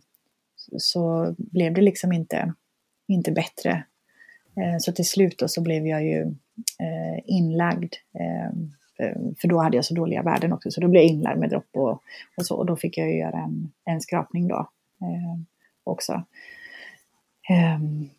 så 0.78 1.36
blev 1.38 1.74
det 1.74 1.82
liksom 1.82 2.11
inte, 2.11 2.53
inte 3.07 3.32
bättre. 3.32 3.84
Eh, 4.58 4.78
så 4.80 4.91
till 4.91 5.08
slut 5.08 5.38
då 5.38 5.47
så 5.47 5.62
blev 5.62 5.88
jag 5.88 6.03
ju 6.03 6.22
eh, 6.80 7.20
inlagd. 7.26 7.93
Eh, 8.20 8.51
för 9.41 9.47
då 9.47 9.60
hade 9.60 9.76
jag 9.76 9.86
så 9.86 9.93
dåliga 9.93 10.24
värden 10.24 10.53
också, 10.53 10.72
så 10.72 10.82
då 10.82 10.88
blev 10.88 11.03
jag 11.03 11.12
inlagd 11.12 11.39
med 11.39 11.49
dropp 11.49 11.70
och, 11.74 12.01
och 12.38 12.45
så. 12.45 12.55
Och 12.55 12.66
då 12.66 12.76
fick 12.76 12.97
jag 12.97 13.08
ju 13.10 13.18
göra 13.18 13.38
en, 13.38 13.72
en 13.86 14.01
skrapning 14.01 14.47
då 14.47 14.70
också. 15.84 16.24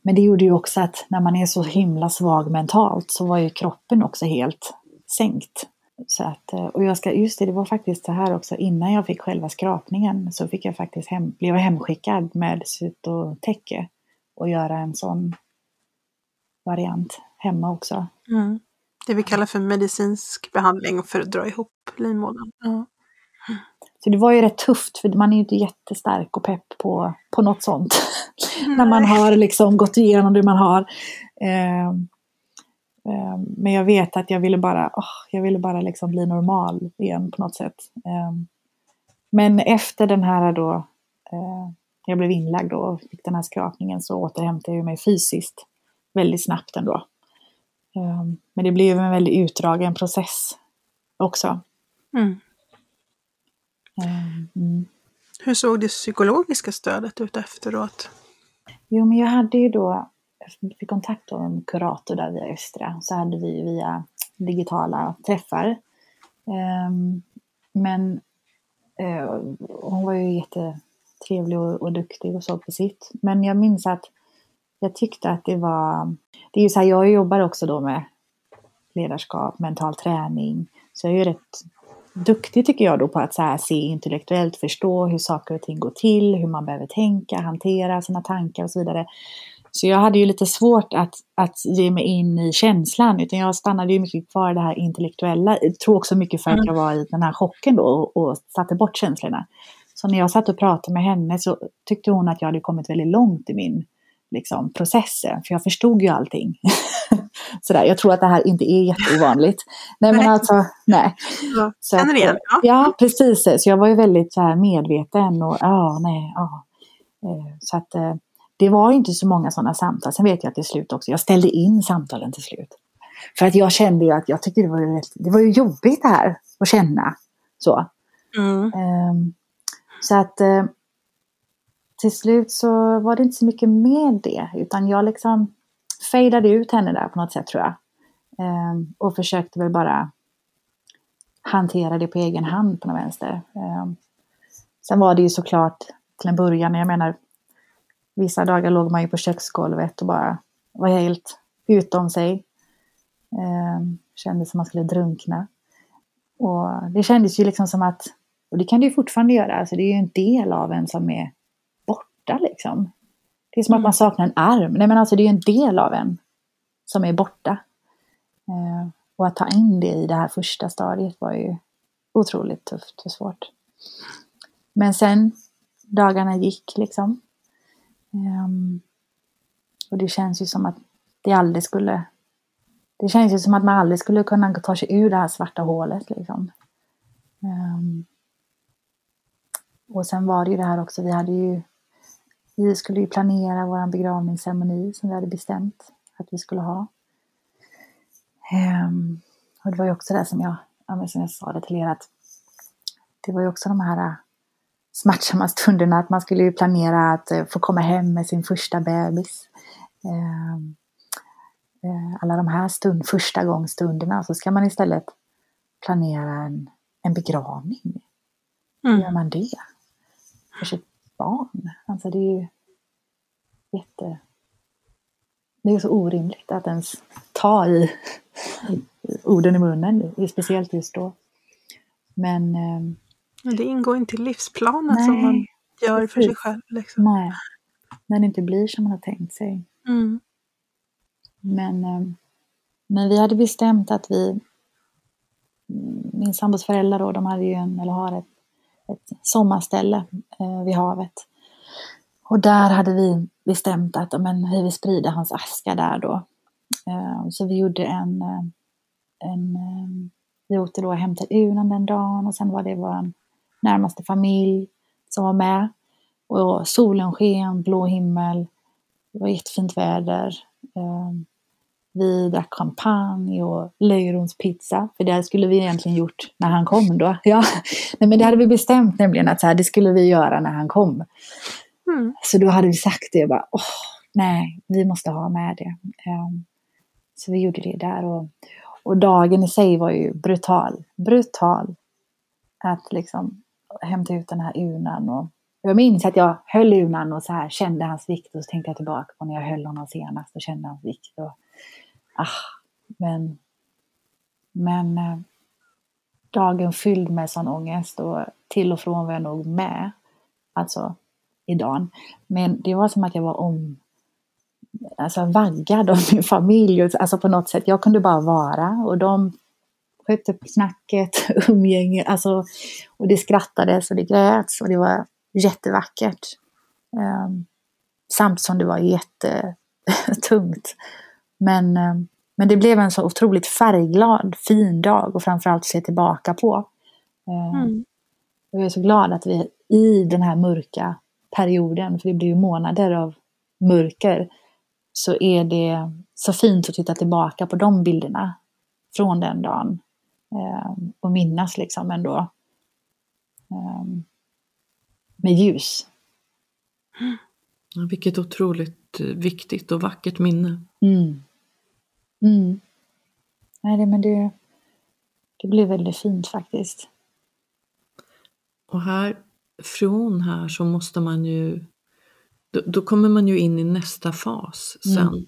Men 0.02 0.14
det 0.14 0.22
gjorde 0.22 0.44
ju 0.44 0.52
också 0.52 0.80
att 0.80 1.06
när 1.08 1.20
man 1.20 1.36
är 1.36 1.46
så 1.46 1.62
himla 1.62 2.08
svag 2.08 2.50
mentalt 2.50 3.10
så 3.10 3.26
var 3.26 3.38
ju 3.38 3.50
kroppen 3.50 4.02
också 4.02 4.26
helt 4.26 4.74
sänkt. 5.18 5.66
Så 6.06 6.24
att, 6.24 6.74
och 6.74 6.84
jag 6.84 6.96
ska, 6.96 7.12
just 7.12 7.38
det, 7.38 7.46
det 7.46 7.52
var 7.52 7.64
faktiskt 7.64 8.04
så 8.04 8.12
här 8.12 8.34
också, 8.34 8.56
innan 8.56 8.92
jag 8.92 9.06
fick 9.06 9.20
själva 9.20 9.48
skrapningen 9.48 10.32
så 10.32 10.48
fick 10.48 10.64
jag 10.64 10.76
faktiskt 10.76 11.08
hem, 11.08 11.30
blev 11.30 11.54
jag 11.54 11.62
hemskickad 11.62 12.36
med 12.36 12.62
cytotäcke 12.64 13.88
och 14.36 14.48
göra 14.48 14.78
en 14.78 14.94
sån 14.94 15.34
variant 16.68 17.20
hemma 17.38 17.70
också. 17.70 18.06
Mm. 18.28 18.60
Det 19.06 19.14
vi 19.14 19.22
kallar 19.22 19.46
för 19.46 19.58
medicinsk 19.58 20.52
behandling 20.52 21.02
för 21.02 21.20
att 21.20 21.32
dra 21.32 21.46
ihop 21.46 21.72
livmodern. 21.96 22.50
Ja. 22.64 22.86
Så 24.04 24.10
det 24.10 24.18
var 24.18 24.32
ju 24.32 24.40
rätt 24.40 24.58
tufft 24.58 24.98
för 24.98 25.08
man 25.08 25.32
är 25.32 25.34
ju 25.34 25.40
inte 25.40 25.56
jättestark 25.56 26.36
och 26.36 26.44
pepp 26.44 26.64
på, 26.78 27.14
på 27.30 27.42
något 27.42 27.62
sånt. 27.62 27.94
När 28.66 28.86
man 28.86 29.04
har 29.04 29.36
liksom 29.36 29.76
gått 29.76 29.96
igenom 29.96 30.32
det 30.32 30.42
man 30.42 30.56
har. 30.56 30.80
Eh, 31.40 31.88
eh, 33.08 33.38
men 33.56 33.72
jag 33.72 33.84
vet 33.84 34.16
att 34.16 34.30
jag 34.30 34.40
ville 34.40 34.58
bara, 34.58 34.86
oh, 34.86 35.04
jag 35.30 35.42
ville 35.42 35.58
bara 35.58 35.80
liksom 35.80 36.10
bli 36.10 36.26
normal 36.26 36.90
igen 36.98 37.30
på 37.30 37.42
något 37.42 37.56
sätt. 37.56 37.74
Eh, 38.06 38.32
men 39.32 39.60
efter 39.60 40.06
den 40.06 40.22
här 40.22 40.52
då, 40.52 40.74
eh, 41.32 41.70
jag 42.06 42.18
blev 42.18 42.30
inlagd 42.30 42.72
och 42.72 43.00
fick 43.00 43.24
den 43.24 43.34
här 43.34 43.42
skrapningen 43.42 44.00
så 44.00 44.16
återhämtade 44.16 44.76
jag 44.76 44.84
mig 44.84 44.96
fysiskt 44.96 45.66
väldigt 46.18 46.44
snabbt 46.44 46.76
ändå. 46.76 47.06
Eh, 47.96 48.24
men 48.54 48.64
det 48.64 48.72
blev 48.72 48.98
en 48.98 49.10
väldigt 49.10 49.50
utdragen 49.50 49.94
process 49.94 50.58
också. 51.16 51.60
Mm. 52.16 52.40
Mm. 54.54 54.86
Hur 55.44 55.54
såg 55.54 55.80
det 55.80 55.88
psykologiska 55.88 56.72
stödet 56.72 57.20
ut 57.20 57.36
efteråt? 57.36 58.10
Jo, 58.88 59.04
men 59.04 59.18
jag 59.18 59.26
hade 59.26 59.58
ju 59.58 59.68
då, 59.68 60.10
jag 60.38 60.76
fick 60.78 60.88
kontakt 60.88 61.32
med 61.32 61.40
en 61.40 61.62
kurator 61.66 62.16
där 62.16 62.30
via 62.30 62.52
Östra, 62.52 62.98
så 63.02 63.14
hade 63.14 63.36
vi 63.36 63.62
via 63.62 64.04
digitala 64.36 65.14
träffar. 65.26 65.76
Um, 66.44 67.22
men 67.72 68.20
uh, 69.02 69.54
hon 69.68 70.04
var 70.04 70.12
ju 70.12 70.34
jättetrevlig 70.34 71.58
och, 71.58 71.82
och 71.82 71.92
duktig 71.92 72.36
och 72.36 72.44
så 72.44 72.58
på 72.58 72.72
sitt. 72.72 73.10
Men 73.22 73.44
jag 73.44 73.56
minns 73.56 73.86
att 73.86 74.04
jag 74.80 74.94
tyckte 74.94 75.30
att 75.30 75.44
det 75.44 75.56
var, 75.56 76.16
det 76.52 76.60
är 76.60 76.62
ju 76.62 76.68
så 76.68 76.80
här, 76.80 76.86
jag 76.86 77.10
jobbar 77.10 77.40
också 77.40 77.66
då 77.66 77.80
med 77.80 78.04
ledarskap, 78.94 79.58
mental 79.58 79.94
träning, 79.94 80.66
så 80.92 81.06
jag 81.06 81.14
är 81.14 81.18
ju 81.18 81.24
rätt 81.24 81.38
duktig 82.26 82.66
tycker 82.66 82.84
jag 82.84 82.98
då 82.98 83.08
på 83.08 83.18
att 83.18 83.34
så 83.34 83.42
här, 83.42 83.56
se 83.56 83.74
intellektuellt, 83.74 84.56
förstå 84.56 85.06
hur 85.06 85.18
saker 85.18 85.54
och 85.54 85.62
ting 85.62 85.78
går 85.78 85.90
till, 85.90 86.34
hur 86.34 86.46
man 86.46 86.66
behöver 86.66 86.86
tänka, 86.86 87.40
hantera 87.40 88.02
sina 88.02 88.20
tankar 88.20 88.62
och 88.64 88.70
så 88.70 88.78
vidare. 88.78 89.06
Så 89.70 89.86
jag 89.86 89.98
hade 89.98 90.18
ju 90.18 90.26
lite 90.26 90.46
svårt 90.46 90.94
att, 90.94 91.14
att 91.34 91.64
ge 91.64 91.90
mig 91.90 92.04
in 92.04 92.38
i 92.38 92.52
känslan, 92.52 93.20
utan 93.20 93.38
jag 93.38 93.54
stannade 93.54 93.92
ju 93.92 94.00
mycket 94.00 94.32
kvar 94.32 94.50
i 94.50 94.54
det 94.54 94.60
här 94.60 94.78
intellektuella. 94.78 95.58
Jag 95.62 95.78
tror 95.78 95.96
också 95.96 96.16
mycket 96.16 96.42
för 96.42 96.50
att 96.50 96.66
jag 96.66 96.74
var 96.74 96.92
i 96.92 97.06
den 97.10 97.22
här 97.22 97.32
chocken 97.32 97.76
då 97.76 97.82
och, 97.82 98.16
och 98.16 98.36
satte 98.56 98.74
bort 98.74 98.96
känslorna. 98.96 99.46
Så 99.94 100.08
när 100.08 100.18
jag 100.18 100.30
satt 100.30 100.48
och 100.48 100.58
pratade 100.58 100.94
med 100.94 101.04
henne 101.04 101.38
så 101.38 101.58
tyckte 101.88 102.10
hon 102.10 102.28
att 102.28 102.42
jag 102.42 102.48
hade 102.48 102.60
kommit 102.60 102.90
väldigt 102.90 103.06
långt 103.06 103.50
i 103.50 103.54
min 103.54 103.84
liksom, 104.30 104.72
processer, 104.72 105.30
för 105.30 105.54
jag 105.54 105.62
förstod 105.62 106.02
ju 106.02 106.08
allting. 106.08 106.54
Sådär, 107.62 107.84
jag 107.84 107.98
tror 107.98 108.12
att 108.12 108.20
det 108.20 108.26
här 108.26 108.46
inte 108.46 108.64
är 108.64 108.82
jätteovanligt. 108.82 109.62
Nej 110.00 110.12
men 110.12 110.28
alltså, 110.28 110.64
nej. 110.86 111.14
Ja, 111.56 111.72
så 111.80 111.96
att, 111.96 112.16
igen. 112.16 112.36
Ja. 112.50 112.60
ja, 112.62 112.94
precis. 112.98 113.44
Så 113.44 113.70
jag 113.70 113.76
var 113.76 113.88
ju 113.88 113.94
väldigt 113.94 114.32
så 114.32 114.40
här, 114.40 114.56
medveten 114.56 115.42
och 115.42 115.56
ja, 115.60 115.98
nej, 116.02 116.32
ja. 116.34 116.64
Eh, 117.24 117.56
så 117.60 117.76
att 117.76 117.94
eh, 117.94 118.14
det 118.56 118.68
var 118.68 118.92
inte 118.92 119.12
så 119.12 119.28
många 119.28 119.50
sådana 119.50 119.74
samtal. 119.74 120.12
Sen 120.12 120.24
vet 120.24 120.44
jag 120.44 120.48
att 120.48 120.54
till 120.54 120.64
slut 120.64 120.92
också, 120.92 121.10
jag 121.10 121.20
ställde 121.20 121.48
in 121.48 121.82
samtalen 121.82 122.32
till 122.32 122.42
slut. 122.42 122.74
För 123.38 123.46
att 123.46 123.54
jag 123.54 123.72
kände 123.72 124.04
ju 124.04 124.12
att 124.12 124.28
jag 124.28 124.42
tyckte 124.42 124.60
det 124.60 124.68
var, 124.68 125.00
det 125.14 125.30
var 125.30 125.40
ju 125.40 125.50
jobbigt 125.50 126.02
det 126.02 126.08
här 126.08 126.38
att 126.60 126.68
känna 126.68 127.14
så. 127.58 127.86
Mm. 128.36 128.64
Um, 128.64 129.34
så 130.00 130.16
att 130.16 130.40
uh, 130.40 130.64
till 131.98 132.16
slut 132.16 132.50
så 132.50 133.00
var 133.00 133.16
det 133.16 133.22
inte 133.22 133.36
så 133.36 133.44
mycket 133.44 133.68
med 133.68 134.20
det, 134.22 134.50
utan 134.54 134.88
jag 134.88 135.04
liksom 135.04 135.54
fejdade 136.12 136.48
ut 136.48 136.72
henne 136.72 136.92
där 136.92 137.08
på 137.08 137.20
något 137.20 137.32
sätt 137.32 137.46
tror 137.46 137.64
jag. 137.64 137.74
Um, 138.46 138.94
och 138.98 139.16
försökte 139.16 139.58
väl 139.58 139.70
bara 139.70 140.10
hantera 141.42 141.98
det 141.98 142.06
på 142.06 142.18
egen 142.18 142.44
hand 142.44 142.80
på 142.80 142.88
något 142.88 142.96
vänster. 142.96 143.42
Um, 143.52 143.96
sen 144.88 144.98
var 144.98 145.14
det 145.14 145.22
ju 145.22 145.28
såklart 145.28 145.78
till 146.20 146.28
en 146.28 146.36
början, 146.36 146.74
jag 146.74 146.86
menar, 146.86 147.16
vissa 148.14 148.44
dagar 148.44 148.70
låg 148.70 148.90
man 148.90 149.02
ju 149.02 149.08
på 149.08 149.16
köksgolvet 149.16 150.00
och 150.00 150.06
bara 150.06 150.38
var 150.72 150.88
helt 150.88 151.40
utom 151.66 152.10
sig. 152.10 152.44
Ehm, 153.32 153.76
um, 153.76 153.98
kände 154.14 154.46
som 154.46 154.58
man 154.58 154.66
skulle 154.66 154.84
drunkna. 154.84 155.46
Och 156.38 156.90
det 156.90 157.02
kändes 157.02 157.40
ju 157.40 157.44
liksom 157.44 157.66
som 157.66 157.82
att, 157.82 158.02
och 158.50 158.58
det 158.58 158.64
kan 158.64 158.80
det 158.80 158.86
ju 158.86 158.92
fortfarande 158.92 159.32
göra, 159.32 159.56
alltså 159.56 159.76
det 159.76 159.82
är 159.82 159.92
ju 159.92 159.98
en 159.98 160.10
del 160.14 160.52
av 160.52 160.72
en 160.72 160.86
som 160.86 161.10
är 161.10 161.32
borta 162.28 162.38
liksom. 162.42 162.92
Det 163.50 163.60
är 163.60 163.64
som 163.64 163.72
mm. 163.72 163.80
att 163.80 163.82
man 163.82 163.92
saknar 163.92 164.24
en 164.24 164.32
arm. 164.36 164.72
Nej 164.72 164.88
men 164.88 164.98
alltså 164.98 165.16
det 165.16 165.22
är 165.22 165.24
ju 165.24 165.30
en 165.30 165.40
del 165.40 165.78
av 165.78 165.94
en 165.94 166.18
som 166.84 167.04
är 167.04 167.12
borta. 167.12 167.58
Eh, 168.48 168.88
och 169.16 169.26
att 169.26 169.36
ta 169.36 169.48
in 169.48 169.80
det 169.80 169.94
i 169.94 170.06
det 170.06 170.14
här 170.14 170.28
första 170.28 170.68
stadiet 170.68 171.16
var 171.18 171.32
ju 171.32 171.56
otroligt 172.12 172.64
tufft 172.64 173.02
och 173.04 173.12
svårt. 173.12 173.50
Men 174.72 174.94
sen 174.94 175.32
dagarna 175.82 176.36
gick 176.36 176.72
liksom. 176.76 177.20
Um, 178.10 178.80
och 179.90 179.98
det 179.98 180.08
känns 180.08 180.42
ju 180.42 180.46
som 180.46 180.66
att 180.66 180.76
det 181.22 181.32
aldrig 181.32 181.62
skulle... 181.62 182.04
Det 182.96 183.08
känns 183.08 183.32
ju 183.32 183.38
som 183.38 183.54
att 183.54 183.64
man 183.64 183.78
aldrig 183.78 183.98
skulle 183.98 184.24
kunna 184.24 184.54
ta 184.54 184.76
sig 184.76 184.92
ur 184.92 185.10
det 185.10 185.16
här 185.16 185.28
svarta 185.28 185.62
hålet 185.62 186.10
liksom. 186.10 186.50
Um, 187.40 188.06
och 189.88 190.06
sen 190.06 190.26
var 190.26 190.44
det 190.44 190.50
ju 190.50 190.56
det 190.56 190.64
här 190.64 190.80
också, 190.80 191.02
vi 191.02 191.10
hade 191.10 191.32
ju... 191.32 191.62
Vi 192.60 192.76
skulle 192.76 193.00
ju 193.00 193.06
planera 193.06 193.66
vår 193.66 193.86
begravningsceremoni 193.86 194.92
som 194.94 195.08
vi 195.08 195.14
hade 195.14 195.26
bestämt 195.26 195.92
att 196.16 196.26
vi 196.30 196.38
skulle 196.38 196.60
ha. 196.60 196.86
Um, 198.86 199.20
och 199.64 199.70
det 199.70 199.78
var 199.78 199.84
ju 199.84 199.90
också 199.90 200.14
det 200.14 200.24
som 200.24 200.40
jag, 200.40 200.56
som 201.10 201.20
jag 201.20 201.30
sa 201.30 201.52
det 201.52 201.60
till 201.60 201.76
er 201.76 201.86
att 201.86 202.08
det 203.20 203.32
var 203.32 203.40
ju 203.40 203.48
också 203.48 203.68
de 203.68 203.80
här 203.80 204.16
smärtsamma 204.92 205.48
stunderna 205.48 205.98
att 205.98 206.10
man 206.10 206.20
skulle 206.20 206.42
ju 206.42 206.52
planera 206.52 207.12
att 207.12 207.30
eh, 207.30 207.44
få 207.44 207.58
komma 207.58 207.80
hem 207.80 208.14
med 208.14 208.26
sin 208.26 208.42
första 208.42 208.80
bebis. 208.80 209.48
Eh, 210.04 210.58
alla 212.20 212.36
de 212.36 212.48
här 212.48 212.68
stund, 212.68 213.06
första 213.06 213.44
gångstunderna 213.44 214.24
så 214.24 214.34
ska 214.34 214.50
man 214.50 214.66
istället 214.66 215.04
planera 215.86 216.42
en, 216.42 216.70
en 217.02 217.14
begravning. 217.14 218.02
Hur 218.82 218.90
mm. 218.90 219.02
gör 219.02 219.10
man 219.10 219.30
det? 219.30 219.50
För 220.58 220.66
sitt 220.66 220.87
barn. 221.18 221.70
Alltså 221.86 222.10
det 222.10 222.18
är 222.18 222.40
ju 222.40 222.46
jätte... 223.72 224.18
Det 225.62 225.70
är 225.74 225.78
så 225.78 225.88
orimligt 225.88 226.52
att 226.52 226.66
ens 226.66 227.02
ta 227.32 227.66
i 227.66 227.90
orden 229.24 229.56
i 229.56 229.58
munnen, 229.58 230.12
speciellt 230.28 230.72
just 230.72 230.94
då. 230.94 231.12
Men 232.14 232.54
ehm, 232.54 232.96
men 233.42 233.56
det 233.56 233.64
ingår 233.64 233.96
inte 233.96 234.16
i 234.16 234.18
livsplanen 234.18 234.94
Nej, 234.94 235.04
som 235.04 235.22
man 235.22 235.46
gör 235.82 236.06
för 236.06 236.22
sig 236.22 236.34
själv. 236.34 236.60
Liksom. 236.68 237.04
Nej, 237.04 237.32
när 238.06 238.20
det 238.20 238.26
inte 238.26 238.42
blir 238.42 238.66
som 238.66 238.84
man 238.84 238.90
har 238.90 238.98
tänkt 238.98 239.32
sig. 239.32 239.64
Mm. 239.88 240.20
Men, 241.40 241.84
eh, 241.84 242.00
men 242.86 243.08
vi 243.08 243.18
hade 243.18 243.34
bestämt 243.34 243.90
att 243.90 244.06
vi, 244.10 244.40
min 246.12 246.34
sambos 246.34 246.64
föräldrar 246.64 246.98
då, 246.98 247.12
de 247.12 247.26
hade 247.26 247.44
ju 247.44 247.52
en, 247.52 247.80
eller 247.80 247.92
har 247.92 248.18
ett, 248.18 248.24
ett 248.88 249.18
sommarställe 249.22 250.04
eh, 250.38 250.64
vid 250.64 250.74
havet. 250.74 251.12
Och 252.28 252.40
där 252.40 252.70
hade 252.70 252.94
vi 252.94 253.28
bestämt 253.44 253.96
att 253.96 254.20
men, 254.20 254.50
vi 254.50 254.62
vill 254.62 254.72
sprida 254.72 255.10
hans 255.10 255.32
aska 255.32 255.74
där 255.74 255.98
då. 255.98 256.22
Eh, 256.86 257.28
så 257.30 257.46
vi 257.46 257.58
gjorde 257.58 257.84
en, 257.84 258.22
eh, 258.22 258.44
en 259.18 259.56
eh, 259.56 260.10
vi 260.48 260.58
åkte 260.58 260.80
då 260.80 260.88
och 260.88 260.96
hämtade 260.96 261.34
urnan 261.34 261.68
den 261.68 261.86
dagen 261.86 262.26
och 262.26 262.34
sen 262.34 262.50
var 262.50 262.62
det 262.62 262.74
vår 262.74 263.12
närmaste 263.62 264.02
familj 264.02 264.66
som 265.08 265.24
var 265.24 265.32
med. 265.32 265.68
Och 266.26 266.68
solen 266.68 267.12
sken, 267.12 267.62
blå 267.62 267.86
himmel, 267.86 268.46
det 269.12 269.18
var 269.18 269.28
jättefint 269.28 269.76
väder. 269.76 270.34
Eh, 270.76 271.10
vi 271.92 272.30
drack 272.30 272.54
champagne 272.54 273.42
och 273.42 273.72
löjromspizza, 273.80 274.88
för 274.96 275.04
det 275.04 275.22
skulle 275.22 275.46
vi 275.46 275.58
egentligen 275.58 275.98
gjort 275.98 276.34
när 276.38 276.48
han 276.48 276.64
kom 276.64 276.98
då. 276.98 277.16
Ja. 277.24 277.42
Nej, 277.98 278.08
men 278.08 278.18
det 278.18 278.24
hade 278.24 278.36
vi 278.36 278.46
bestämt 278.46 278.98
nämligen 278.98 279.28
att 279.28 279.40
så 279.40 279.46
här, 279.46 279.54
det 279.54 279.64
skulle 279.64 279.92
vi 279.92 280.08
göra 280.08 280.40
när 280.40 280.50
han 280.50 280.68
kom. 280.68 281.04
Mm. 281.86 282.14
Så 282.22 282.38
då 282.38 282.48
hade 282.48 282.66
vi 282.66 282.74
sagt 282.74 283.08
det, 283.12 283.26
bara, 283.26 283.46
Åh, 283.50 283.60
nej, 284.14 284.60
vi 284.66 284.84
måste 284.84 285.10
ha 285.10 285.28
med 285.28 285.56
det. 285.56 285.76
Um, 286.10 286.44
så 287.14 287.32
vi 287.32 287.38
gjorde 287.38 287.60
det 287.60 287.76
där 287.76 288.04
och, 288.04 288.28
och 288.82 288.96
dagen 288.96 289.42
i 289.42 289.48
sig 289.48 289.76
var 289.76 289.90
ju 289.90 290.14
brutal. 290.14 290.84
Brutal. 290.96 291.74
Att 292.64 292.92
liksom 292.92 293.42
hämta 293.80 294.14
ut 294.14 294.28
den 294.28 294.40
här 294.40 294.56
urnan. 294.56 295.08
Och 295.08 295.28
jag 295.60 295.76
minns 295.76 296.04
att 296.04 296.16
jag 296.16 296.36
höll 296.46 296.72
urnan 296.72 297.12
och 297.12 297.22
så 297.22 297.32
här 297.32 297.48
kände 297.48 297.84
hans 297.84 298.08
vikt 298.08 298.34
och 298.34 298.44
så 298.44 298.50
tänkte 298.50 298.70
jag 298.70 298.76
tillbaka 298.76 299.14
på 299.18 299.24
när 299.24 299.34
jag 299.34 299.50
höll 299.50 299.66
honom 299.66 299.86
senast 299.86 300.36
och 300.36 300.42
kände 300.42 300.68
hans 300.68 300.84
vikt. 300.84 301.12
Och, 301.16 301.38
ah, 302.18 302.26
men 302.86 303.38
men 304.52 304.98
eh, 304.98 305.18
dagen 306.30 306.72
fylld 306.72 307.10
med 307.10 307.30
sån 307.30 307.48
ångest 307.48 308.00
och 308.00 308.24
till 308.48 308.72
och 308.72 308.80
från 308.80 309.06
var 309.06 309.12
jag 309.12 309.22
nog 309.22 309.46
med. 309.46 309.90
Alltså 310.52 310.94
i 311.46 311.54
dagen. 311.54 311.90
Men 312.26 312.60
det 312.60 312.74
var 312.74 312.88
som 312.88 313.04
att 313.04 313.14
jag 313.14 313.22
var 313.22 313.40
om 313.40 313.76
alltså 314.96 315.24
vaggad 315.24 315.90
av 315.90 315.98
min 316.12 316.22
familj. 316.22 316.82
Alltså 316.82 317.18
på 317.18 317.28
något 317.28 317.48
sätt. 317.48 317.62
Jag 317.66 317.82
kunde 317.82 318.00
bara 318.00 318.20
vara 318.20 318.68
och 318.86 318.98
de 318.98 319.32
skötte 320.06 320.32
på 320.32 320.46
snacket, 320.48 321.10
umgänge, 321.48 322.04
alltså, 322.04 322.44
och 322.96 323.08
det 323.08 323.16
skrattades 323.16 323.90
och 323.90 323.96
det 323.96 324.04
gräts 324.04 324.60
och 324.60 324.68
det 324.68 324.76
var 324.76 325.06
jättevackert. 325.32 326.26
Um, 327.26 327.46
samt 328.14 328.40
som 328.40 328.58
det 328.58 328.64
var 328.64 328.78
jättetungt. 328.78 330.76
Men, 331.38 331.76
um, 331.76 332.08
men 332.36 332.48
det 332.48 332.56
blev 332.56 332.78
en 332.78 332.90
så 332.90 333.04
otroligt 333.04 333.46
färgglad, 333.46 334.34
fin 334.38 334.82
dag 334.82 335.16
och 335.16 335.22
framförallt 335.22 335.64
se 335.64 335.80
tillbaka 335.80 336.34
på. 336.34 336.68
Um, 337.26 337.60
mm. 337.60 337.84
Jag 338.50 338.62
är 338.62 338.68
så 338.68 338.82
glad 338.82 339.12
att 339.12 339.26
vi 339.26 339.48
i 339.68 340.04
den 340.04 340.22
här 340.22 340.36
mörka 340.36 340.96
perioden, 341.36 341.98
för 341.98 342.08
det 342.08 342.14
blir 342.14 342.28
ju 342.28 342.34
månader 342.34 342.90
av 342.90 343.14
mörker, 343.60 344.28
så 344.92 345.16
är 345.20 345.44
det 345.44 345.92
så 346.14 346.32
fint 346.32 346.68
att 346.68 346.74
titta 346.74 346.94
tillbaka 346.94 347.46
på 347.46 347.56
de 347.56 347.82
bilderna 347.82 348.34
från 348.96 349.20
den 349.20 349.42
dagen 349.42 349.78
eh, 350.32 350.72
och 351.00 351.10
minnas 351.10 351.58
liksom 351.58 351.90
ändå 351.90 352.16
eh, 353.50 353.84
med 355.16 355.32
ljus. 355.32 355.86
Vilket 357.90 358.18
otroligt 358.18 359.00
eh, 359.00 359.06
viktigt 359.06 359.72
och 359.72 359.80
vackert 359.80 360.18
minne. 360.18 360.60
Mm. 360.80 361.22
Mm. 362.22 362.60
Nej, 363.62 363.78
det, 363.78 363.86
men 363.86 364.00
det, 364.00 364.30
det 365.36 365.48
blir 365.48 365.66
väldigt 365.66 365.96
fint 365.96 366.26
faktiskt. 366.26 366.88
Och 368.66 368.82
här, 368.82 369.18
från 369.62 370.20
här 370.20 370.48
så 370.48 370.64
måste 370.64 371.00
man 371.00 371.24
ju, 371.24 371.64
då, 372.50 372.60
då 372.66 372.82
kommer 372.82 373.08
man 373.08 373.28
ju 373.28 373.38
in 373.38 373.58
i 373.58 373.64
nästa 373.64 374.12
fas 374.12 374.76
sen. 374.82 375.08
Mm. 375.08 375.26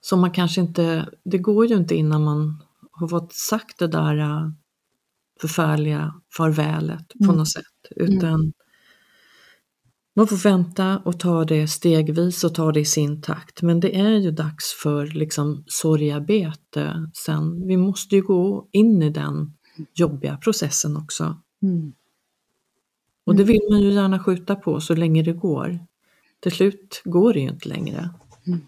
Som 0.00 0.20
man 0.20 0.30
kanske 0.30 0.60
inte, 0.60 1.08
det 1.24 1.38
går 1.38 1.66
ju 1.66 1.76
inte 1.76 1.94
innan 1.94 2.24
man 2.24 2.62
har 2.90 3.08
fått 3.08 3.32
sagt 3.32 3.78
det 3.78 3.86
där 3.86 4.16
äh, 4.16 4.50
förfärliga 5.40 6.14
farvälet 6.36 7.08
på 7.08 7.24
mm. 7.24 7.36
något 7.36 7.52
sätt. 7.52 7.64
Utan 7.90 8.34
mm. 8.34 8.52
Man 10.16 10.26
får 10.26 10.36
vänta 10.36 10.98
och 11.04 11.20
ta 11.20 11.44
det 11.44 11.68
stegvis 11.68 12.44
och 12.44 12.54
ta 12.54 12.72
det 12.72 12.80
i 12.80 12.84
sin 12.84 13.22
takt. 13.22 13.62
Men 13.62 13.80
det 13.80 13.96
är 13.96 14.18
ju 14.18 14.30
dags 14.30 14.72
för 14.82 15.06
liksom 15.06 15.64
sorgarbete 15.66 17.10
sen. 17.24 17.66
Vi 17.66 17.76
måste 17.76 18.16
ju 18.16 18.22
gå 18.22 18.68
in 18.72 19.02
i 19.02 19.10
den 19.10 19.52
jobbiga 19.94 20.36
processen 20.36 20.96
också. 20.96 21.36
Mm. 21.62 21.92
Och 23.26 23.34
det 23.34 23.42
mm. 23.42 23.52
vill 23.52 23.60
man 23.70 23.80
ju 23.80 23.90
gärna 23.90 24.18
skjuta 24.18 24.54
på 24.54 24.80
så 24.80 24.94
länge 24.94 25.22
det 25.22 25.32
går. 25.32 25.78
Till 26.40 26.52
slut 26.52 27.02
går 27.04 27.32
det 27.32 27.40
ju 27.40 27.48
inte 27.48 27.68
längre. 27.68 28.10
Mm. 28.46 28.60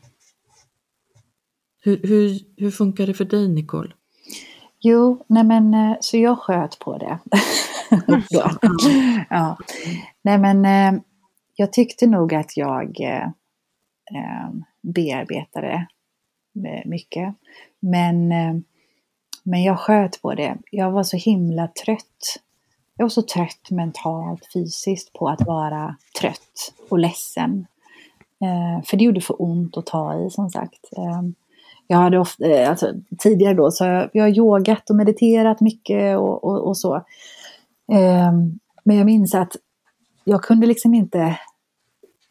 Hur, 1.81 2.01
hur, 2.03 2.39
hur 2.57 2.71
funkar 2.71 3.07
det 3.07 3.15
för 3.15 3.25
dig 3.25 3.49
Nicole? 3.49 3.93
Jo, 4.81 5.25
nej 5.29 5.45
men 5.45 5.75
eh, 5.75 5.97
så 6.01 6.17
jag 6.17 6.39
sköt 6.39 6.79
på 6.79 6.99
det. 6.99 7.19
ja. 9.31 9.59
Nej 10.23 10.39
men 10.39 10.65
eh, 10.65 11.03
jag 11.61 11.73
tyckte 11.73 12.07
nog 12.07 12.35
att 12.35 12.57
jag 12.57 13.01
eh, 13.01 13.25
eh 14.15 14.51
bearbetade 14.83 15.87
mycket. 16.85 17.35
Men, 17.81 18.33
eh, 18.33 18.55
men 19.43 19.63
jag 19.63 19.79
sköt 19.79 20.23
på 20.23 20.35
det. 20.35 20.59
Jag 20.71 20.91
var 20.91 21.03
så 21.03 21.17
himla 21.17 21.69
trött. 21.69 22.41
Jag 22.97 23.05
var 23.05 23.11
så 23.11 23.23
trött 23.23 23.71
mentalt, 23.71 24.53
fysiskt 24.53 25.13
på 25.13 25.29
att 25.29 25.47
vara 25.47 25.97
trött 26.21 26.75
och 26.89 26.99
ledsen. 26.99 27.67
Eh, 28.41 28.85
för 28.85 28.97
det 28.97 29.05
gjorde 29.05 29.21
för 29.21 29.43
ont 29.43 29.77
att 29.77 29.87
ta 29.87 30.27
i 30.27 30.31
som 30.31 30.51
sagt 30.51 30.89
jag 31.91 31.99
hade 31.99 32.19
ofta, 32.19 32.45
eh, 32.45 32.71
alltså, 32.71 32.93
tidigare 33.19 33.55
då, 33.55 33.71
så 33.71 33.85
jag, 33.85 34.11
jag 34.13 34.25
har 34.25 34.39
yogat 34.39 34.91
och 34.91 34.97
mediterat 34.97 35.61
mycket 35.61 36.19
och, 36.19 36.45
och, 36.45 36.69
och 36.69 36.79
så. 36.79 36.97
Eh, 37.93 38.33
men 38.85 38.97
jag 38.97 39.07
minns 39.07 39.35
att 39.35 39.57
jag 40.25 40.43
kunde 40.43 40.67
liksom 40.67 40.95
inte 40.95 41.39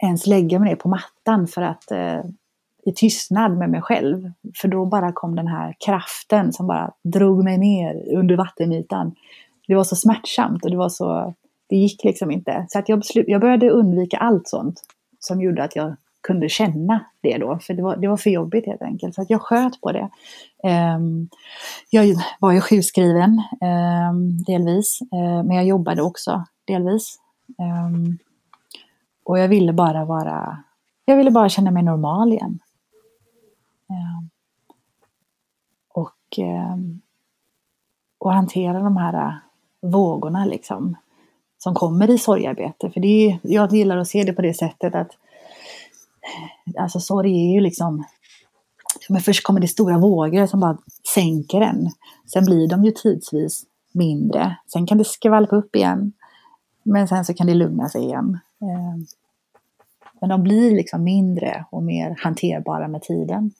ens 0.03 0.27
lägga 0.27 0.59
mig 0.59 0.69
ner 0.69 0.75
på 0.75 0.89
mattan 0.89 1.47
för 1.47 1.61
att 1.61 1.91
eh, 1.91 2.21
i 2.85 2.91
tystnad 2.91 3.57
med 3.57 3.69
mig 3.69 3.81
själv. 3.81 4.31
För 4.61 4.67
då 4.67 4.85
bara 4.85 5.11
kom 5.11 5.35
den 5.35 5.47
här 5.47 5.75
kraften 5.85 6.53
som 6.53 6.67
bara 6.67 6.91
drog 7.03 7.43
mig 7.43 7.57
ner 7.57 8.17
under 8.17 8.35
vattenytan. 8.35 9.15
Det 9.67 9.75
var 9.75 9.83
så 9.83 9.95
smärtsamt 9.95 10.65
och 10.65 10.71
det 10.71 10.77
var 10.77 10.89
så, 10.89 11.33
det 11.69 11.75
gick 11.75 12.03
liksom 12.03 12.31
inte. 12.31 12.65
Så 12.69 12.79
att 12.79 12.89
jag, 12.89 12.99
beslut, 12.99 13.25
jag 13.27 13.41
började 13.41 13.69
undvika 13.69 14.17
allt 14.17 14.47
sånt 14.47 14.81
som 15.19 15.41
gjorde 15.41 15.63
att 15.63 15.75
jag 15.75 15.95
kunde 16.27 16.49
känna 16.49 17.05
det 17.21 17.37
då, 17.37 17.59
för 17.61 17.73
det 17.73 17.83
var, 17.83 17.97
det 17.97 18.07
var 18.07 18.17
för 18.17 18.29
jobbigt 18.29 18.65
helt 18.65 18.81
enkelt. 18.81 19.15
Så 19.15 19.21
att 19.21 19.29
jag 19.29 19.41
sköt 19.41 19.81
på 19.81 19.91
det. 19.91 20.09
Um, 20.97 21.29
jag 21.89 22.15
var 22.39 22.51
ju 22.51 22.61
sjukskriven 22.61 23.41
um, 24.11 24.43
delvis, 24.43 24.99
uh, 25.01 25.43
men 25.43 25.51
jag 25.51 25.65
jobbade 25.65 26.01
också 26.01 26.43
delvis. 26.67 27.19
Um, 27.57 28.17
och 29.27 29.39
jag 29.39 29.47
ville 29.47 29.73
bara 29.73 30.05
vara, 30.05 30.63
jag 31.05 31.17
ville 31.17 31.31
bara 31.31 31.49
känna 31.49 31.71
mig 31.71 31.83
normal 31.83 32.33
igen. 32.33 32.59
Ja. 33.87 34.23
och, 35.93 36.39
ehm, 36.39 37.01
och 38.17 38.33
hantera 38.33 38.79
de 38.79 38.97
här 38.97 39.13
äh, 39.13 39.33
vågorna 39.91 40.45
liksom 40.45 40.97
som 41.57 41.75
kommer 41.75 42.09
i 42.09 42.17
sorgarbete. 42.17 42.89
För 42.91 42.99
det 42.99 43.07
är, 43.07 43.39
jag 43.43 43.73
gillar 43.73 43.97
att 43.97 44.07
se 44.07 44.23
det 44.23 44.33
på 44.33 44.41
det 44.41 44.53
sättet 44.53 44.95
att 44.95 45.11
alltså 46.77 46.99
sorg 46.99 47.31
är 47.31 47.53
ju 47.53 47.59
liksom 47.59 48.03
men 49.09 49.21
först 49.21 49.43
kommer 49.43 49.59
det 49.59 49.67
stora 49.67 49.97
vågor 49.97 50.47
som 50.47 50.59
bara 50.59 50.77
sänker 51.15 51.61
en. 51.61 51.89
Sen 52.33 52.45
blir 52.45 52.67
de 52.67 52.83
ju 52.83 52.91
tidsvis 52.91 53.65
mindre. 53.91 54.57
Sen 54.73 54.87
kan 54.87 54.97
det 54.97 55.05
skvalpa 55.05 55.55
upp 55.55 55.75
igen. 55.75 56.13
Men 56.83 57.07
sen 57.07 57.25
så 57.25 57.33
kan 57.33 57.47
det 57.47 57.53
lugna 57.53 57.89
sig 57.89 58.03
igen. 58.03 58.39
Eh, 58.61 58.97
men 60.21 60.29
de 60.29 60.43
blir 60.43 60.71
liksom 60.71 61.03
mindre 61.03 61.65
och 61.71 61.83
mer 61.83 62.15
hanterbara 62.19 62.87
med 62.87 63.01
tiden. 63.01 63.51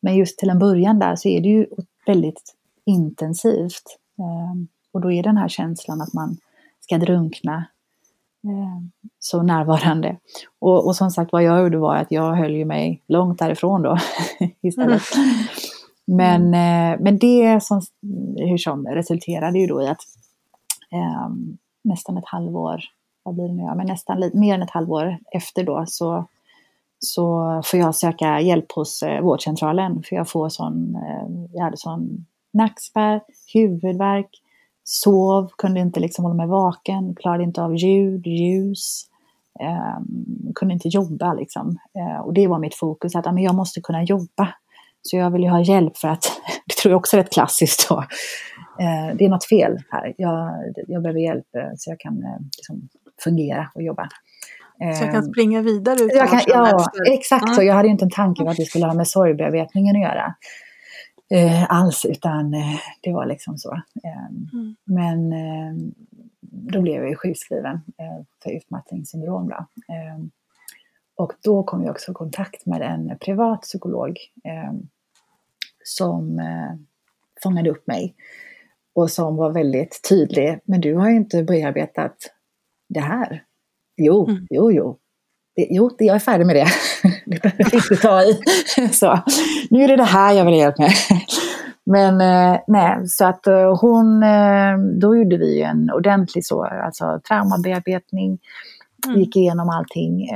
Men 0.00 0.16
just 0.16 0.38
till 0.38 0.50
en 0.50 0.58
början 0.58 0.98
där 0.98 1.16
så 1.16 1.28
är 1.28 1.40
det 1.40 1.48
ju 1.48 1.66
väldigt 2.06 2.54
intensivt. 2.84 3.98
Eh, 4.18 4.66
och 4.92 5.00
då 5.00 5.12
är 5.12 5.22
den 5.22 5.36
här 5.36 5.48
känslan 5.48 6.00
att 6.00 6.12
man 6.12 6.36
ska 6.80 6.98
drunkna 6.98 7.66
Eh, 8.44 8.82
så 9.18 9.42
närvarande. 9.42 10.16
Och, 10.58 10.86
och 10.86 10.96
som 10.96 11.10
sagt 11.10 11.32
vad 11.32 11.42
jag 11.42 11.62
gjorde 11.62 11.78
var 11.78 11.96
att 11.96 12.10
jag 12.10 12.34
höll 12.34 12.54
ju 12.54 12.64
mig 12.64 13.02
långt 13.08 13.38
därifrån 13.38 13.82
då 13.82 13.98
istället. 14.62 15.02
Mm. 15.16 15.40
Men, 16.04 16.42
eh, 16.44 17.00
men 17.00 17.18
det 17.18 17.62
som, 17.62 17.80
hur 18.36 18.58
som 18.58 18.86
resulterade 18.86 19.58
ju 19.58 19.66
då 19.66 19.82
i 19.82 19.88
att 19.88 20.00
eh, 20.92 21.28
nästan 21.84 22.16
ett 22.16 22.26
halvår, 22.26 22.80
vad 23.22 23.34
blir 23.34 23.48
det 23.48 23.54
nu, 23.54 23.62
ja, 23.62 23.74
men 23.74 23.86
nästan 23.86 24.30
mer 24.34 24.54
än 24.54 24.62
ett 24.62 24.70
halvår 24.70 25.18
efter 25.32 25.64
då 25.64 25.84
så, 25.86 26.24
så 26.98 27.60
får 27.64 27.80
jag 27.80 27.94
söka 27.94 28.40
hjälp 28.40 28.72
hos 28.72 29.02
eh, 29.02 29.20
vårdcentralen 29.20 30.02
för 30.02 30.16
jag 30.16 30.28
får 30.28 30.48
sån, 30.48 30.96
eh, 30.96 31.48
jag 31.52 31.64
hade 31.64 31.76
sån 31.76 32.26
nackspärr, 32.52 33.20
huvudvärk, 33.54 34.30
sov, 34.84 35.50
kunde 35.58 35.80
inte 35.80 36.00
liksom 36.00 36.24
hålla 36.24 36.34
mig 36.34 36.46
vaken, 36.46 37.14
klarade 37.14 37.44
inte 37.44 37.62
av 37.62 37.76
ljud, 37.76 38.26
ljus, 38.26 39.06
eh, 39.60 39.98
kunde 40.54 40.74
inte 40.74 40.88
jobba 40.88 41.34
liksom. 41.34 41.78
Eh, 41.98 42.20
och 42.20 42.34
det 42.34 42.46
var 42.46 42.58
mitt 42.58 42.74
fokus, 42.74 43.16
att 43.16 43.24
men 43.24 43.42
jag 43.42 43.54
måste 43.54 43.80
kunna 43.80 44.02
jobba. 44.04 44.48
Så 45.02 45.16
jag 45.16 45.30
vill 45.30 45.42
ju 45.42 45.48
ha 45.48 45.60
hjälp 45.60 45.96
för 45.96 46.08
att, 46.08 46.24
det 46.66 46.74
tror 46.74 46.92
jag 46.92 46.98
också 46.98 47.16
är 47.16 47.22
rätt 47.22 47.32
klassiskt 47.32 47.88
då, 47.88 47.98
eh, 48.80 49.16
det 49.16 49.24
är 49.24 49.28
något 49.28 49.48
fel 49.48 49.78
här. 49.90 50.14
Jag, 50.18 50.54
jag 50.88 51.02
behöver 51.02 51.20
hjälp 51.20 51.54
eh, 51.54 51.70
så 51.76 51.90
jag 51.90 52.00
kan 52.00 52.24
liksom, 52.56 52.88
fungera 53.24 53.70
och 53.74 53.82
jobba. 53.82 54.08
Så 54.78 54.84
jag 55.04 55.12
kan 55.12 55.14
ehm, 55.14 55.22
springa 55.22 55.62
vidare 55.62 56.00
ut 56.00 56.10
jag 56.14 56.30
kan, 56.30 56.40
Ja, 56.46 56.86
exakt 57.06 57.42
mm. 57.42 57.54
så. 57.54 57.62
Jag 57.62 57.74
hade 57.74 57.88
ju 57.88 57.92
inte 57.92 58.04
en 58.04 58.10
tanke 58.10 58.44
på 58.44 58.50
att 58.50 58.56
det 58.56 58.64
skulle 58.64 58.86
ha 58.86 58.94
med 58.94 59.08
sorgbearbetningen 59.08 59.96
att 59.96 60.02
göra 60.02 60.34
eh, 61.30 61.72
alls, 61.72 62.04
utan 62.04 62.54
eh, 62.54 62.78
det 63.00 63.12
var 63.12 63.26
liksom 63.26 63.58
så. 63.58 63.72
Eh, 64.04 64.26
mm. 64.52 64.76
Men 64.84 65.32
eh, 65.32 65.92
då 66.40 66.80
blev 66.80 67.04
jag 67.04 67.18
sjukskriven 67.18 67.74
eh, 67.74 68.24
för 68.42 68.50
utmattningssyndrom. 68.50 69.48
Då. 69.48 69.66
Ehm, 69.94 70.30
och 71.16 71.32
då 71.42 71.62
kom 71.62 71.82
jag 71.82 71.90
också 71.90 72.10
i 72.10 72.14
kontakt 72.14 72.66
med 72.66 72.82
en 72.82 73.18
privat 73.18 73.62
psykolog 73.62 74.18
ehm, 74.44 74.88
som 75.84 76.38
eh, 76.38 76.76
fångade 77.42 77.70
upp 77.70 77.86
mig 77.86 78.14
och 78.94 79.10
som 79.10 79.36
var 79.36 79.50
väldigt 79.50 80.00
tydlig. 80.08 80.60
Men 80.64 80.80
du 80.80 80.94
har 80.94 81.10
ju 81.10 81.16
inte 81.16 81.42
bearbetat 81.42 82.16
det 82.90 83.00
här. 83.00 83.42
Jo, 83.96 84.28
mm. 84.28 84.46
jo, 84.50 84.72
jo, 84.72 84.96
det, 85.56 85.66
jo, 85.70 85.90
jag 85.98 86.14
är 86.14 86.18
färdig 86.18 86.46
med 86.46 86.56
det. 86.56 86.66
Det 87.26 87.42
behöver 87.42 87.74
inte 87.74 87.96
ta 87.96 88.22
i. 88.22 88.42
Så, 88.92 89.18
nu 89.70 89.84
är 89.84 89.88
det 89.88 89.96
det 89.96 90.04
här 90.04 90.32
jag 90.32 90.44
vill 90.44 90.54
ha 90.54 90.60
hjälp 90.60 90.78
med. 90.78 90.90
Men 91.84 92.20
eh, 92.20 92.60
nej, 92.66 93.08
så 93.08 93.24
att 93.24 93.46
eh, 93.46 93.78
hon, 93.80 94.22
eh, 94.22 94.78
då 95.00 95.16
gjorde 95.16 95.36
vi 95.36 95.62
en 95.62 95.90
ordentlig 95.90 96.46
så, 96.46 96.64
alltså 96.64 97.20
traumabearbetning, 97.28 98.38
mm. 99.06 99.20
gick 99.20 99.36
igenom 99.36 99.68
allting 99.68 100.28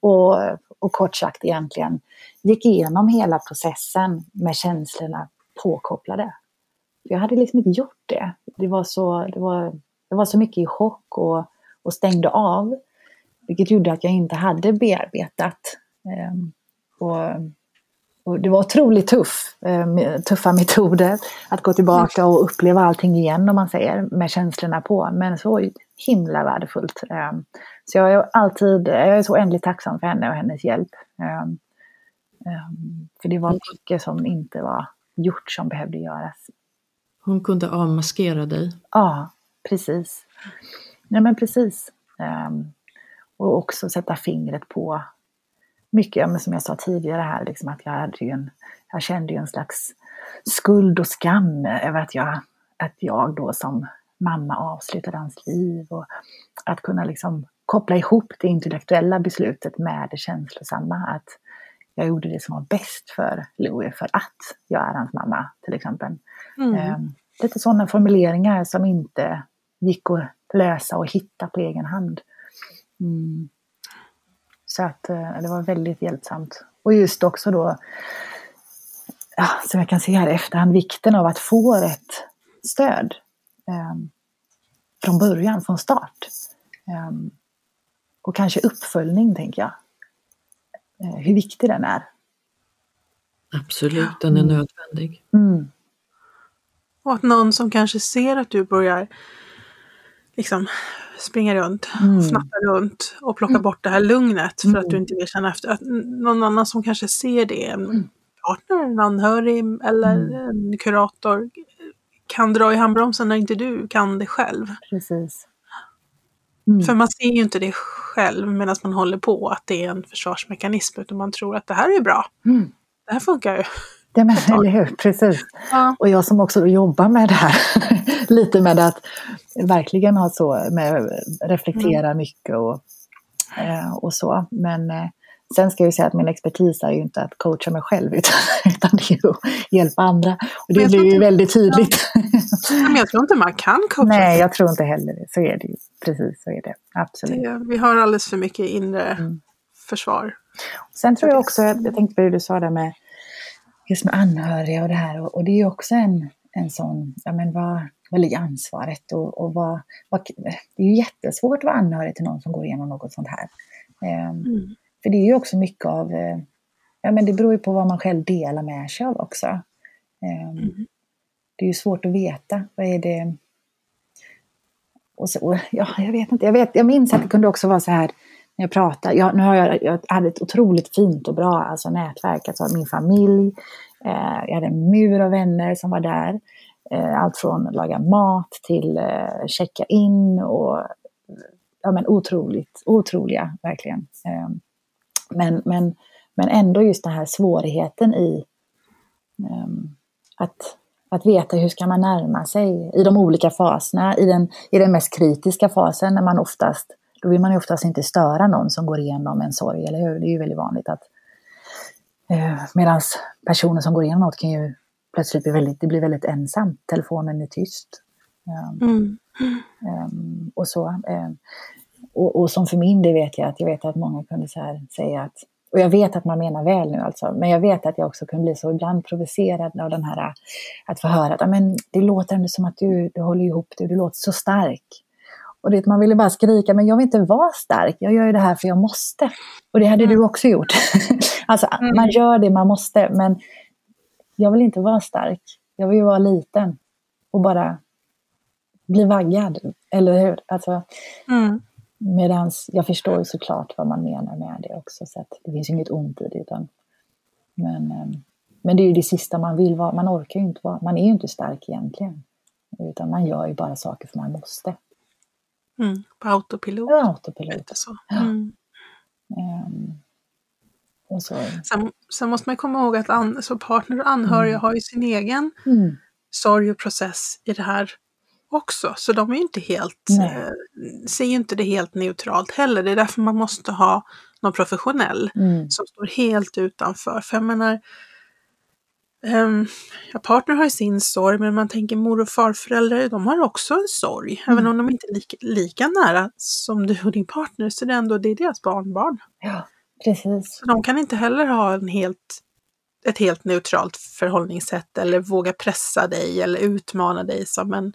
och, 0.00 0.36
och 0.78 0.92
kort 0.92 1.16
sagt 1.16 1.44
egentligen 1.44 2.00
gick 2.42 2.66
igenom 2.66 3.08
hela 3.08 3.38
processen 3.38 4.24
med 4.32 4.56
känslorna 4.56 5.28
påkopplade. 5.62 6.34
Jag 7.02 7.18
hade 7.18 7.36
liksom 7.36 7.58
inte 7.58 7.70
gjort 7.70 8.02
det. 8.06 8.34
Det 8.56 8.68
var 8.68 8.84
så, 8.84 9.26
det 9.32 9.40
var, 9.40 9.72
det 10.10 10.16
var 10.16 10.24
så 10.24 10.38
mycket 10.38 10.58
i 10.58 10.66
chock 10.66 11.18
och, 11.18 11.46
och 11.82 11.94
stängde 11.94 12.28
av. 12.28 12.76
Vilket 13.46 13.70
gjorde 13.70 13.92
att 13.92 14.04
jag 14.04 14.12
inte 14.12 14.36
hade 14.36 14.72
bearbetat. 14.72 15.78
Ehm, 16.08 16.52
och, 16.98 17.18
och 18.24 18.40
det 18.40 18.48
var 18.48 18.58
otroligt 18.58 19.06
tuff, 19.06 19.56
ehm, 19.66 20.22
tuffa 20.22 20.52
metoder 20.52 21.18
att 21.48 21.62
gå 21.62 21.72
tillbaka 21.72 22.26
och 22.26 22.44
uppleva 22.44 22.84
allting 22.84 23.14
igen 23.14 23.48
om 23.48 23.56
man 23.56 23.68
säger, 23.68 24.02
med 24.02 24.30
känslorna 24.30 24.80
på. 24.80 25.10
Men 25.12 25.38
så 25.38 25.70
himla 26.06 26.44
värdefullt. 26.44 27.02
Ehm, 27.10 27.44
så 27.84 27.98
jag 27.98 28.12
är 28.12 28.28
alltid, 28.32 28.88
jag 28.88 29.18
är 29.18 29.22
så 29.22 29.32
oändligt 29.32 29.62
tacksam 29.62 30.00
för 30.00 30.06
henne 30.06 30.28
och 30.28 30.34
hennes 30.34 30.64
hjälp. 30.64 30.90
För 33.22 33.28
det 33.28 33.38
var 33.38 33.58
mycket 33.72 34.02
som 34.02 34.26
inte 34.26 34.62
var 34.62 34.86
gjort 35.14 35.50
som 35.50 35.68
behövde 35.68 35.98
göras. 35.98 36.46
Hon 37.24 37.40
kunde 37.40 37.70
avmaskera 37.70 38.46
dig? 38.46 38.72
Ja, 38.90 39.30
precis. 39.68 40.26
Ja 41.14 41.20
men 41.20 41.34
precis. 41.34 41.92
Och 43.36 43.56
också 43.58 43.88
sätta 43.88 44.16
fingret 44.16 44.68
på 44.68 45.02
mycket, 45.90 46.42
som 46.42 46.52
jag 46.52 46.62
sa 46.62 46.76
tidigare 46.76 47.22
här, 47.22 47.44
liksom 47.44 47.68
att 47.68 47.80
jag, 47.84 47.92
hade 47.92 48.24
en, 48.24 48.50
jag 48.92 49.02
kände 49.02 49.32
ju 49.32 49.38
en 49.38 49.46
slags 49.46 49.90
skuld 50.44 51.00
och 51.00 51.06
skam 51.06 51.66
över 51.66 52.00
att 52.00 52.14
jag, 52.14 52.40
att 52.76 52.94
jag 52.98 53.34
då 53.34 53.52
som 53.52 53.86
mamma 54.20 54.56
avslutade 54.56 55.16
hans 55.16 55.46
liv 55.46 55.86
och 55.90 56.06
att 56.64 56.82
kunna 56.82 57.04
liksom 57.04 57.46
koppla 57.66 57.96
ihop 57.96 58.32
det 58.40 58.48
intellektuella 58.48 59.18
beslutet 59.20 59.78
med 59.78 60.08
det 60.10 60.16
känslosamma. 60.16 60.96
Att 60.96 61.28
jag 61.94 62.06
gjorde 62.06 62.28
det 62.28 62.42
som 62.42 62.54
var 62.54 62.62
bäst 62.62 63.10
för 63.16 63.46
Louis 63.58 63.94
för 63.96 64.08
att 64.12 64.36
jag 64.68 64.88
är 64.88 64.94
hans 64.94 65.12
mamma 65.12 65.50
till 65.64 65.74
exempel. 65.74 66.18
Mm. 66.58 66.74
Eh, 66.74 66.98
lite 67.42 67.58
sådana 67.58 67.86
formuleringar 67.86 68.64
som 68.64 68.84
inte 68.84 69.42
gick 69.80 70.10
att 70.10 70.28
lösa 70.54 70.96
och 70.96 71.10
hitta 71.10 71.46
på 71.46 71.60
egen 71.60 71.84
hand. 71.84 72.20
Mm. 73.00 73.48
Så 74.66 74.82
att 74.82 75.08
eh, 75.08 75.40
det 75.42 75.48
var 75.48 75.62
väldigt 75.62 76.02
hjälpsamt. 76.02 76.64
Och 76.82 76.94
just 76.94 77.22
också 77.22 77.50
då, 77.50 77.76
ja, 79.36 79.48
som 79.68 79.80
jag 79.80 79.88
kan 79.88 80.00
se 80.00 80.12
här 80.12 80.28
i 80.28 80.34
efterhand, 80.34 80.72
vikten 80.72 81.14
av 81.14 81.26
att 81.26 81.38
få 81.38 81.76
rätt 81.76 82.24
stöd. 82.62 83.14
Eh, 83.68 83.94
från 85.04 85.18
början, 85.18 85.62
från 85.62 85.78
start. 85.78 86.28
Eh, 86.88 87.10
och 88.22 88.36
kanske 88.36 88.60
uppföljning, 88.60 89.34
tänker 89.34 89.62
jag. 89.62 89.72
Eh, 91.04 91.16
hur 91.16 91.34
viktig 91.34 91.70
den 91.70 91.84
är. 91.84 92.08
Absolut, 93.54 94.20
den 94.20 94.36
är 94.36 94.42
mm. 94.42 94.56
nödvändig. 94.56 95.24
Mm. 95.32 95.70
Och 97.02 97.12
att 97.12 97.22
någon 97.22 97.52
som 97.52 97.70
kanske 97.70 98.00
ser 98.00 98.36
att 98.36 98.50
du 98.50 98.64
börjar 98.64 99.08
liksom 100.36 100.66
springa 101.18 101.54
runt, 101.54 101.88
mm. 102.02 102.20
fnatta 102.20 102.56
runt 102.66 103.16
och 103.20 103.36
plocka 103.36 103.52
mm. 103.52 103.62
bort 103.62 103.78
det 103.84 103.90
här 103.90 104.00
lugnet 104.00 104.62
för 104.62 104.76
att 104.76 104.90
du 104.90 104.96
mm. 104.96 105.00
inte 105.00 105.14
vill 105.14 105.26
känna 105.26 105.50
efter. 105.50 105.68
Att 105.68 105.80
någon 106.04 106.42
annan 106.42 106.66
som 106.66 106.82
kanske 106.82 107.08
ser 107.08 107.46
det, 107.46 107.66
en 107.66 107.84
mm. 107.84 108.08
partner, 108.46 108.84
en 108.84 109.00
anhörig 109.00 109.64
eller 109.84 110.14
mm. 110.14 110.48
en 110.48 110.78
kurator 110.78 111.50
kan 112.26 112.52
dra 112.52 112.72
i 112.72 112.76
handbromsen 112.76 113.28
när 113.28 113.36
inte 113.36 113.54
du 113.54 113.88
kan 113.88 114.18
det 114.18 114.26
själv. 114.26 114.66
Precis. 114.90 115.48
Mm. 116.66 116.82
För 116.82 116.94
man 116.94 117.08
ser 117.08 117.28
ju 117.28 117.42
inte 117.42 117.58
det 117.58 117.72
själv 117.74 118.48
medan 118.48 118.76
man 118.82 118.92
håller 118.92 119.18
på 119.18 119.48
att 119.48 119.62
det 119.66 119.84
är 119.84 119.90
en 119.90 120.02
försvarsmekanism 120.02 121.00
utan 121.00 121.18
man 121.18 121.32
tror 121.32 121.56
att 121.56 121.66
det 121.66 121.74
här 121.74 121.96
är 121.96 122.00
bra. 122.00 122.26
Mm. 122.46 122.72
Det 123.06 123.12
här 123.12 123.20
funkar 123.20 123.56
ju. 123.56 123.62
Ja, 124.14 124.24
men, 124.24 124.36
eller 124.36 124.70
hur, 124.70 124.86
precis. 124.86 125.40
Ja. 125.70 125.96
Och 125.98 126.08
jag 126.08 126.24
som 126.24 126.40
också 126.40 126.66
jobbar 126.66 127.08
med 127.08 127.28
det 127.28 127.34
här, 127.34 127.54
lite 128.28 128.60
med 128.60 128.78
att 128.78 129.00
verkligen 129.64 130.16
ha 130.16 130.30
så, 130.30 130.68
med 130.72 131.10
reflektera 131.44 132.06
mm. 132.06 132.16
mycket 132.16 132.56
och, 132.56 132.80
eh, 133.58 133.94
och 133.94 134.14
så. 134.14 134.46
Men 134.50 134.90
eh, 134.90 135.06
sen 135.56 135.70
ska 135.70 135.84
jag 135.84 135.94
säga 135.94 136.08
att 136.08 136.14
min 136.14 136.28
expertis 136.28 136.82
är 136.82 136.90
ju 136.90 137.02
inte 137.02 137.20
att 137.20 137.32
coacha 137.36 137.70
mig 137.70 137.82
själv 137.82 138.14
utan, 138.14 138.34
utan 138.64 138.90
det 138.92 139.14
är 139.14 139.30
att 139.30 139.38
hjälpa 139.70 140.02
andra. 140.02 140.32
Och 140.68 140.74
det 140.74 140.86
blir 140.86 141.12
ju 141.12 141.18
väldigt 141.18 141.52
tydligt. 141.52 142.12
Ja. 142.70 142.82
Men 142.82 142.96
jag 142.96 143.08
tror 143.08 143.22
inte 143.22 143.34
man 143.34 143.54
kan 143.54 143.80
coacha. 143.90 144.08
Nej, 144.08 144.38
jag 144.38 144.52
tror 144.52 144.70
inte 144.70 144.84
heller 144.84 145.12
det. 145.12 145.26
Så 145.30 145.40
är 145.40 145.58
det 145.58 145.66
ju. 145.66 145.74
Precis, 146.04 146.42
så 146.42 146.50
är 146.50 146.62
det. 146.62 146.74
Absolut. 146.94 147.42
Det, 147.42 147.64
vi 147.68 147.76
har 147.76 147.96
alldeles 147.96 148.30
för 148.30 148.36
mycket 148.36 148.66
inre 148.66 149.02
mm. 149.02 149.40
försvar. 149.88 150.34
Sen 150.94 151.16
tror 151.16 151.30
jag 151.30 151.40
också, 151.40 151.62
jag 151.62 151.94
tänkte 151.94 152.14
på 152.14 152.20
det 152.20 152.30
du 152.30 152.40
sa 152.40 152.60
där 152.60 152.70
med 152.70 152.92
just 153.86 154.04
med 154.04 154.14
anhöriga 154.14 154.82
och 154.82 154.88
det 154.88 154.94
här. 154.94 155.20
Och, 155.20 155.34
och 155.34 155.44
det 155.44 155.50
är 155.50 155.56
ju 155.56 155.66
också 155.66 155.94
en, 155.94 156.30
en 156.52 156.70
sån, 156.70 157.14
ja 157.24 157.32
men 157.32 157.52
vad, 157.52 157.80
vad 158.10 158.20
ligger 158.20 158.38
ansvaret 158.38 159.12
och, 159.12 159.38
och 159.38 159.54
vad, 159.54 159.80
vad, 160.08 160.26
det 160.76 160.82
är 160.82 160.86
ju 160.86 160.94
jättesvårt 160.94 161.58
att 161.58 161.64
vara 161.64 161.74
anhörig 161.74 162.14
till 162.14 162.24
någon 162.24 162.40
som 162.40 162.52
går 162.52 162.64
igenom 162.64 162.88
något 162.88 163.12
sånt 163.12 163.28
här. 163.28 163.48
Eh, 164.02 164.30
mm. 164.30 164.74
För 165.02 165.10
det 165.10 165.16
är 165.16 165.24
ju 165.24 165.34
också 165.34 165.56
mycket 165.56 165.86
av, 165.86 166.12
eh, 166.12 166.38
ja 167.00 167.12
men 167.12 167.24
det 167.26 167.32
beror 167.32 167.52
ju 167.52 167.58
på 167.58 167.72
vad 167.72 167.86
man 167.86 167.98
själv 167.98 168.24
delar 168.24 168.62
med 168.62 168.90
sig 168.90 169.06
av 169.06 169.16
också. 169.16 169.46
Eh, 170.22 170.50
mm. 170.50 170.86
Det 171.56 171.64
är 171.64 171.66
ju 171.66 171.74
svårt 171.74 172.04
att 172.04 172.12
veta, 172.12 172.64
vad 172.74 172.86
är 172.86 172.98
det... 172.98 173.34
Och 175.16 175.30
så, 175.30 175.58
ja, 175.70 175.88
jag 175.98 176.12
vet 176.12 176.32
inte, 176.32 176.46
jag, 176.46 176.52
vet, 176.52 176.70
jag 176.74 176.86
minns 176.86 177.12
att 177.12 177.22
det 177.22 177.28
kunde 177.28 177.48
också 177.48 177.68
vara 177.68 177.80
så 177.80 177.90
här 177.90 178.10
jag 178.62 178.70
pratar, 178.70 179.12
jag, 179.12 179.36
nu 179.36 179.42
har 179.42 179.54
jag, 179.54 179.82
jag 179.82 180.00
hade 180.08 180.28
ett 180.28 180.42
otroligt 180.42 180.94
fint 180.94 181.28
och 181.28 181.34
bra 181.34 181.62
alltså, 181.62 181.90
nätverk, 181.90 182.48
alltså 182.48 182.76
min 182.76 182.86
familj, 182.86 183.52
eh, 184.04 184.44
jag 184.46 184.54
hade 184.54 184.66
en 184.66 184.90
mur 184.90 185.20
av 185.20 185.30
vänner 185.30 185.74
som 185.74 185.90
var 185.90 186.00
där. 186.00 186.40
Eh, 186.90 187.22
allt 187.22 187.36
från 187.36 187.66
att 187.66 187.74
laga 187.74 187.98
mat 187.98 188.50
till 188.62 188.98
eh, 188.98 189.46
checka 189.46 189.84
in 189.84 190.38
och 190.42 190.78
ja, 191.82 191.92
men 191.92 192.06
otroligt, 192.06 192.82
otroliga 192.86 193.56
verkligen. 193.62 194.06
Eh, 194.24 194.48
men, 195.30 195.62
men, 195.64 195.94
men 196.34 196.48
ändå 196.48 196.82
just 196.82 197.04
den 197.04 197.12
här 197.12 197.24
svårigheten 197.24 198.14
i 198.14 198.44
ehm, 199.38 199.96
att, 200.36 200.76
att 201.10 201.26
veta 201.26 201.56
hur 201.56 201.68
ska 201.68 201.86
man 201.86 202.00
närma 202.00 202.44
sig 202.44 202.90
i 202.94 203.04
de 203.04 203.16
olika 203.16 203.50
faserna. 203.50 204.16
I 204.16 204.24
den, 204.24 204.48
I 204.70 204.78
den 204.78 204.92
mest 204.92 205.18
kritiska 205.18 205.68
fasen 205.68 206.14
när 206.14 206.22
man 206.22 206.38
oftast, 206.38 206.96
då 207.22 207.28
vill 207.28 207.40
man 207.40 207.50
ju 207.50 207.56
oftast 207.56 207.84
inte 207.84 208.02
störa 208.02 208.46
någon 208.46 208.70
som 208.70 208.86
går 208.86 209.00
igenom 209.00 209.40
en 209.40 209.52
sorg, 209.52 209.86
eller 209.86 209.98
hur? 209.98 210.20
Det 210.20 210.26
är 210.26 210.30
ju 210.30 210.38
väldigt 210.38 210.58
vanligt 210.58 210.88
att 210.88 211.02
eh, 212.30 212.62
Medan 212.74 213.00
personer 213.46 213.80
som 213.80 213.94
går 213.94 214.04
igenom 214.04 214.20
något 214.20 214.36
kan 214.36 214.50
ju 214.50 214.74
plötsligt 215.14 215.42
bli 215.42 215.52
väldigt, 215.52 215.80
det 215.80 215.86
blir 215.86 216.00
väldigt 216.00 216.24
ensamt, 216.24 216.80
telefonen 216.86 217.42
är 217.42 217.46
tyst. 217.46 218.02
Um, 218.80 218.88
mm. 218.88 219.18
um, 220.04 220.52
och 220.54 220.68
så. 220.68 220.88
Um, 220.88 221.38
och, 222.14 222.36
och, 222.36 222.50
som 222.50 222.66
för 222.66 222.76
min 222.76 223.02
del 223.02 223.12
vet 223.12 223.38
jag 223.38 223.48
att 223.48 223.60
jag 223.60 223.66
vet 223.66 223.84
att 223.84 223.96
många 223.96 224.24
kunde 224.24 224.48
så 224.48 224.60
här 224.60 224.86
säga 224.96 225.22
att 225.22 225.36
och 225.72 225.80
jag 225.80 225.88
vet 225.88 226.16
att 226.16 226.24
man 226.24 226.38
menar 226.38 226.64
väl 226.64 226.90
nu 226.90 226.98
alltså, 226.98 227.32
men 227.32 227.50
jag 227.50 227.60
vet 227.60 227.86
att 227.86 227.98
jag 227.98 228.06
också 228.06 228.26
kunde 228.26 228.44
bli 228.44 228.54
så 228.54 228.70
ibland 228.70 229.04
provocerad 229.04 229.80
av 229.80 229.90
den 229.90 230.04
här 230.04 230.34
att 230.86 231.00
få 231.00 231.08
höra 231.08 231.34
att 231.34 231.50
men, 231.50 231.76
det 231.90 232.00
låter 232.00 232.34
ändå 232.34 232.48
som 232.48 232.64
att 232.64 232.76
du, 232.76 233.10
du 233.14 233.20
håller 233.20 233.44
ihop 233.44 233.74
det, 233.78 233.86
du 233.86 233.96
låter 233.96 234.16
så 234.16 234.32
stark. 234.32 234.84
Och 235.62 235.70
det, 235.70 235.86
man 235.86 236.00
ville 236.00 236.14
bara 236.14 236.30
skrika, 236.30 236.74
men 236.74 236.86
jag 236.86 236.96
vill 236.96 237.04
inte 237.04 237.20
vara 237.20 237.52
stark, 237.54 237.96
jag 237.98 238.12
gör 238.12 238.26
ju 238.26 238.32
det 238.32 238.38
här 238.38 238.54
för 238.54 238.68
jag 238.68 238.78
måste. 238.78 239.30
Och 239.72 239.80
det 239.80 239.86
hade 239.86 240.04
mm. 240.04 240.16
du 240.16 240.24
också 240.24 240.48
gjort. 240.48 240.72
alltså 241.46 241.66
mm. 241.80 241.96
man 241.96 242.10
gör 242.10 242.38
det 242.38 242.50
man 242.50 242.66
måste, 242.66 243.08
men 243.10 243.40
jag 244.36 244.50
vill 244.50 244.62
inte 244.62 244.80
vara 244.80 245.00
stark. 245.00 245.42
Jag 245.76 245.88
vill 245.88 245.96
ju 245.98 246.04
vara 246.04 246.18
liten 246.18 246.78
och 247.30 247.40
bara 247.40 247.78
bli 248.86 249.04
vaggad, 249.04 249.58
eller 249.90 250.20
hur? 250.20 250.40
Alltså, 250.46 250.82
mm. 251.28 251.62
Medan 251.98 252.50
jag 252.68 252.86
förstår 252.86 253.24
såklart 253.24 253.74
vad 253.76 253.86
man 253.86 254.02
menar 254.02 254.36
med 254.36 254.56
det 254.68 254.74
också, 254.74 255.06
så 255.06 255.24
det 255.44 255.52
finns 255.52 255.70
inget 255.70 255.90
ont 255.90 256.20
i 256.20 256.28
det. 256.28 256.38
Utan, 256.38 256.68
men, 257.54 257.92
ehm, 257.92 258.12
men 258.62 258.76
det 258.76 258.82
är 258.82 258.86
ju 258.86 258.92
det 258.92 259.02
sista 259.02 259.38
man 259.38 259.56
vill 259.56 259.74
vara, 259.74 259.92
man 259.92 260.08
orkar 260.08 260.40
ju 260.40 260.46
inte 260.46 260.60
vara, 260.62 260.78
man 260.82 260.98
är 260.98 261.04
ju 261.04 261.10
inte 261.10 261.28
stark 261.28 261.68
egentligen. 261.68 262.22
Utan 262.78 263.10
man 263.10 263.26
gör 263.26 263.46
ju 263.46 263.54
bara 263.54 263.76
saker 263.76 264.08
för 264.08 264.18
man 264.18 264.32
måste. 264.32 264.74
Mm, 265.82 266.02
på 266.18 266.28
autopilot. 266.28 266.90
Ja, 266.90 267.08
autopilot. 267.08 267.70
Så. 267.74 267.96
Mm. 268.10 268.52
Um, 269.36 270.02
och 271.08 271.22
så. 271.22 271.34
Sen, 271.64 271.90
sen, 272.14 272.28
måste 272.28 272.48
man 272.48 272.56
komma 272.56 272.78
ihåg 272.78 272.96
att 272.96 273.10
an, 273.10 273.42
så 273.42 273.58
partner 273.58 274.00
och 274.00 274.08
anhöriga 274.08 274.54
mm. 274.54 274.60
har 274.60 274.74
ju 274.74 274.80
sin 274.80 275.02
egen 275.02 275.50
mm. 275.66 275.96
sorg 276.30 276.70
och 276.70 276.78
process 276.78 277.40
i 277.44 277.52
det 277.52 277.62
här 277.62 277.90
också. 278.50 278.94
Så 278.96 279.12
de 279.12 279.32
är 279.32 279.36
inte 279.36 279.60
helt, 279.60 280.10
eh, 280.20 280.50
ser 281.08 281.24
ju 281.24 281.34
inte 281.34 281.54
det 281.54 281.64
helt 281.64 281.94
neutralt 281.94 282.50
heller. 282.50 282.82
Det 282.82 282.90
är 282.90 282.96
därför 282.96 283.22
man 283.22 283.36
måste 283.36 283.72
ha 283.72 284.02
någon 284.42 284.52
professionell 284.52 285.30
mm. 285.34 285.70
som 285.70 285.86
står 285.86 286.06
helt 286.06 286.58
utanför. 286.58 287.20
För 287.20 287.36
jag 287.36 287.44
menar, 287.44 287.80
um, 289.26 289.66
ja, 290.12 290.18
partner 290.18 290.54
har 290.54 290.64
ju 290.64 290.70
sin 290.70 291.00
sorg, 291.00 291.38
men 291.38 291.54
man 291.54 291.68
tänker 291.68 291.96
mor 291.96 292.20
och 292.20 292.28
farföräldrar, 292.28 293.08
de 293.08 293.26
har 293.26 293.40
också 293.40 293.74
en 293.74 293.88
sorg. 293.88 294.42
Mm. 294.46 294.58
Även 294.58 294.70
om 294.70 294.76
de 294.76 294.90
inte 294.90 295.06
är 295.06 295.14
lika, 295.14 295.36
lika 295.40 295.88
nära 295.88 296.30
som 296.36 296.86
du 296.86 296.98
och 297.04 297.12
din 297.12 297.26
partner, 297.26 297.70
så 297.70 297.84
det 297.84 297.92
är 297.92 297.98
ändå 297.98 298.18
det 298.18 298.28
är 298.28 298.36
deras 298.36 298.62
barnbarn. 298.62 299.18
Ja, 299.40 299.68
precis. 300.04 300.58
Så 300.58 300.66
de 300.66 300.82
kan 300.82 300.98
inte 300.98 301.16
heller 301.16 301.46
ha 301.46 301.74
en 301.74 301.88
helt 301.88 302.42
ett 303.04 303.18
helt 303.18 303.44
neutralt 303.44 303.96
förhållningssätt 303.96 304.98
eller 304.98 305.20
våga 305.20 305.52
pressa 305.52 306.08
dig 306.08 306.42
eller 306.42 306.60
utmana 306.60 307.24
dig 307.24 307.46
som 307.46 307.74
en 307.74 307.92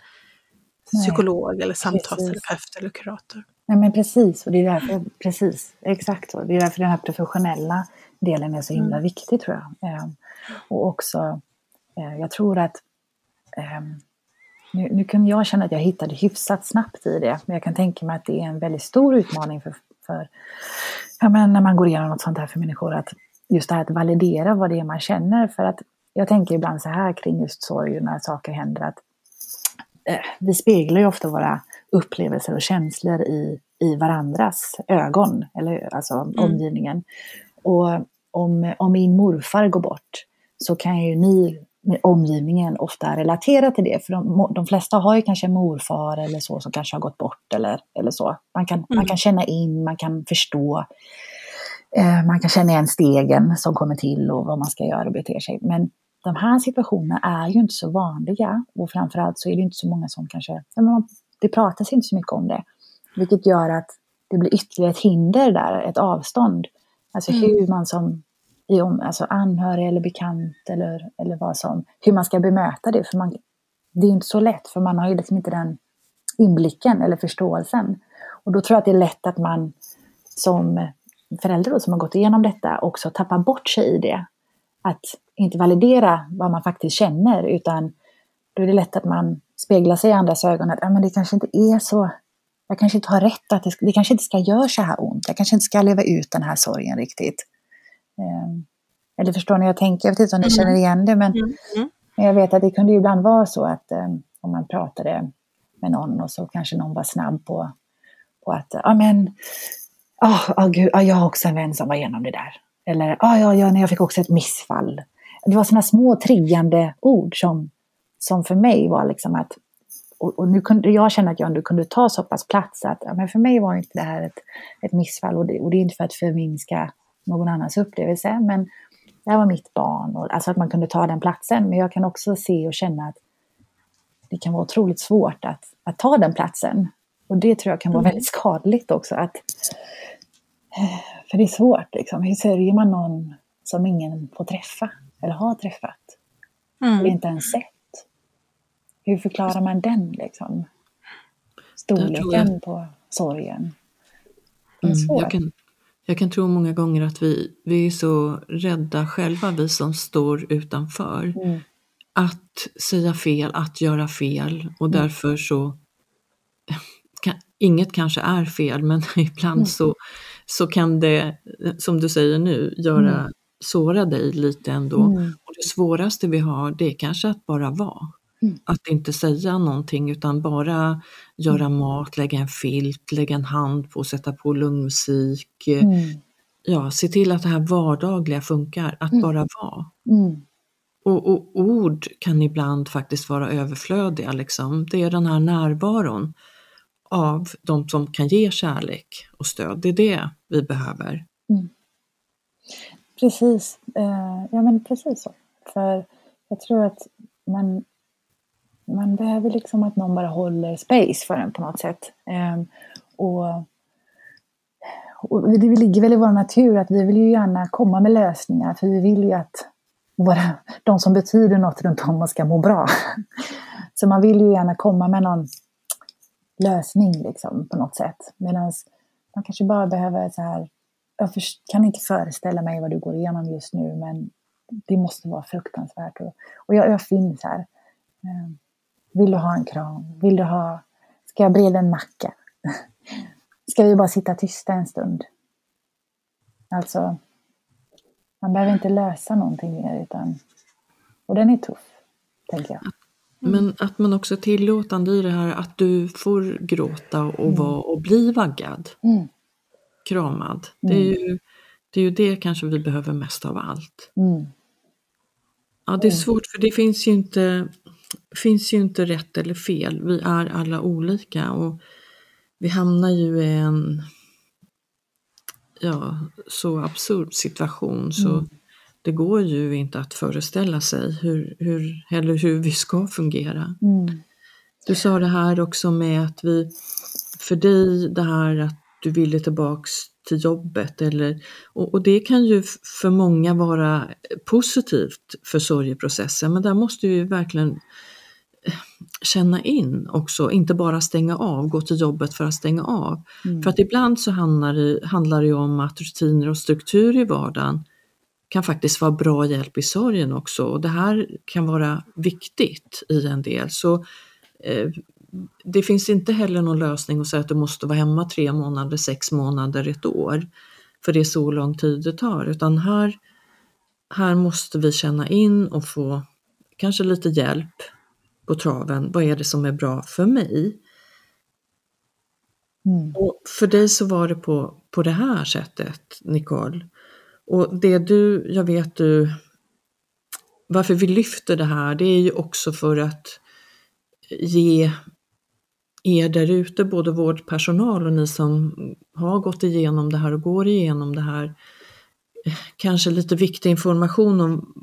psykolog 0.93 1.55
Nej, 1.55 1.63
eller 1.63 1.73
samtalsterapeut 1.73 2.75
eller 2.77 2.89
kurator. 2.89 3.43
Nej 3.67 3.77
men 3.77 3.91
precis, 3.91 4.45
och 4.45 4.51
det 4.51 4.65
är 4.65 4.73
därför, 4.73 5.01
precis, 5.23 5.73
exakt 5.81 6.31
så. 6.31 6.43
Det 6.43 6.55
är 6.55 6.59
därför 6.59 6.79
den 6.79 6.89
här 6.89 6.97
professionella 6.97 7.87
delen 8.21 8.55
är 8.55 8.61
så 8.61 8.73
himla 8.73 8.95
mm. 8.95 9.03
viktig 9.03 9.41
tror 9.41 9.55
jag. 9.55 9.91
Eh, 9.91 10.05
och 10.67 10.87
också, 10.87 11.41
eh, 11.97 12.19
jag 12.19 12.31
tror 12.31 12.57
att 12.57 12.75
eh, 13.57 13.81
nu, 14.73 14.89
nu 14.91 15.03
kan 15.03 15.27
jag 15.27 15.45
känna 15.45 15.65
att 15.65 15.71
jag 15.71 15.79
hittade 15.79 16.15
hyfsat 16.15 16.65
snabbt 16.65 17.05
i 17.05 17.19
det, 17.19 17.39
men 17.45 17.53
jag 17.53 17.63
kan 17.63 17.73
tänka 17.73 18.05
mig 18.05 18.15
att 18.15 18.25
det 18.25 18.39
är 18.39 18.45
en 18.45 18.59
väldigt 18.59 18.81
stor 18.81 19.15
utmaning 19.15 19.61
för, 19.61 19.73
för 20.05 20.29
ja, 21.21 21.29
men 21.29 21.53
när 21.53 21.61
man 21.61 21.75
går 21.75 21.87
igenom 21.87 22.09
något 22.09 22.21
sånt 22.21 22.37
här 22.37 22.47
för 22.47 22.59
människor, 22.59 22.93
att 22.93 23.09
just 23.49 23.69
det 23.69 23.75
här 23.75 23.81
att 23.81 23.89
validera 23.89 24.55
vad 24.55 24.69
det 24.69 24.79
är 24.79 24.83
man 24.83 24.99
känner. 24.99 25.47
För 25.47 25.63
att 25.63 25.79
jag 26.13 26.27
tänker 26.27 26.55
ibland 26.55 26.81
så 26.81 26.89
här 26.89 27.13
kring 27.13 27.41
just 27.41 27.63
sorg 27.63 28.01
när 28.01 28.19
saker 28.19 28.51
händer, 28.51 28.81
att 28.81 28.97
Eh, 30.07 30.19
vi 30.39 30.53
speglar 30.53 31.01
ju 31.01 31.07
ofta 31.07 31.27
våra 31.27 31.61
upplevelser 31.91 32.53
och 32.53 32.61
känslor 32.61 33.21
i, 33.21 33.59
i 33.79 33.95
varandras 33.95 34.75
ögon, 34.87 35.45
eller 35.59 35.95
alltså 35.95 36.13
mm. 36.13 36.33
omgivningen. 36.37 37.03
Och 37.63 37.87
om, 38.31 38.73
om 38.77 38.91
min 38.91 39.17
morfar 39.17 39.67
går 39.67 39.79
bort 39.79 40.25
så 40.57 40.75
kan 40.75 40.97
ju 40.97 41.15
ni 41.15 41.59
omgivningen 42.03 42.77
ofta 42.79 43.17
relatera 43.17 43.71
till 43.71 43.83
det. 43.83 44.05
För 44.05 44.13
de, 44.13 44.51
de 44.55 44.65
flesta 44.65 44.97
har 44.97 45.15
ju 45.15 45.21
kanske 45.21 45.47
en 45.47 45.53
morfar 45.53 46.17
eller 46.17 46.39
så 46.39 46.59
som 46.59 46.71
kanske 46.71 46.95
har 46.95 47.01
gått 47.01 47.17
bort 47.17 47.53
eller, 47.55 47.79
eller 47.99 48.11
så. 48.11 48.37
Man 48.55 48.65
kan, 48.65 48.77
mm. 48.77 48.87
man 48.89 49.05
kan 49.05 49.17
känna 49.17 49.43
in, 49.43 49.83
man 49.83 49.97
kan 49.97 50.25
förstå. 50.25 50.85
Eh, 51.95 52.25
man 52.25 52.39
kan 52.39 52.49
känna 52.49 52.71
igen 52.71 52.87
stegen 52.87 53.57
som 53.57 53.73
kommer 53.73 53.95
till 53.95 54.31
och 54.31 54.45
vad 54.45 54.59
man 54.59 54.67
ska 54.67 54.83
göra 54.83 55.07
och 55.07 55.13
bete 55.13 55.41
sig. 55.41 55.59
Men 55.61 55.89
de 56.23 56.35
här 56.35 56.59
situationerna 56.59 57.19
är 57.23 57.47
ju 57.47 57.59
inte 57.59 57.73
så 57.73 57.91
vanliga 57.91 58.65
och 58.75 58.91
framförallt 58.91 59.39
så 59.39 59.49
är 59.49 59.55
det 59.55 59.61
inte 59.61 59.75
så 59.75 59.89
många 59.89 60.07
som 60.07 60.27
kanske, 60.27 60.63
det 61.41 61.47
pratas 61.47 61.93
inte 61.93 62.07
så 62.07 62.15
mycket 62.15 62.31
om 62.31 62.47
det. 62.47 62.63
Vilket 63.15 63.45
gör 63.45 63.69
att 63.69 63.87
det 64.29 64.37
blir 64.37 64.53
ytterligare 64.53 64.91
ett 64.91 64.99
hinder 64.99 65.51
där, 65.51 65.81
ett 65.81 65.97
avstånd. 65.97 66.67
Alltså 67.13 67.31
mm. 67.31 67.41
hur 67.41 67.67
man 67.67 67.85
som 67.85 68.23
i 68.67 68.81
om, 68.81 68.99
alltså 68.99 69.25
anhörig 69.29 69.87
eller 69.87 70.01
bekant 70.01 70.69
eller, 70.69 71.09
eller 71.17 71.35
vad 71.35 71.57
som, 71.57 71.85
hur 71.99 72.13
man 72.13 72.25
ska 72.25 72.39
bemöta 72.39 72.91
det. 72.91 73.03
För 73.03 73.17
man, 73.17 73.35
det 73.93 74.07
är 74.07 74.11
inte 74.11 74.25
så 74.25 74.39
lätt 74.39 74.67
för 74.67 74.79
man 74.79 74.99
har 74.99 75.09
ju 75.09 75.15
liksom 75.15 75.37
inte 75.37 75.51
den 75.51 75.77
inblicken 76.37 77.01
eller 77.01 77.17
förståelsen. 77.17 77.99
Och 78.43 78.51
då 78.51 78.61
tror 78.61 78.75
jag 78.75 78.79
att 78.79 78.85
det 78.85 78.91
är 78.91 78.99
lätt 78.99 79.27
att 79.27 79.37
man 79.37 79.73
som 80.23 80.87
förälder 81.41 81.71
då, 81.71 81.79
som 81.79 81.93
har 81.93 81.99
gått 81.99 82.15
igenom 82.15 82.41
detta 82.41 82.79
också 82.79 83.09
tappar 83.09 83.39
bort 83.39 83.69
sig 83.69 83.95
i 83.95 83.97
det. 83.97 84.25
Att 84.81 85.01
inte 85.35 85.57
validera 85.57 86.25
vad 86.31 86.51
man 86.51 86.63
faktiskt 86.63 86.95
känner 86.95 87.43
utan 87.43 87.93
då 88.53 88.63
är 88.63 88.67
det 88.67 88.73
lätt 88.73 88.95
att 88.95 89.05
man 89.05 89.41
speglar 89.57 89.95
sig 89.95 90.09
i 90.09 90.13
andras 90.13 90.43
ögon 90.43 90.71
att 90.71 90.83
ah, 90.83 90.89
men 90.89 91.01
det 91.01 91.09
kanske 91.09 91.35
inte 91.35 91.47
är 91.53 91.79
så, 91.79 92.09
jag 92.67 92.79
kanske 92.79 92.97
inte 92.97 93.09
har 93.09 93.21
rätt, 93.21 93.53
att 93.53 93.63
det, 93.63 93.71
det 93.79 93.91
kanske 93.91 94.13
inte 94.13 94.23
ska 94.23 94.37
göra 94.37 94.67
så 94.67 94.81
här 94.81 94.95
ont, 94.99 95.27
jag 95.27 95.37
kanske 95.37 95.55
inte 95.55 95.63
ska 95.63 95.81
leva 95.81 96.03
ut 96.03 96.31
den 96.31 96.43
här 96.43 96.55
sorgen 96.55 96.97
riktigt. 96.97 97.45
Um, 98.17 98.65
eller 99.21 99.33
förstår 99.33 99.57
ni 99.57 99.65
jag 99.65 99.77
tänker? 99.77 100.07
Jag 100.07 100.13
vet 100.13 100.19
inte 100.19 100.35
om 100.35 100.41
ni 100.41 100.47
mm. 100.47 100.55
känner 100.55 100.75
igen 100.75 101.05
det, 101.05 101.15
men, 101.15 101.31
mm. 101.31 101.53
Mm. 101.75 101.89
jag 102.15 102.33
vet 102.33 102.53
att 102.53 102.61
det 102.61 102.71
kunde 102.71 102.93
ibland 102.93 103.23
vara 103.23 103.45
så 103.45 103.65
att 103.65 103.91
um, 103.91 104.23
om 104.41 104.51
man 104.51 104.67
pratade 104.67 105.31
med 105.81 105.91
någon 105.91 106.21
och 106.21 106.31
så 106.31 106.45
kanske 106.45 106.77
någon 106.77 106.93
var 106.93 107.03
snabb 107.03 107.45
på, 107.45 107.71
på 108.45 108.51
att, 108.51 108.67
ja 108.69 108.81
ah, 108.83 108.93
men, 108.93 109.35
oh, 110.21 110.51
oh, 110.57 110.69
gud, 110.69 110.89
oh, 110.93 111.03
jag 111.03 111.15
har 111.15 111.27
också 111.27 111.47
en 111.47 111.55
vän 111.55 111.73
som 111.73 111.87
var 111.87 111.95
igenom 111.95 112.23
det 112.23 112.31
där. 112.31 112.53
Eller, 112.85 113.17
ah, 113.19 113.37
ja, 113.37 113.53
ja, 113.53 113.77
jag 113.77 113.89
fick 113.89 114.01
också 114.01 114.21
ett 114.21 114.29
missfall 114.29 115.01
det 115.47 115.55
var 115.55 115.63
sådana 115.63 115.81
små 115.81 116.15
triggande 116.15 116.93
ord 116.99 117.39
som, 117.39 117.69
som 118.19 118.43
för 118.43 118.55
mig 118.55 118.87
var 118.87 119.07
liksom 119.07 119.35
att 119.35 119.51
och, 120.19 120.39
och, 120.39 120.47
nu 120.47 120.61
kunde 120.61 120.89
jag 120.89 121.11
känna 121.11 121.31
att 121.31 121.39
jag 121.39 121.47
ändå 121.47 121.61
kunde 121.61 121.85
ta 121.85 122.09
så 122.09 122.23
pass 122.23 122.47
plats 122.47 122.85
att 122.85 122.97
ja, 123.01 123.13
men 123.13 123.27
för 123.27 123.39
mig 123.39 123.59
var 123.59 123.75
inte 123.75 123.89
det 123.93 124.01
här 124.01 124.21
ett, 124.21 124.39
ett 124.81 124.93
missfall 124.93 125.37
och 125.37 125.45
det, 125.45 125.59
och 125.59 125.71
det 125.71 125.77
är 125.77 125.81
inte 125.81 125.95
för 125.95 126.03
att 126.03 126.13
förminska 126.13 126.93
någon 127.27 127.47
annans 127.47 127.77
upplevelse 127.77 128.39
men 128.39 128.69
det 129.23 129.31
här 129.31 129.37
var 129.37 129.45
mitt 129.45 129.73
barn 129.73 130.15
och 130.15 130.33
alltså 130.33 130.51
att 130.51 130.57
man 130.57 130.69
kunde 130.69 130.87
ta 130.87 131.07
den 131.07 131.19
platsen 131.19 131.69
men 131.69 131.79
jag 131.79 131.91
kan 131.91 132.05
också 132.05 132.35
se 132.35 132.67
och 132.67 132.73
känna 132.73 133.07
att 133.07 133.17
det 134.29 134.37
kan 134.37 134.53
vara 134.53 134.63
otroligt 134.63 134.99
svårt 134.99 135.45
att, 135.45 135.63
att 135.83 135.97
ta 135.97 136.17
den 136.17 136.33
platsen 136.33 136.87
och 137.27 137.37
det 137.37 137.59
tror 137.59 137.71
jag 137.71 137.81
kan 137.81 137.91
vara 137.91 138.01
mm. 138.01 138.09
väldigt 138.09 138.27
skadligt 138.27 138.91
också 138.91 139.15
att 139.15 139.35
för 141.31 141.37
det 141.37 141.43
är 141.43 141.47
svårt 141.47 141.95
liksom, 141.95 142.23
hur 142.23 142.35
sörjer 142.35 142.73
man 142.73 142.91
någon 142.91 143.33
som 143.63 143.85
ingen 143.85 144.29
får 144.37 144.45
träffa? 144.45 144.89
eller 145.21 145.33
har 145.33 145.55
träffat. 145.55 146.17
Mm. 146.81 146.99
Eller 146.99 147.09
inte 147.09 147.27
ens 147.27 147.51
sett. 147.51 147.63
Hur 149.03 149.17
förklarar 149.17 149.61
man 149.61 149.81
den 149.81 150.11
liksom? 150.11 150.65
Storleken 151.75 152.59
på 152.59 152.85
sorgen. 153.09 153.75
Mm, 154.83 154.95
jag, 155.07 155.31
kan, 155.31 155.51
Jag 156.09 156.17
kan 156.17 156.29
tro 156.29 156.47
många 156.47 156.73
gånger 156.73 157.01
att 157.01 157.21
vi, 157.23 157.51
vi 157.65 157.85
är 157.87 157.91
så 157.91 158.39
rädda 158.47 159.07
själva, 159.07 159.51
vi 159.51 159.69
som 159.69 159.93
står 159.93 160.53
utanför, 160.53 161.33
Mm. 161.43 161.59
att 162.13 162.67
säga 162.89 163.13
fel, 163.13 163.51
att 163.53 163.81
göra 163.81 164.07
fel 164.07 164.73
och 164.79 164.87
Mm. 164.87 165.01
därför 165.01 165.37
så 165.37 165.77
kan, 167.21 167.33
Inget 167.59 167.91
kanske 167.93 168.21
är 168.21 168.45
fel 168.45 168.83
men 168.83 169.01
ibland 169.15 169.57
Mm. 169.59 169.65
så, 169.65 169.95
så 170.45 170.67
kan 170.67 170.99
det, 170.99 171.37
som 171.77 171.99
du 171.99 172.09
säger 172.09 172.39
nu, 172.39 172.73
göra, 172.77 173.19
Mm. 173.19 173.31
såra 173.65 174.05
dig 174.05 174.31
lite 174.31 174.71
ändå. 174.71 175.01
Mm. 175.03 175.23
Och 175.45 175.53
det 175.57 175.67
svåraste 175.69 176.27
vi 176.27 176.37
har 176.39 176.71
det 176.71 176.85
är 176.85 176.97
kanske 176.99 177.29
att 177.29 177.45
bara 177.45 177.69
vara. 177.71 178.07
Mm. 178.41 178.57
Att 178.63 178.87
inte 178.87 179.13
säga 179.13 179.57
någonting 179.57 180.09
utan 180.11 180.41
bara 180.41 181.01
göra 181.37 181.69
mat, 181.69 182.17
lägga 182.17 182.39
en 182.39 182.47
filt, 182.47 183.11
lägga 183.11 183.35
en 183.35 183.45
hand 183.45 183.91
på, 183.91 184.03
sätta 184.03 184.33
på 184.33 184.53
lugnmusik. 184.53 185.67
eh, 185.67 185.83
Mm. 185.83 186.19
Ja, 186.69 186.91
se 186.91 187.07
till 187.07 187.31
att 187.31 187.43
det 187.43 187.49
här 187.49 187.59
vardagliga 187.67 188.41
funkar, 188.41 188.97
att 188.99 189.11
Mm. 189.11 189.21
bara 189.21 189.47
vara. 189.61 189.85
Mm. 190.09 190.41
Och, 191.05 191.27
och 191.27 191.51
ord 191.55 192.07
kan 192.19 192.41
ibland 192.41 192.89
faktiskt 192.89 193.29
vara 193.29 193.49
överflödiga. 193.49 194.31
Liksom. 194.31 194.85
Det 194.85 195.03
är 195.03 195.11
den 195.11 195.25
här 195.25 195.39
närvaron 195.39 196.33
av 197.09 197.47
de 197.61 197.89
som 197.89 198.07
kan 198.11 198.27
ge 198.27 198.51
kärlek 198.51 199.07
och 199.37 199.45
stöd. 199.45 199.79
Det 199.79 199.89
är 199.89 199.93
det 199.93 200.29
vi 200.47 200.61
behöver. 200.61 201.25
Precis, 203.19 203.79
eh, 203.95 204.45
ja 204.51 204.61
men 204.61 204.83
precis 204.83 205.21
så. 205.23 205.33
För 205.73 206.05
jag 206.47 206.59
tror 206.59 206.85
att 206.85 206.99
man, 207.51 207.83
man 208.87 209.15
behöver 209.15 209.49
liksom 209.49 209.83
att 209.83 209.95
någon 209.95 210.15
bara 210.15 210.27
håller 210.27 210.75
space 210.75 211.25
för 211.27 211.33
en 211.33 211.51
på 211.51 211.61
något 211.61 211.79
sätt. 211.79 212.13
Eh, 212.25 212.63
och, 213.15 213.45
och 215.21 215.59
det 215.59 215.79
ligger 215.79 216.01
väl 216.01 216.13
i 216.13 216.15
vår 216.15 216.31
natur 216.31 216.77
att 216.77 216.91
vi 216.91 217.03
vill 217.03 217.17
ju 217.17 217.31
gärna 217.31 217.67
komma 217.67 217.99
med 217.99 218.11
lösningar 218.11 218.73
för 218.73 218.87
vi 218.87 219.01
vill 219.01 219.23
ju 219.23 219.33
att 219.33 219.67
våra, 220.15 220.41
de 220.83 220.99
som 220.99 221.13
betyder 221.13 221.57
något 221.57 221.81
runt 221.81 222.07
om 222.07 222.21
oss 222.21 222.29
ska 222.29 222.45
må 222.45 222.57
bra. 222.57 222.85
Så 223.93 224.07
man 224.07 224.21
vill 224.21 224.41
ju 224.41 224.51
gärna 224.51 224.75
komma 224.75 225.07
med 225.07 225.23
någon 225.23 225.47
lösning 226.63 227.11
liksom 227.11 227.67
på 227.67 227.77
något 227.77 227.95
sätt. 227.95 228.33
Medan 228.37 228.71
man 229.35 229.43
kanske 229.43 229.63
bara 229.63 229.87
behöver 229.87 230.29
så 230.29 230.41
här 230.41 230.69
jag 231.17 231.29
kan 231.71 231.85
inte 231.85 231.99
föreställa 231.99 232.61
mig 232.61 232.81
vad 232.81 232.91
du 232.91 232.99
går 232.99 233.15
igenom 233.15 233.45
just 233.45 233.73
nu, 233.73 233.95
men 233.95 234.29
det 234.69 234.97
måste 234.97 235.27
vara 235.27 235.43
fruktansvärt. 235.43 236.21
Och, 236.21 236.35
och 236.65 236.75
jag, 236.75 236.91
jag 236.91 237.01
finns 237.01 237.43
här. 237.43 237.65
Ehm, 238.23 238.57
vill 239.17 239.31
du 239.31 239.37
ha 239.37 239.55
en 239.55 239.65
kram? 239.65 240.19
Vill 240.21 240.35
du 240.35 240.43
ha... 240.43 240.79
Ska 241.25 241.43
jag 241.43 241.53
bereda 241.53 241.79
en 241.79 241.89
macka? 241.89 242.33
Ska 243.71 243.83
vi 243.83 243.95
bara 243.95 244.07
sitta 244.07 244.35
tysta 244.35 244.73
en 244.73 244.87
stund? 244.87 245.23
Alltså, 246.69 247.17
man 248.41 248.53
behöver 248.53 248.73
inte 248.73 248.89
lösa 248.89 249.35
någonting 249.35 249.73
mer, 249.81 250.03
utan... 250.03 250.39
Och 251.25 251.35
den 251.35 251.49
är 251.49 251.57
tuff, 251.57 251.91
tänker 252.51 252.73
jag. 252.73 252.81
Men 253.39 253.75
att 253.79 253.99
man 253.99 254.13
också 254.13 254.33
är 254.35 254.37
tillåtande 254.37 255.11
i 255.11 255.21
det 255.21 255.29
här 255.31 255.51
att 255.51 255.77
du 255.77 256.07
får 256.07 256.57
gråta 256.61 257.23
och 257.23 257.57
vara 257.57 257.81
och 257.81 258.01
bli 258.01 258.31
vaggad, 258.31 258.89
Mm, 259.03 259.27
kramad. 260.09 260.67
Det 260.81 260.93
är 260.93 261.19
ju 261.19 261.39
det, 261.89 261.99
är 261.99 262.03
ju 262.03 262.11
det 262.11 262.35
kanske 262.35 262.65
vi 262.65 262.79
behöver 262.79 263.13
mest 263.13 263.45
av 263.45 263.57
allt. 263.57 264.11
mm, 264.15 264.45
Ja, 265.85 265.97
det 265.97 266.07
är 266.07 266.11
svårt 266.11 266.47
för 266.47 266.61
det 266.61 266.71
finns 266.71 267.07
ju 267.07 267.11
inte, 267.11 267.67
finns 268.43 268.73
ju 268.73 268.77
inte 268.77 269.05
rätt 269.05 269.37
eller 269.37 269.53
fel. 269.53 270.01
Vi 270.03 270.19
är 270.19 270.45
alla 270.45 270.81
olika 270.81 271.51
och 271.51 271.81
vi 272.59 272.67
hamnar 272.67 273.09
ju 273.09 273.41
i 273.43 273.53
en 273.53 274.01
ja, 275.79 276.19
så 276.47 276.79
absurd 276.79 277.33
situation 277.33 278.13
så 278.13 278.45
det 279.01 279.11
går 279.11 279.41
ju 279.41 279.75
inte 279.75 279.99
att 279.99 280.13
föreställa 280.13 280.81
sig 280.81 281.11
hur, 281.21 281.55
hur, 281.59 282.05
eller 282.11 282.37
hur 282.37 282.59
vi 282.59 282.71
ska 282.71 283.07
fungera. 283.07 283.75
mm, 283.81 284.21
Du 284.87 284.95
sa 284.95 285.19
det 285.19 285.27
här 285.27 285.59
också 285.59 285.91
med 285.91 286.25
att 286.25 286.39
vi, 286.43 286.69
för 287.39 287.55
dig 287.55 288.09
det 288.09 288.23
här 288.23 288.57
att 288.57 288.75
du 289.01 289.11
ville 289.11 289.39
tillbaks 289.39 289.91
till 290.27 290.43
jobbet 290.43 291.01
eller, 291.01 291.41
och, 291.73 291.93
och 291.93 292.03
det 292.03 292.19
kan 292.19 292.45
ju 292.45 292.63
för 293.01 293.09
många 293.09 293.53
vara 293.53 294.09
positivt 294.45 295.35
för 295.43 295.59
sorgeprocessen 295.59 296.53
men 296.53 296.61
där 296.61 296.73
måste 296.73 297.07
vi 297.07 297.23
verkligen 297.23 297.69
eh, 298.65 298.73
känna 299.21 299.61
in 299.61 300.07
också, 300.09 300.51
inte 300.51 300.73
bara 300.73 301.01
stänga 301.01 301.35
av, 301.37 301.67
gå 301.67 301.81
till 301.81 301.99
jobbet 301.99 302.33
för 302.33 302.43
att 302.43 302.53
stänga 302.53 302.83
av. 302.83 303.23
mm. 303.45 303.63
För 303.63 303.69
att 303.69 303.79
ibland 303.79 304.19
så 304.19 304.31
handlar 304.31 304.73
det, 304.73 305.05
handlar 305.05 305.43
det 305.43 305.53
om 305.53 305.79
att 305.79 306.01
rutiner 306.01 306.49
och 306.49 306.57
struktur 306.57 307.17
i 307.17 307.25
vardagen 307.25 307.83
kan 308.49 308.63
faktiskt 308.63 309.01
vara 309.01 309.11
bra 309.11 309.45
hjälp 309.45 309.77
i 309.77 309.81
sorgen 309.81 310.33
också 310.33 310.63
och 310.63 310.81
det 310.81 310.87
här 310.87 311.27
kan 311.45 311.65
vara 311.65 312.03
viktigt 312.15 313.03
i 313.09 313.27
en 313.27 313.41
del. 313.41 313.69
Så 313.69 314.05
eh, 314.63 314.89
det 315.63 315.83
finns 315.83 316.09
inte 316.09 316.33
heller 316.33 316.61
någon 316.61 316.79
lösning 316.79 317.21
att 317.21 317.27
säga 317.27 317.39
att 317.39 317.47
du 317.47 317.55
måste 317.55 317.85
vara 317.85 317.97
hemma 317.97 318.29
tre 318.29 318.53
månader, 318.53 318.97
sex 318.97 319.31
månader, 319.31 319.87
ett 319.87 320.05
år. 320.05 320.47
För 321.05 321.13
det 321.13 321.19
är 321.19 321.23
så 321.23 321.51
lång 321.51 321.77
tid 321.77 322.03
det 322.03 322.13
tar. 322.13 322.45
Utan 322.45 322.77
här, 322.77 323.17
här 324.15 324.35
måste 324.35 324.79
vi 324.79 324.91
känna 324.91 325.27
in 325.27 325.67
och 325.67 325.87
få 325.87 326.21
kanske 326.77 327.03
lite 327.03 327.29
hjälp 327.29 327.75
på 328.45 328.55
traven. 328.55 329.11
Vad 329.11 329.23
är 329.23 329.35
det 329.35 329.43
som 329.43 329.65
är 329.65 329.71
bra 329.71 330.03
för 330.03 330.25
mig? 330.25 330.81
Mm. 332.85 333.15
Och 333.15 333.41
för 333.59 333.67
dig 333.67 333.89
så 333.89 334.05
var 334.05 334.27
det 334.27 334.35
på, 334.35 334.81
på 334.91 335.03
det 335.03 335.11
här 335.11 335.45
sättet, 335.45 336.19
Nicole. 336.21 336.89
Och 337.47 337.79
det 337.79 337.97
du, 337.97 338.47
jag 338.49 338.63
vet 338.63 338.95
du, 338.95 339.33
varför 340.67 340.93
vi 340.93 341.07
lyfter 341.07 341.55
det 341.55 341.65
här, 341.65 341.95
det 341.95 342.05
är 342.05 342.19
ju 342.19 342.31
också 342.31 342.73
för 342.73 342.97
att 342.97 343.39
ge 344.29 344.91
er 346.03 346.29
där 346.29 346.51
ute, 346.51 346.85
både 346.85 347.11
vårdpersonal 347.11 348.05
och 348.05 348.13
ni 348.13 348.27
som 348.27 348.75
har 349.15 349.39
gått 349.39 349.63
igenom 349.63 350.09
det 350.09 350.17
här 350.17 350.33
och 350.33 350.41
går 350.41 350.67
igenom 350.67 351.15
det 351.15 351.21
här, 351.21 351.45
eh, 352.45 352.53
kanske 352.77 353.09
lite 353.09 353.35
viktig 353.35 353.69
information 353.69 354.41
om 354.41 354.73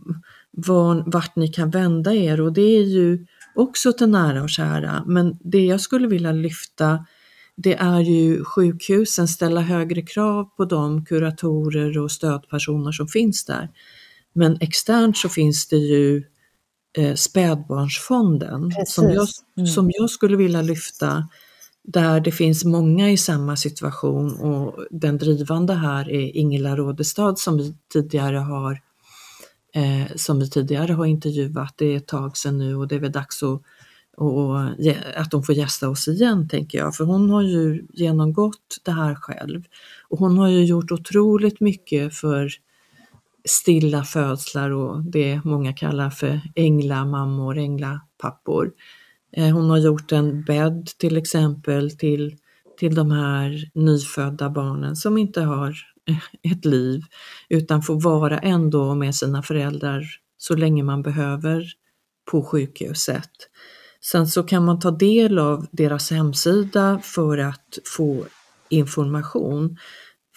var, 0.50 1.04
vart 1.06 1.36
ni 1.36 1.48
kan 1.48 1.70
vända 1.70 2.14
er 2.14 2.40
och 2.40 2.52
det 2.52 2.76
är 2.76 2.82
ju 2.82 3.26
också 3.54 3.92
till 3.92 4.08
nära 4.08 4.42
och 4.42 4.50
kära. 4.50 5.04
Men 5.06 5.38
det 5.40 5.64
jag 5.64 5.80
skulle 5.80 6.08
vilja 6.08 6.32
lyfta 6.32 7.06
det 7.56 7.74
är 7.74 8.00
ju 8.00 8.44
sjukhusen 8.44 9.28
ställa 9.28 9.60
högre 9.60 10.02
krav 10.02 10.44
på 10.44 10.64
de 10.64 11.04
kuratorer 11.04 11.98
och 11.98 12.10
stödpersoner 12.12 12.92
som 12.92 13.08
finns 13.08 13.44
där. 13.44 13.68
Men 14.32 14.56
externt 14.60 15.16
så 15.16 15.28
finns 15.28 15.68
det 15.68 15.76
ju 15.76 16.24
eh, 16.98 17.14
spädbarnsfonden 17.14 18.72
som 18.86 19.10
jag. 19.10 19.28
Mm. 19.56 19.66
som 19.66 19.90
jag 19.94 20.10
skulle 20.10 20.36
vilja 20.36 20.62
lyfta 20.62 21.28
där 21.82 22.20
det 22.20 22.32
finns 22.32 22.64
många 22.64 23.10
i 23.10 23.16
samma 23.16 23.56
situation 23.56 24.34
och 24.34 24.84
den 24.90 25.18
drivande 25.18 25.74
här 25.74 26.10
är 26.10 26.36
Ingela 26.36 26.76
Rådestad 26.76 27.38
som 27.38 27.56
vi 27.56 27.74
tidigare 27.92 28.36
har 28.36 28.80
eh, 29.74 30.16
som 30.16 30.38
vi 30.38 30.50
tidigare 30.50 30.92
har 30.92 31.06
intervjuat. 31.06 31.74
Det 31.76 31.86
är 31.86 31.96
ett 31.96 32.06
tag 32.06 32.36
sedan 32.36 32.58
nu 32.58 32.76
och 32.76 32.88
det 32.88 32.94
är 32.94 33.00
väl 33.00 33.12
dags 33.12 33.42
att, 33.42 33.62
och, 34.16 34.60
att 35.16 35.30
de 35.30 35.42
får 35.42 35.54
gästa 35.54 35.88
oss 35.88 36.08
igen 36.08 36.48
tänker 36.48 36.78
jag. 36.78 36.94
För 36.94 37.04
hon 37.04 37.30
har 37.30 37.42
ju 37.42 37.86
genomgått 37.92 38.76
det 38.84 38.92
här 38.92 39.14
själv. 39.14 39.64
Och 40.08 40.18
hon 40.18 40.38
har 40.38 40.48
ju 40.48 40.64
gjort 40.64 40.92
otroligt 40.92 41.60
mycket 41.60 42.14
för 42.14 42.50
stilla 43.48 44.04
födslar 44.04 44.70
och 44.70 45.02
det 45.04 45.40
många 45.44 45.72
kallar 45.72 46.10
för 46.10 46.40
änglamammor, 46.54 47.58
änglapappor. 47.58 48.72
Eh, 49.36 49.54
hon 49.54 49.70
har 49.70 49.78
gjort 49.78 50.12
en 50.12 50.44
bädd 50.44 50.86
till 50.98 51.16
exempel 51.16 51.96
till, 51.96 52.36
till 52.78 52.94
de 52.94 53.10
här 53.10 53.70
nyfödda 53.74 54.50
barnen 54.50 54.96
som 54.96 55.18
inte 55.18 55.40
har 55.40 55.76
eh, 56.08 56.52
ett 56.52 56.64
liv 56.64 57.02
utan 57.48 57.82
får 57.82 58.00
vara 58.00 58.38
ändå 58.38 58.94
med 58.94 59.14
sina 59.14 59.42
föräldrar 59.42 60.04
så 60.38 60.56
länge 60.56 60.82
man 60.82 61.02
behöver 61.02 61.64
på 62.30 62.42
sjukhuset. 62.42 63.30
Sen 64.00 64.26
så 64.26 64.42
kan 64.42 64.64
man 64.64 64.80
ta 64.80 64.90
del 64.90 65.38
av 65.38 65.66
deras 65.72 66.10
hemsida 66.10 67.00
för 67.02 67.38
att 67.38 67.78
få 67.96 68.24
information. 68.68 69.76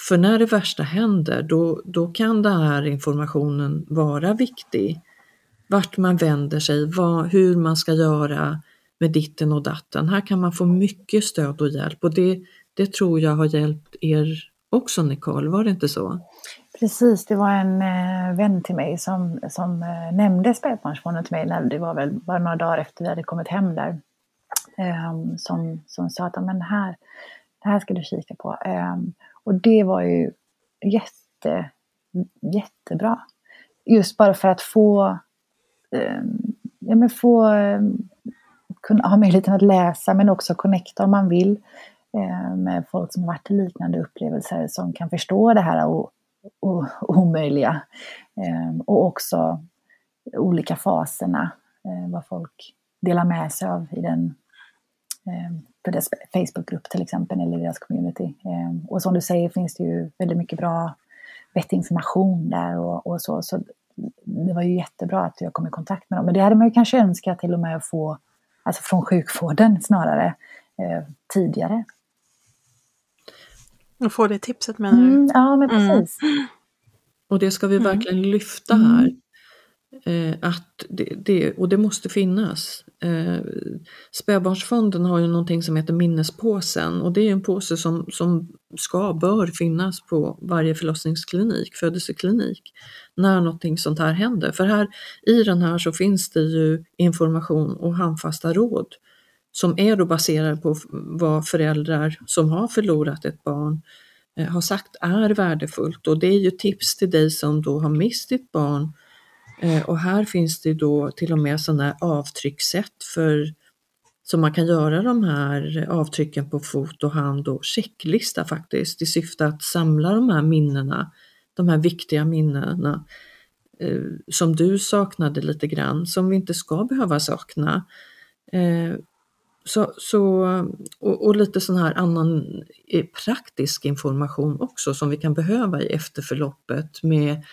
För 0.07 0.17
när 0.17 0.39
det 0.39 0.45
värsta 0.45 0.83
händer 0.83 1.41
då, 1.41 1.81
då 1.85 2.07
kan 2.07 2.41
den 2.41 2.61
här 2.61 2.87
informationen 2.87 3.85
vara 3.89 4.33
viktig. 4.33 5.01
Vart 5.69 5.97
man 5.97 6.17
vänder 6.17 6.59
sig, 6.59 6.91
vad, 6.91 7.27
hur 7.27 7.55
man 7.55 7.75
ska 7.75 7.93
göra 7.93 8.61
med 8.99 9.11
ditten 9.11 9.51
och 9.53 9.63
datten. 9.63 10.09
Här 10.09 10.21
kan 10.21 10.39
man 10.39 10.51
få 10.51 10.65
mycket 10.65 11.23
stöd 11.23 11.61
och 11.61 11.69
hjälp 11.69 12.03
och 12.03 12.13
det, 12.13 12.39
det 12.73 12.93
tror 12.93 13.19
jag 13.19 13.35
har 13.35 13.45
hjälpt 13.45 13.95
er 14.01 14.27
också 14.69 15.03
Nicole, 15.03 15.49
var 15.49 15.63
det 15.63 15.69
inte 15.69 15.89
så? 15.89 16.19
Precis, 16.79 17.25
det 17.25 17.35
var 17.35 17.51
en 17.51 17.81
eh, 17.81 18.37
vän 18.37 18.63
till 18.63 18.75
mig 18.75 18.97
som, 18.97 19.39
som 19.49 19.83
eh, 19.83 20.15
nämnde 20.15 20.53
spädbarnsfonden 20.53 21.23
till 21.23 21.35
mig. 21.35 21.45
När, 21.45 21.61
det 21.61 21.77
var 21.79 21.93
väl 21.93 22.13
bara 22.13 22.39
några 22.39 22.55
dagar 22.55 22.77
efter 22.77 23.03
vi 23.03 23.09
hade 23.09 23.23
kommit 23.23 23.47
hem 23.47 23.75
där. 23.75 24.01
eh, 24.77 25.13
som, 25.37 25.83
som 25.87 26.09
sa 26.09 26.25
att 26.25 26.45
men 26.45 26.61
här, 26.61 26.95
det 27.63 27.69
här 27.69 27.79
ska 27.79 27.93
du 27.93 28.03
kika 28.03 28.35
på. 28.35 28.57
Ehm, 28.65 29.13
och 29.47 29.55
det 29.55 29.83
var 29.83 30.01
ju 30.01 30.31
jätte, 30.85 31.69
jättebra. 32.41 33.19
Just 33.85 34.17
bara 34.17 34.33
för 34.33 34.47
att 34.47 34.61
få, 34.61 35.17
eh, 35.91 36.21
ja, 36.79 36.95
men 36.95 37.09
få 37.09 37.53
eh, 37.53 37.81
kunna 38.81 39.07
ha 39.07 39.17
möjligheten 39.17 39.53
att 39.53 39.61
läsa 39.61 40.13
men 40.13 40.29
också 40.29 40.55
connecta 40.55 41.03
om 41.03 41.11
man 41.11 41.29
vill 41.29 41.59
eh, 42.17 42.55
med 42.55 42.85
folk 42.91 43.13
som 43.13 43.23
har 43.23 43.27
varit 43.27 43.51
i 43.51 43.53
liknande 43.53 43.99
upplevelser 43.99 44.67
som 44.67 44.93
kan 44.93 45.09
förstå 45.09 45.53
det 45.53 45.61
här 45.61 45.87
o, 45.87 46.09
o, 46.59 46.85
omöjliga. 47.01 47.81
Ehm, 48.35 48.81
och 48.81 49.05
också 49.05 49.63
olika 50.37 50.75
faserna, 50.75 51.51
eh, 51.85 52.11
vad 52.11 52.25
folk 52.25 52.73
delar 53.01 53.25
med 53.25 53.51
sig 53.51 53.69
av 53.69 53.87
i 53.91 54.01
den 54.01 54.35
ehm, 55.25 55.61
för 55.87 55.91
deras 55.91 56.09
Facebookgrupp 56.33 56.83
till 56.83 57.01
exempel, 57.01 57.39
eller 57.41 57.57
deras 57.57 57.79
community. 57.79 58.33
Och 58.87 59.01
som 59.01 59.13
du 59.13 59.21
säger 59.21 59.49
finns 59.49 59.75
det 59.75 59.83
ju 59.83 60.11
väldigt 60.17 60.37
mycket 60.37 60.59
bra, 60.59 60.95
vettig 61.53 61.77
information 61.77 62.49
där 62.49 62.79
och, 62.79 63.07
och 63.07 63.21
så. 63.21 63.41
Så 63.41 63.59
det 64.23 64.53
var 64.53 64.61
ju 64.61 64.75
jättebra 64.75 65.25
att 65.25 65.41
jag 65.41 65.53
kom 65.53 65.67
i 65.67 65.69
kontakt 65.69 66.09
med 66.09 66.19
dem. 66.19 66.25
Men 66.25 66.33
det 66.33 66.39
hade 66.39 66.55
man 66.55 66.67
ju 66.67 66.73
kanske 66.73 66.99
önskat 66.99 67.39
till 67.39 67.53
och 67.53 67.59
med 67.59 67.75
att 67.75 67.85
få 67.85 68.17
alltså 68.63 68.81
från 68.83 69.05
sjukvården 69.05 69.81
snarare, 69.81 70.25
eh, 70.77 71.03
tidigare. 71.33 71.83
Och 73.97 74.13
få 74.13 74.27
det 74.27 74.39
tipset 74.39 74.77
menar 74.77 74.97
du? 74.97 75.07
Mm, 75.07 75.29
ja, 75.33 75.55
men 75.55 75.69
mm. 75.69 75.87
precis. 75.87 76.17
Mm. 76.21 76.47
Och 77.29 77.39
det 77.39 77.51
ska 77.51 77.67
vi 77.67 77.75
mm. 77.75 77.83
verkligen 77.83 78.21
lyfta 78.21 78.75
här. 78.75 79.11
Eh, 80.05 80.35
att 80.41 80.85
det, 80.89 81.13
det, 81.25 81.51
och 81.51 81.69
det 81.69 81.77
måste 81.77 82.09
finnas. 82.09 82.85
Eh, 83.03 83.39
Spädbarnsfonden 84.11 85.05
har 85.05 85.19
ju 85.19 85.27
någonting 85.27 85.63
som 85.63 85.75
heter 85.75 85.93
Minnespåsen 85.93 87.01
och 87.01 87.13
det 87.13 87.21
är 87.21 87.31
en 87.31 87.43
påse 87.43 87.77
som, 87.77 88.05
som 88.11 88.49
ska, 88.77 89.13
bör 89.13 89.47
finnas 89.47 90.01
på 90.01 90.39
varje 90.41 90.75
förlossningsklinik, 90.75 91.75
födelseklinik, 91.75 92.61
när 93.15 93.41
någonting 93.41 93.77
sånt 93.77 93.99
här 93.99 94.13
händer. 94.13 94.51
För 94.51 94.65
här 94.65 94.87
i 95.21 95.43
den 95.43 95.61
här 95.61 95.77
så 95.77 95.91
finns 95.91 96.29
det 96.29 96.41
ju 96.41 96.83
information 96.97 97.73
och 97.75 97.95
handfasta 97.95 98.53
råd 98.53 98.87
som 99.51 99.79
är 99.79 99.95
då 99.95 100.05
baserade 100.05 100.57
på 100.57 100.75
vad 100.91 101.47
föräldrar 101.47 102.19
som 102.25 102.49
har 102.49 102.67
förlorat 102.67 103.25
ett 103.25 103.43
barn 103.43 103.81
eh, 104.39 104.47
har 104.47 104.61
sagt 104.61 104.95
är 105.01 105.29
värdefullt 105.29 106.07
och 106.07 106.19
det 106.19 106.27
är 106.27 106.39
ju 106.39 106.51
tips 106.51 106.95
till 106.95 107.09
dig 107.09 107.31
som 107.31 107.61
då 107.61 107.79
har 107.79 107.89
mist 107.89 108.29
ditt 108.29 108.51
barn 108.51 108.93
Eh, 108.93 109.06
Eh, 109.61 109.89
och 109.89 109.99
här 109.99 110.25
finns 110.25 110.61
det 110.61 110.73
då 110.73 111.11
till 111.11 111.31
och 111.31 111.39
med 111.39 111.61
sådana 111.61 111.97
avtryckssätt 112.01 113.03
för 113.15 113.53
så 114.23 114.37
man 114.37 114.53
kan 114.53 114.67
göra 114.67 115.01
de 115.01 115.23
här 115.23 115.87
avtrycken 115.89 116.49
på 116.49 116.59
fot 116.59 117.03
och 117.03 117.11
hand 117.11 117.47
och 117.47 117.65
checklista 117.65 118.45
faktiskt 118.45 119.01
i 119.01 119.05
syfte 119.05 119.45
att 119.45 119.63
samla 119.63 120.13
de 120.13 120.29
här 120.29 120.41
minnena, 120.41 121.11
de 121.53 121.69
här 121.69 121.77
viktiga 121.77 122.25
minnena 122.25 123.05
eh, 123.79 124.01
som 124.27 124.55
du 124.55 124.79
saknade 124.79 125.41
lite 125.41 125.67
grann, 125.67 126.05
som 126.05 126.29
vi 126.29 126.35
inte 126.35 126.53
ska 126.53 126.83
behöva 126.83 127.19
sakna. 127.19 127.85
Eh, 128.51 128.95
så, 129.65 129.93
så, 129.97 130.43
och, 130.99 131.25
och, 131.25 131.35
lite 131.35 131.61
sån 131.61 131.77
här 131.77 131.93
annan 131.93 132.63
eh, 132.87 133.05
praktisk 133.25 133.85
information 133.85 134.61
också 134.61 134.93
som 134.93 135.09
vi 135.09 135.17
kan 135.17 135.33
behöva 135.33 135.81
i 135.81 135.87
efterförloppet 135.87 137.03
med 137.03 137.43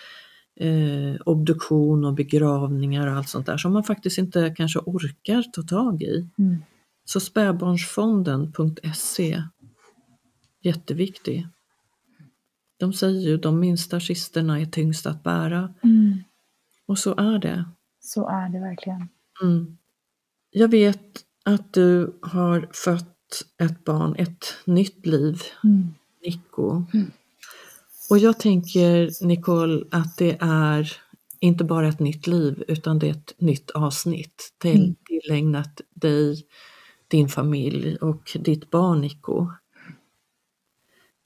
eh, 0.59 1.15
obduktion 1.25 2.05
och 2.05 2.13
begravningar 2.13 3.07
och 3.07 3.13
allt 3.13 3.29
sånt 3.29 3.45
där 3.45 3.57
som 3.57 3.73
man 3.73 3.83
faktiskt 3.83 4.17
inte 4.17 4.53
kanske 4.57 4.79
orkar 4.79 5.41
ta 5.41 5.61
tag 5.61 6.01
i. 6.01 6.29
Mm. 6.37 6.57
Så 7.05 7.19
spädbarnsfonden.se, 7.19 9.43
jätteviktig. 10.61 11.47
De 12.77 12.93
säger 12.93 13.21
ju 13.21 13.37
de 13.37 13.59
minsta 13.59 13.99
kisterna 13.99 14.59
är 14.59 14.65
tyngst 14.65 15.05
att 15.05 15.23
bära. 15.23 15.73
Mm. 15.83 16.23
Och 16.85 16.97
så 16.97 17.15
är 17.17 17.39
det. 17.39 17.65
Så 17.99 18.29
är 18.29 18.49
det 18.49 18.59
verkligen. 18.59 19.09
Mm. 19.43 19.77
Jag 20.51 20.67
vet 20.67 21.25
att 21.45 21.73
du 21.73 22.13
har 22.21 22.69
fött 22.73 23.45
ett 23.57 23.83
barn, 23.83 24.15
ett 24.17 24.45
nytt 24.65 25.05
liv, 25.05 25.41
mm. 25.63 25.93
Nico. 26.25 26.83
Mm. 26.93 27.11
Och 28.09 28.17
jag 28.17 28.39
tänker 28.39 29.25
Nicole 29.25 29.85
att 29.91 30.17
det 30.17 30.37
är 30.39 30.97
inte 31.39 31.63
bara 31.63 31.87
ett 31.87 31.99
nytt 31.99 32.27
liv 32.27 32.63
utan 32.67 32.99
det 32.99 33.07
är 33.07 33.11
ett 33.11 33.33
nytt 33.37 33.71
avsnitt 33.71 34.53
till, 34.57 34.83
mm. 34.83 34.95
tillägnat 35.05 35.81
dig, 35.93 36.45
din 37.07 37.29
familj 37.29 37.95
och 37.95 38.37
ditt 38.39 38.69
barn 38.69 39.01
Nico. 39.01 39.47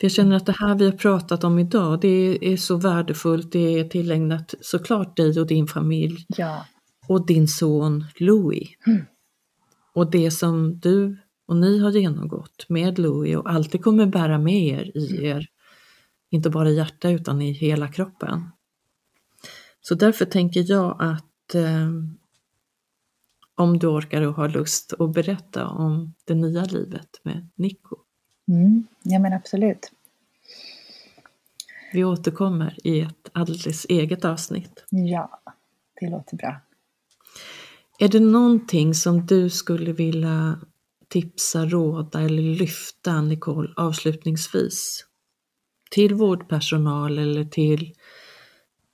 Jag 0.02 0.12
känner 0.12 0.36
att 0.36 0.46
det 0.46 0.56
här 0.60 0.76
vi 0.76 0.86
har 0.86 0.98
pratat 0.98 1.44
om 1.44 1.60
idag, 1.60 2.02
det 2.02 2.52
är 2.54 2.58
så 2.58 2.78
värdefullt, 2.78 3.52
det 3.52 3.80
är 3.80 3.84
tillägnat 3.84 4.54
såklart 4.62 5.18
dig 5.18 5.40
och 5.40 5.48
din 5.48 5.68
familj 5.68 6.26
ja. 6.28 6.66
och 7.08 7.26
din 7.26 7.48
son 7.48 8.06
Louis. 8.20 8.70
Mm. 8.88 9.02
Och 9.94 10.12
det 10.12 10.32
som 10.32 10.80
du 10.80 11.18
och 11.48 11.56
ni 11.56 11.80
har 11.80 11.92
genomgått 11.92 12.66
med 12.70 13.00
Louis 13.00 13.38
och 13.38 13.50
alltid 13.50 13.84
kommer 13.84 14.06
bära 14.06 14.38
med 14.38 14.64
er 14.64 14.98
i 14.98 15.18
mm. 15.18 15.26
er 15.26 15.48
inte 16.30 16.50
bara 16.50 16.70
i 16.70 16.76
hjärta 16.76 17.10
utan 17.10 17.42
i 17.42 17.52
hela 17.52 17.88
kroppen. 17.88 18.50
Så 19.82 19.96
därför 19.96 20.26
tänker 20.26 20.72
jag 20.72 20.98
att 21.00 21.56
eh, 21.56 21.90
om 23.56 23.80
du 23.80 23.88
orkar 23.88 24.22
och 24.22 24.34
har 24.34 24.50
lust 24.50 24.94
att 25.00 25.14
berätta 25.14 25.68
om 25.68 26.14
det 26.26 26.36
nya 26.36 26.64
livet 26.64 27.20
med 27.24 27.50
Nico. 27.56 27.96
Mm, 28.48 28.88
ja 29.04 29.20
men 29.20 29.34
absolut. 29.34 29.92
Vi 31.94 32.04
återkommer 32.04 32.78
i 32.84 33.02
ett 33.02 33.30
alldeles 33.32 33.86
eget 33.90 34.26
avsnitt. 34.26 34.86
Ja, 34.90 35.42
det 36.00 36.10
låter 36.10 36.38
bra. 36.38 36.62
Är 38.00 38.08
det 38.08 38.20
någonting 38.20 38.94
som 38.94 39.26
du 39.26 39.50
skulle 39.50 39.94
vilja 39.94 40.60
tipsa, 41.08 41.66
råda 41.66 42.22
eller 42.22 42.42
lyfta 42.42 43.22
Nicole 43.22 43.74
avslutningsvis? 43.78 45.06
Till 45.90 46.16
vårdpersonal 46.16 47.20
eller 47.20 47.44
till 47.44 47.94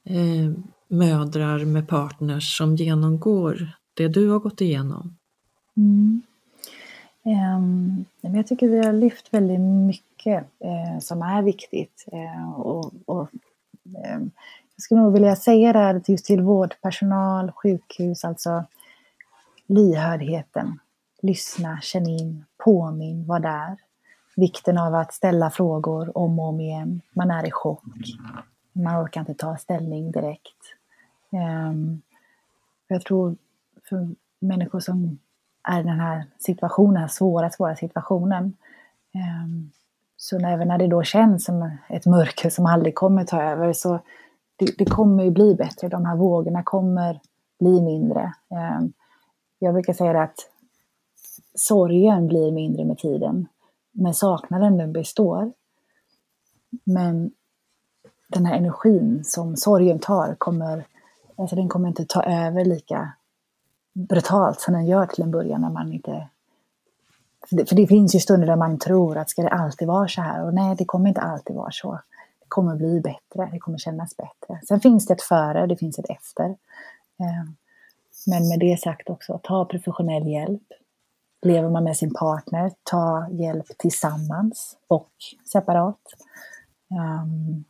eh, 0.03 0.51
mödrar 0.87 1.65
med 1.65 1.87
partners 1.87 2.57
som 2.57 2.75
genomgår 2.75 3.71
det 3.93 4.07
du 4.07 4.29
har 4.29 4.39
gått 4.39 4.61
igenom? 4.61 5.17
Mm. 5.77 6.21
Um, 7.23 8.05
jag 8.21 8.47
tycker 8.47 8.67
vi 8.67 8.85
har 8.85 8.93
lyft 8.93 9.33
väldigt 9.33 9.59
mycket 9.59 10.43
eh, 10.59 10.99
som 10.99 11.21
är 11.21 11.41
viktigt. 11.41 12.05
Eh, 12.11 12.59
och, 12.59 12.93
och 13.05 13.29
eh, 14.03 14.19
jag 14.75 14.81
skulle 14.81 15.01
nog 15.01 15.13
vilja 15.13 15.35
säga 15.35 15.73
det 15.73 15.79
här 15.79 16.01
just 16.07 16.25
till 16.25 16.41
vårdpersonal, 16.41 17.51
sjukhus, 17.51 18.25
alltså 18.25 18.65
lyhördheten. 19.67 20.79
Lyssna, 21.21 21.81
känn 21.81 22.07
in, 22.07 22.45
påminn, 22.57 23.27
var 23.27 23.39
där. 23.39 23.77
Vikten 24.35 24.77
av 24.77 24.95
att 24.95 25.13
ställa 25.13 25.49
frågor 25.49 26.17
om 26.17 26.39
och 26.39 26.45
om 26.45 26.59
igen. 26.59 27.01
Man 27.13 27.31
är 27.31 27.47
i 27.47 27.51
chock. 27.51 27.83
Man 28.73 29.03
orkar 29.05 29.21
inte 29.21 29.33
ta 29.33 29.57
ställning 29.57 30.11
direkt. 30.11 30.57
Ehm, 31.31 32.01
jag 32.87 33.01
tror 33.01 33.35
för 33.89 34.15
människor 34.39 34.79
som 34.79 35.19
är 35.63 35.79
i 35.79 35.83
den 35.83 35.99
här 35.99 36.25
situationen, 36.39 37.09
svåra, 37.09 37.49
svåra 37.49 37.75
situationen. 37.75 38.53
Ehm, 39.13 39.71
så 40.17 40.39
även 40.39 40.67
när 40.67 40.77
det 40.77 40.87
då 40.87 41.03
känns 41.03 41.45
som 41.45 41.77
ett 41.89 42.05
mörker 42.05 42.49
som 42.49 42.65
aldrig 42.65 42.95
kommer 42.95 43.25
ta 43.25 43.41
över 43.41 43.73
så 43.73 43.99
det, 44.55 44.77
det 44.77 44.85
kommer 44.85 45.23
ju 45.23 45.31
bli 45.31 45.55
bättre. 45.55 45.87
De 45.87 46.05
här 46.05 46.15
vågorna 46.15 46.63
kommer 46.63 47.19
bli 47.59 47.81
mindre. 47.81 48.33
Ehm, 48.49 48.93
jag 49.59 49.73
brukar 49.73 49.93
säga 49.93 50.21
att 50.21 50.49
sorgen 51.55 52.27
blir 52.27 52.51
mindre 52.51 52.85
med 52.85 52.97
tiden. 52.97 53.47
Men 53.97 54.13
saknaden 54.13 54.77
den 54.77 54.93
består. 54.93 55.53
Men 56.83 57.31
den 58.27 58.45
här 58.45 58.55
energin 58.55 59.23
som 59.23 59.57
sorgen 59.57 59.99
tar 59.99 60.35
kommer, 60.37 60.87
alltså 61.35 61.55
den 61.55 61.69
kommer 61.69 61.87
inte 61.87 62.05
ta 62.05 62.23
över 62.23 62.65
lika 62.65 63.13
brutalt 63.93 64.59
som 64.59 64.73
den 64.73 64.85
gör 64.85 65.05
till 65.05 65.23
en 65.23 65.31
början 65.31 65.61
när 65.61 65.69
man 65.69 65.93
inte... 65.93 66.27
För 67.49 67.55
det, 67.55 67.65
för 67.65 67.75
det 67.75 67.87
finns 67.87 68.15
ju 68.15 68.19
stunder 68.19 68.47
där 68.47 68.55
man 68.55 68.79
tror 68.79 69.17
att 69.17 69.29
ska 69.29 69.41
det 69.41 69.49
alltid 69.49 69.87
vara 69.87 70.07
så 70.07 70.21
här? 70.21 70.45
Och 70.45 70.53
nej, 70.53 70.75
det 70.75 70.85
kommer 70.85 71.09
inte 71.09 71.21
alltid 71.21 71.55
vara 71.55 71.71
så. 71.71 71.91
Det 72.39 72.45
kommer 72.47 72.75
bli 72.75 73.01
bättre, 73.01 73.49
det 73.51 73.59
kommer 73.59 73.77
kännas 73.77 74.17
bättre. 74.17 74.61
Sen 74.67 74.79
finns 74.79 75.05
det 75.05 75.13
ett 75.13 75.21
före, 75.21 75.67
det 75.67 75.75
finns 75.75 75.99
ett 75.99 76.09
efter. 76.09 76.45
Eh, 77.19 77.45
men 78.27 78.47
med 78.47 78.59
det 78.59 78.79
sagt 78.79 79.09
också, 79.09 79.39
ta 79.43 79.65
professionell 79.65 80.27
hjälp. 80.27 80.63
Lever 81.45 81.69
man 81.69 81.83
med 81.83 81.97
sin 81.97 82.13
partner, 82.13 82.71
ta 82.83 83.27
hjälp 83.29 83.77
tillsammans 83.77 84.77
och 84.87 85.11
separat. 85.51 86.01
Um, 86.89 87.65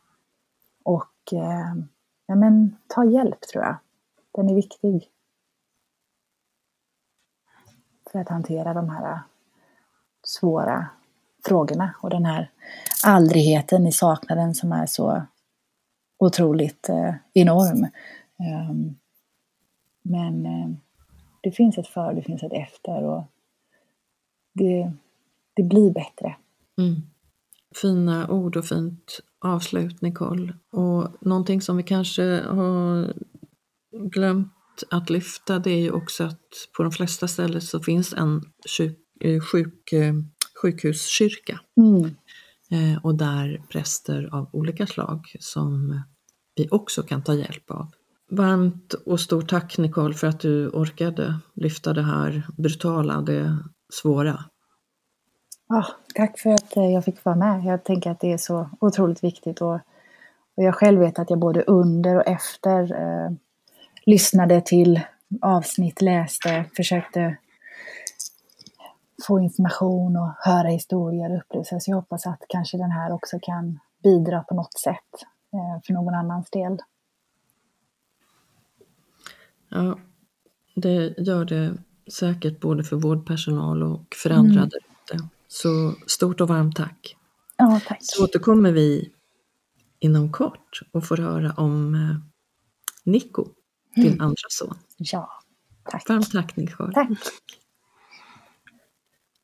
och 0.84 1.32
uh, 1.32 1.84
ja, 2.26 2.34
men, 2.34 2.76
ta 2.86 3.04
hjälp 3.04 3.40
tror 3.52 3.64
jag. 3.64 3.76
Den 4.32 4.48
är 4.48 4.54
viktig. 4.54 5.08
För 8.12 8.18
att 8.18 8.28
hantera 8.28 8.74
de 8.74 8.88
här 8.88 9.20
svåra 10.26 10.88
frågorna 11.44 11.94
och 12.02 12.10
den 12.10 12.24
här 12.24 12.50
aldrigheten 13.04 13.86
i 13.86 13.92
saknaden 13.92 14.54
som 14.54 14.72
är 14.72 14.86
så 14.86 15.22
otroligt 16.18 16.88
eh, 16.88 17.14
enorm. 17.32 17.86
Um, 18.70 18.98
men 20.02 20.46
eh, 20.46 20.68
det 21.40 21.50
finns 21.50 21.78
ett 21.78 21.86
för, 21.86 22.14
det 22.14 22.22
finns 22.22 22.42
ett 22.42 22.52
efter 22.52 23.02
och 23.02 23.24
det, 24.56 24.92
det 25.54 25.62
blir 25.62 25.90
bättre. 25.90 26.36
Mm. 26.78 27.02
Fina 27.74 28.28
ord 28.28 28.56
och 28.56 28.64
fint 28.64 29.20
avslut 29.44 30.02
Nicole. 30.02 30.54
Och 30.72 31.08
någonting 31.20 31.60
som 31.60 31.76
vi 31.76 31.82
kanske 31.82 32.42
har 32.48 33.14
glömt 33.92 34.52
att 34.90 35.10
lyfta 35.10 35.58
det 35.58 35.70
är 35.70 35.80
ju 35.80 35.90
också 35.90 36.24
att 36.24 36.68
på 36.76 36.82
de 36.82 36.92
flesta 36.92 37.28
ställen 37.28 37.60
så 37.60 37.80
finns 37.80 38.12
en 38.12 38.42
sjuk, 38.78 38.98
eh, 39.20 39.40
sjuk, 39.40 39.92
eh, 39.92 40.14
sjukhuskyrka. 40.62 41.60
Mm. 41.76 42.16
Eh, 42.70 43.04
och 43.04 43.14
där 43.14 43.62
präster 43.70 44.28
av 44.32 44.50
olika 44.52 44.86
slag 44.86 45.36
som 45.40 46.02
vi 46.56 46.68
också 46.70 47.02
kan 47.02 47.22
ta 47.22 47.34
hjälp 47.34 47.70
av. 47.70 47.90
Varmt 48.30 48.94
och 48.94 49.20
stort 49.20 49.48
tack 49.48 49.78
Nicole 49.78 50.14
för 50.14 50.26
att 50.26 50.40
du 50.40 50.68
orkade 50.68 51.38
lyfta 51.54 51.92
det 51.92 52.02
här 52.02 52.42
brutala, 52.56 53.20
det 53.20 53.58
svåra. 53.92 54.44
Oh, 55.68 55.88
tack 56.14 56.38
för 56.38 56.50
att 56.50 56.76
jag 56.76 57.04
fick 57.04 57.24
vara 57.24 57.36
med. 57.36 57.64
Jag 57.64 57.84
tänker 57.84 58.10
att 58.10 58.20
det 58.20 58.32
är 58.32 58.38
så 58.38 58.70
otroligt 58.80 59.24
viktigt 59.24 59.60
och, 59.60 59.74
och 60.54 60.62
jag 60.62 60.74
själv 60.74 61.00
vet 61.00 61.18
att 61.18 61.30
jag 61.30 61.38
både 61.38 61.62
under 61.62 62.16
och 62.16 62.26
efter 62.26 62.92
eh, 62.92 63.30
lyssnade 64.06 64.60
till 64.60 65.00
avsnitt, 65.40 66.02
läste, 66.02 66.64
försökte 66.76 67.36
få 69.26 69.40
information 69.40 70.16
och 70.16 70.32
höra 70.38 70.68
historier 70.68 71.30
och 71.30 71.38
upplevelser. 71.38 71.78
Så 71.78 71.90
jag 71.90 71.96
hoppas 71.96 72.26
att 72.26 72.44
kanske 72.48 72.76
den 72.76 72.90
här 72.90 73.12
också 73.12 73.38
kan 73.42 73.78
bidra 74.02 74.42
på 74.42 74.54
något 74.54 74.78
sätt 74.78 75.24
eh, 75.52 75.82
för 75.86 75.92
någon 75.92 76.14
annans 76.14 76.50
del. 76.50 76.78
Ja, 79.68 79.98
det 80.74 81.14
gör 81.18 81.44
det 81.44 81.76
säkert 82.12 82.60
både 82.60 82.84
för 82.84 82.96
vårdpersonal 82.96 83.82
och 83.82 84.14
för 84.14 84.30
andra 84.30 84.58
mm. 84.58 84.68
där 84.68 84.78
ute. 84.78 85.28
Så 85.48 85.94
stort 86.06 86.40
och 86.40 86.48
varmt 86.48 86.76
tack! 86.76 87.16
Ja, 87.56 87.80
tack! 87.86 87.98
Så 88.00 88.24
återkommer 88.24 88.72
vi 88.72 89.12
inom 89.98 90.32
kort 90.32 90.80
och 90.92 91.06
får 91.06 91.16
höra 91.16 91.52
om 91.52 91.94
eh, 91.94 92.16
Nico, 93.04 93.48
din 93.94 94.06
mm. 94.06 94.20
andra 94.20 94.46
son. 94.48 94.78
Ja, 94.96 95.28
tack! 95.90 96.08
Varmt 96.08 96.32
tack 96.32 96.56
Nicole! 96.56 96.92
Tack! 96.92 97.08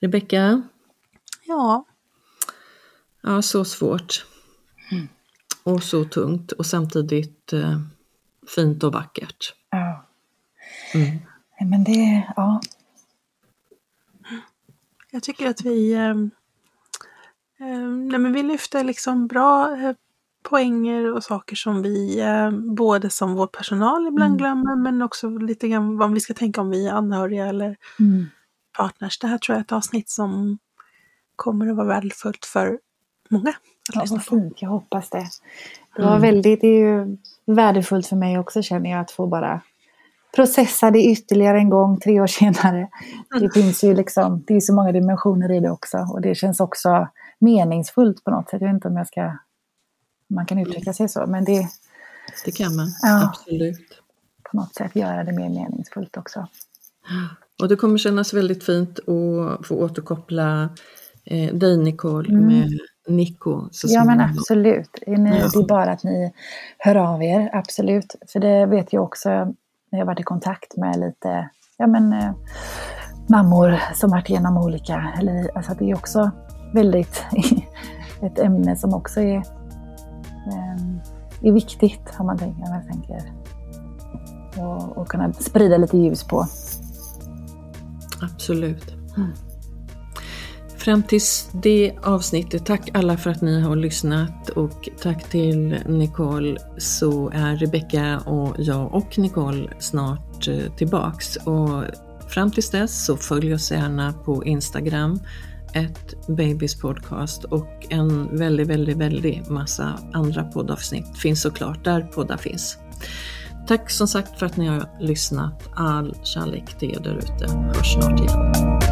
Rebecka? 0.00 0.62
Ja? 1.44 1.84
Ja, 3.22 3.42
så 3.42 3.64
svårt. 3.64 4.26
Mm. 4.90 5.08
Och 5.62 5.82
så 5.82 6.04
tungt 6.04 6.52
och 6.52 6.66
samtidigt 6.66 7.52
eh, 7.52 7.80
fint 8.54 8.82
och 8.82 8.92
vackert. 8.92 9.54
Ja. 9.70 10.06
Mm. 10.94 11.18
Men 11.60 11.84
det, 11.84 12.32
ja. 12.36 12.60
Jag 15.10 15.22
tycker 15.22 15.50
att 15.50 15.64
vi, 15.64 15.92
eh, 15.92 16.10
eh, 17.68 17.88
nej 17.88 18.18
men 18.18 18.32
vi 18.32 18.42
lyfter 18.42 18.84
liksom 18.84 19.26
bra 19.26 19.76
eh, 19.76 19.92
poänger 20.42 21.12
och 21.12 21.24
saker 21.24 21.56
som 21.56 21.82
vi, 21.82 22.20
eh, 22.20 22.50
både 22.50 23.10
som 23.10 23.34
vår 23.34 23.46
personal 23.46 24.06
ibland 24.06 24.30
mm. 24.30 24.38
glömmer, 24.38 24.76
men 24.76 25.02
också 25.02 25.28
lite 25.28 25.68
grann 25.68 25.98
vad 25.98 26.12
vi 26.12 26.20
ska 26.20 26.34
tänka 26.34 26.60
om 26.60 26.70
vi 26.70 26.86
är 26.86 26.92
anhöriga 26.92 27.46
eller 27.46 27.76
mm. 28.00 28.26
partners. 28.78 29.18
Det 29.18 29.26
här 29.26 29.38
tror 29.38 29.54
jag 29.54 29.60
är 29.60 29.64
ett 29.64 29.72
avsnitt 29.72 30.08
som 30.08 30.58
kommer 31.36 31.70
att 31.70 31.76
vara 31.76 31.86
värdefullt 31.86 32.44
för 32.44 32.78
många. 33.28 33.54
Ja, 33.94 34.04
vad 34.10 34.24
fint, 34.24 34.62
jag 34.62 34.70
hoppas 34.70 35.10
det. 35.10 35.28
Det 35.96 36.02
var 36.02 36.16
mm. 36.16 36.22
väldigt, 36.22 36.60
det 36.60 36.66
är 36.66 36.78
ju 36.78 37.16
värdefullt 37.46 38.06
för 38.06 38.16
mig 38.16 38.38
också 38.38 38.62
känner 38.62 38.90
jag 38.90 39.00
att 39.00 39.10
få 39.10 39.26
bara 39.26 39.60
processa 40.36 40.90
det 40.90 41.04
ytterligare 41.04 41.58
en 41.58 41.70
gång 41.70 42.00
tre 42.00 42.20
år 42.20 42.26
senare. 42.26 42.88
Det 43.30 43.36
mm. 43.36 43.50
finns 43.50 43.84
ju 43.84 43.94
liksom, 43.94 44.44
det 44.46 44.54
är 44.54 44.60
så 44.60 44.74
många 44.74 44.92
dimensioner 44.92 45.52
i 45.52 45.60
det 45.60 45.70
också 45.70 45.98
och 45.98 46.20
det 46.20 46.34
känns 46.34 46.60
också 46.60 47.08
meningsfullt 47.38 48.24
på 48.24 48.30
något 48.30 48.50
sätt. 48.50 48.60
Jag 48.60 48.68
vet 48.68 48.74
inte 48.74 48.88
om 48.88 48.96
jag 48.96 49.06
ska, 49.06 49.36
man 50.28 50.46
kan 50.46 50.58
uttrycka 50.58 50.92
sig 50.92 51.08
så, 51.08 51.26
men 51.26 51.44
det... 51.44 51.68
Det 52.44 52.52
kan 52.52 52.76
man, 52.76 52.86
ja, 53.02 53.24
absolut. 53.28 54.02
På 54.50 54.56
något 54.56 54.74
sätt 54.74 54.96
göra 54.96 55.24
det 55.24 55.32
mer 55.32 55.48
meningsfullt 55.48 56.16
också. 56.16 56.48
Och 57.62 57.68
det 57.68 57.76
kommer 57.76 57.98
kännas 57.98 58.34
väldigt 58.34 58.64
fint 58.64 58.98
att 58.98 59.66
få 59.66 59.74
återkoppla 59.74 60.68
eh, 61.24 61.54
dig 61.54 61.76
Nicole 61.76 62.28
mm. 62.28 62.46
med 62.46 62.78
Nico. 63.08 63.68
ja 63.82 64.04
men 64.04 64.20
absolut. 64.20 64.98
Ni, 65.06 65.30
ja. 65.30 65.48
Det 65.52 65.58
är 65.58 65.66
bara 65.66 65.90
att 65.92 66.04
ni 66.04 66.32
hör 66.78 66.94
av 66.94 67.22
er, 67.22 67.50
absolut. 67.52 68.14
För 68.28 68.40
det 68.40 68.66
vet 68.66 68.92
jag 68.92 69.02
också 69.02 69.54
när 69.92 69.98
jag 69.98 70.06
varit 70.06 70.20
i 70.20 70.22
kontakt 70.22 70.76
med 70.76 71.00
lite 71.00 71.48
ja, 71.76 71.86
men, 71.86 72.12
eh, 72.12 72.32
mammor 73.26 73.80
som 73.94 74.10
varit 74.10 74.30
igenom 74.30 74.56
olika, 74.56 75.12
eller, 75.18 75.56
alltså 75.56 75.74
det 75.78 75.90
är 75.90 75.94
också 75.94 76.30
väldigt 76.74 77.24
ett 78.22 78.38
ämne 78.38 78.76
som 78.76 78.94
också 78.94 79.20
är, 79.20 79.36
eh, 80.46 80.76
är 81.42 81.52
viktigt 81.52 82.14
om 82.18 82.26
man 82.26 82.38
tänker, 82.38 82.62
om 82.62 82.72
jag 82.72 82.86
tänker 82.86 83.32
och, 84.56 84.98
och 84.98 85.08
kunna 85.08 85.32
sprida 85.32 85.76
lite 85.76 85.98
ljus 85.98 86.24
på. 86.24 86.46
Absolut. 88.22 88.94
Mm. 89.16 89.32
Fram 90.82 91.02
tills 91.02 91.50
det 91.52 91.92
avsnittet, 92.02 92.66
tack 92.66 92.90
alla 92.94 93.16
för 93.16 93.30
att 93.30 93.40
ni 93.40 93.60
har 93.60 93.76
lyssnat 93.76 94.48
och 94.48 94.88
tack 95.02 95.30
till 95.30 95.76
Nicole 95.86 96.56
så 96.78 97.30
är 97.34 97.56
Rebecka 97.56 98.18
och 98.18 98.54
jag 98.58 98.94
och 98.94 99.18
Nicole 99.18 99.68
snart 99.78 100.48
eh, 100.48 100.74
tillbaks. 100.76 101.36
Och 101.36 101.84
fram 102.28 102.50
tills 102.50 102.70
dess 102.70 103.04
så 103.04 103.16
följ 103.16 103.54
oss 103.54 103.70
gärna 103.70 104.12
på 104.12 104.44
Instagram, 104.44 105.20
ett 105.74 106.26
babyspodcast 106.28 107.44
och 107.44 107.86
en 107.90 108.38
väldigt, 108.38 108.68
väldigt, 108.68 108.96
väldigt 108.96 109.48
massa 109.48 109.98
andra 110.12 110.44
poddavsnitt 110.44 111.18
finns 111.18 111.42
såklart 111.42 111.84
där 111.84 112.00
poddar 112.02 112.36
finns. 112.36 112.78
Tack 113.68 113.90
som 113.90 114.08
sagt 114.08 114.38
för 114.38 114.46
att 114.46 114.56
ni 114.56 114.66
har 114.66 114.88
lyssnat. 115.00 115.68
All 115.74 116.16
kärlek 116.22 116.78
till 116.78 116.90
er 116.90 117.00
därute. 117.00 117.46
Hörs 117.46 117.92
snart 117.92 118.20
igen. 118.20 118.91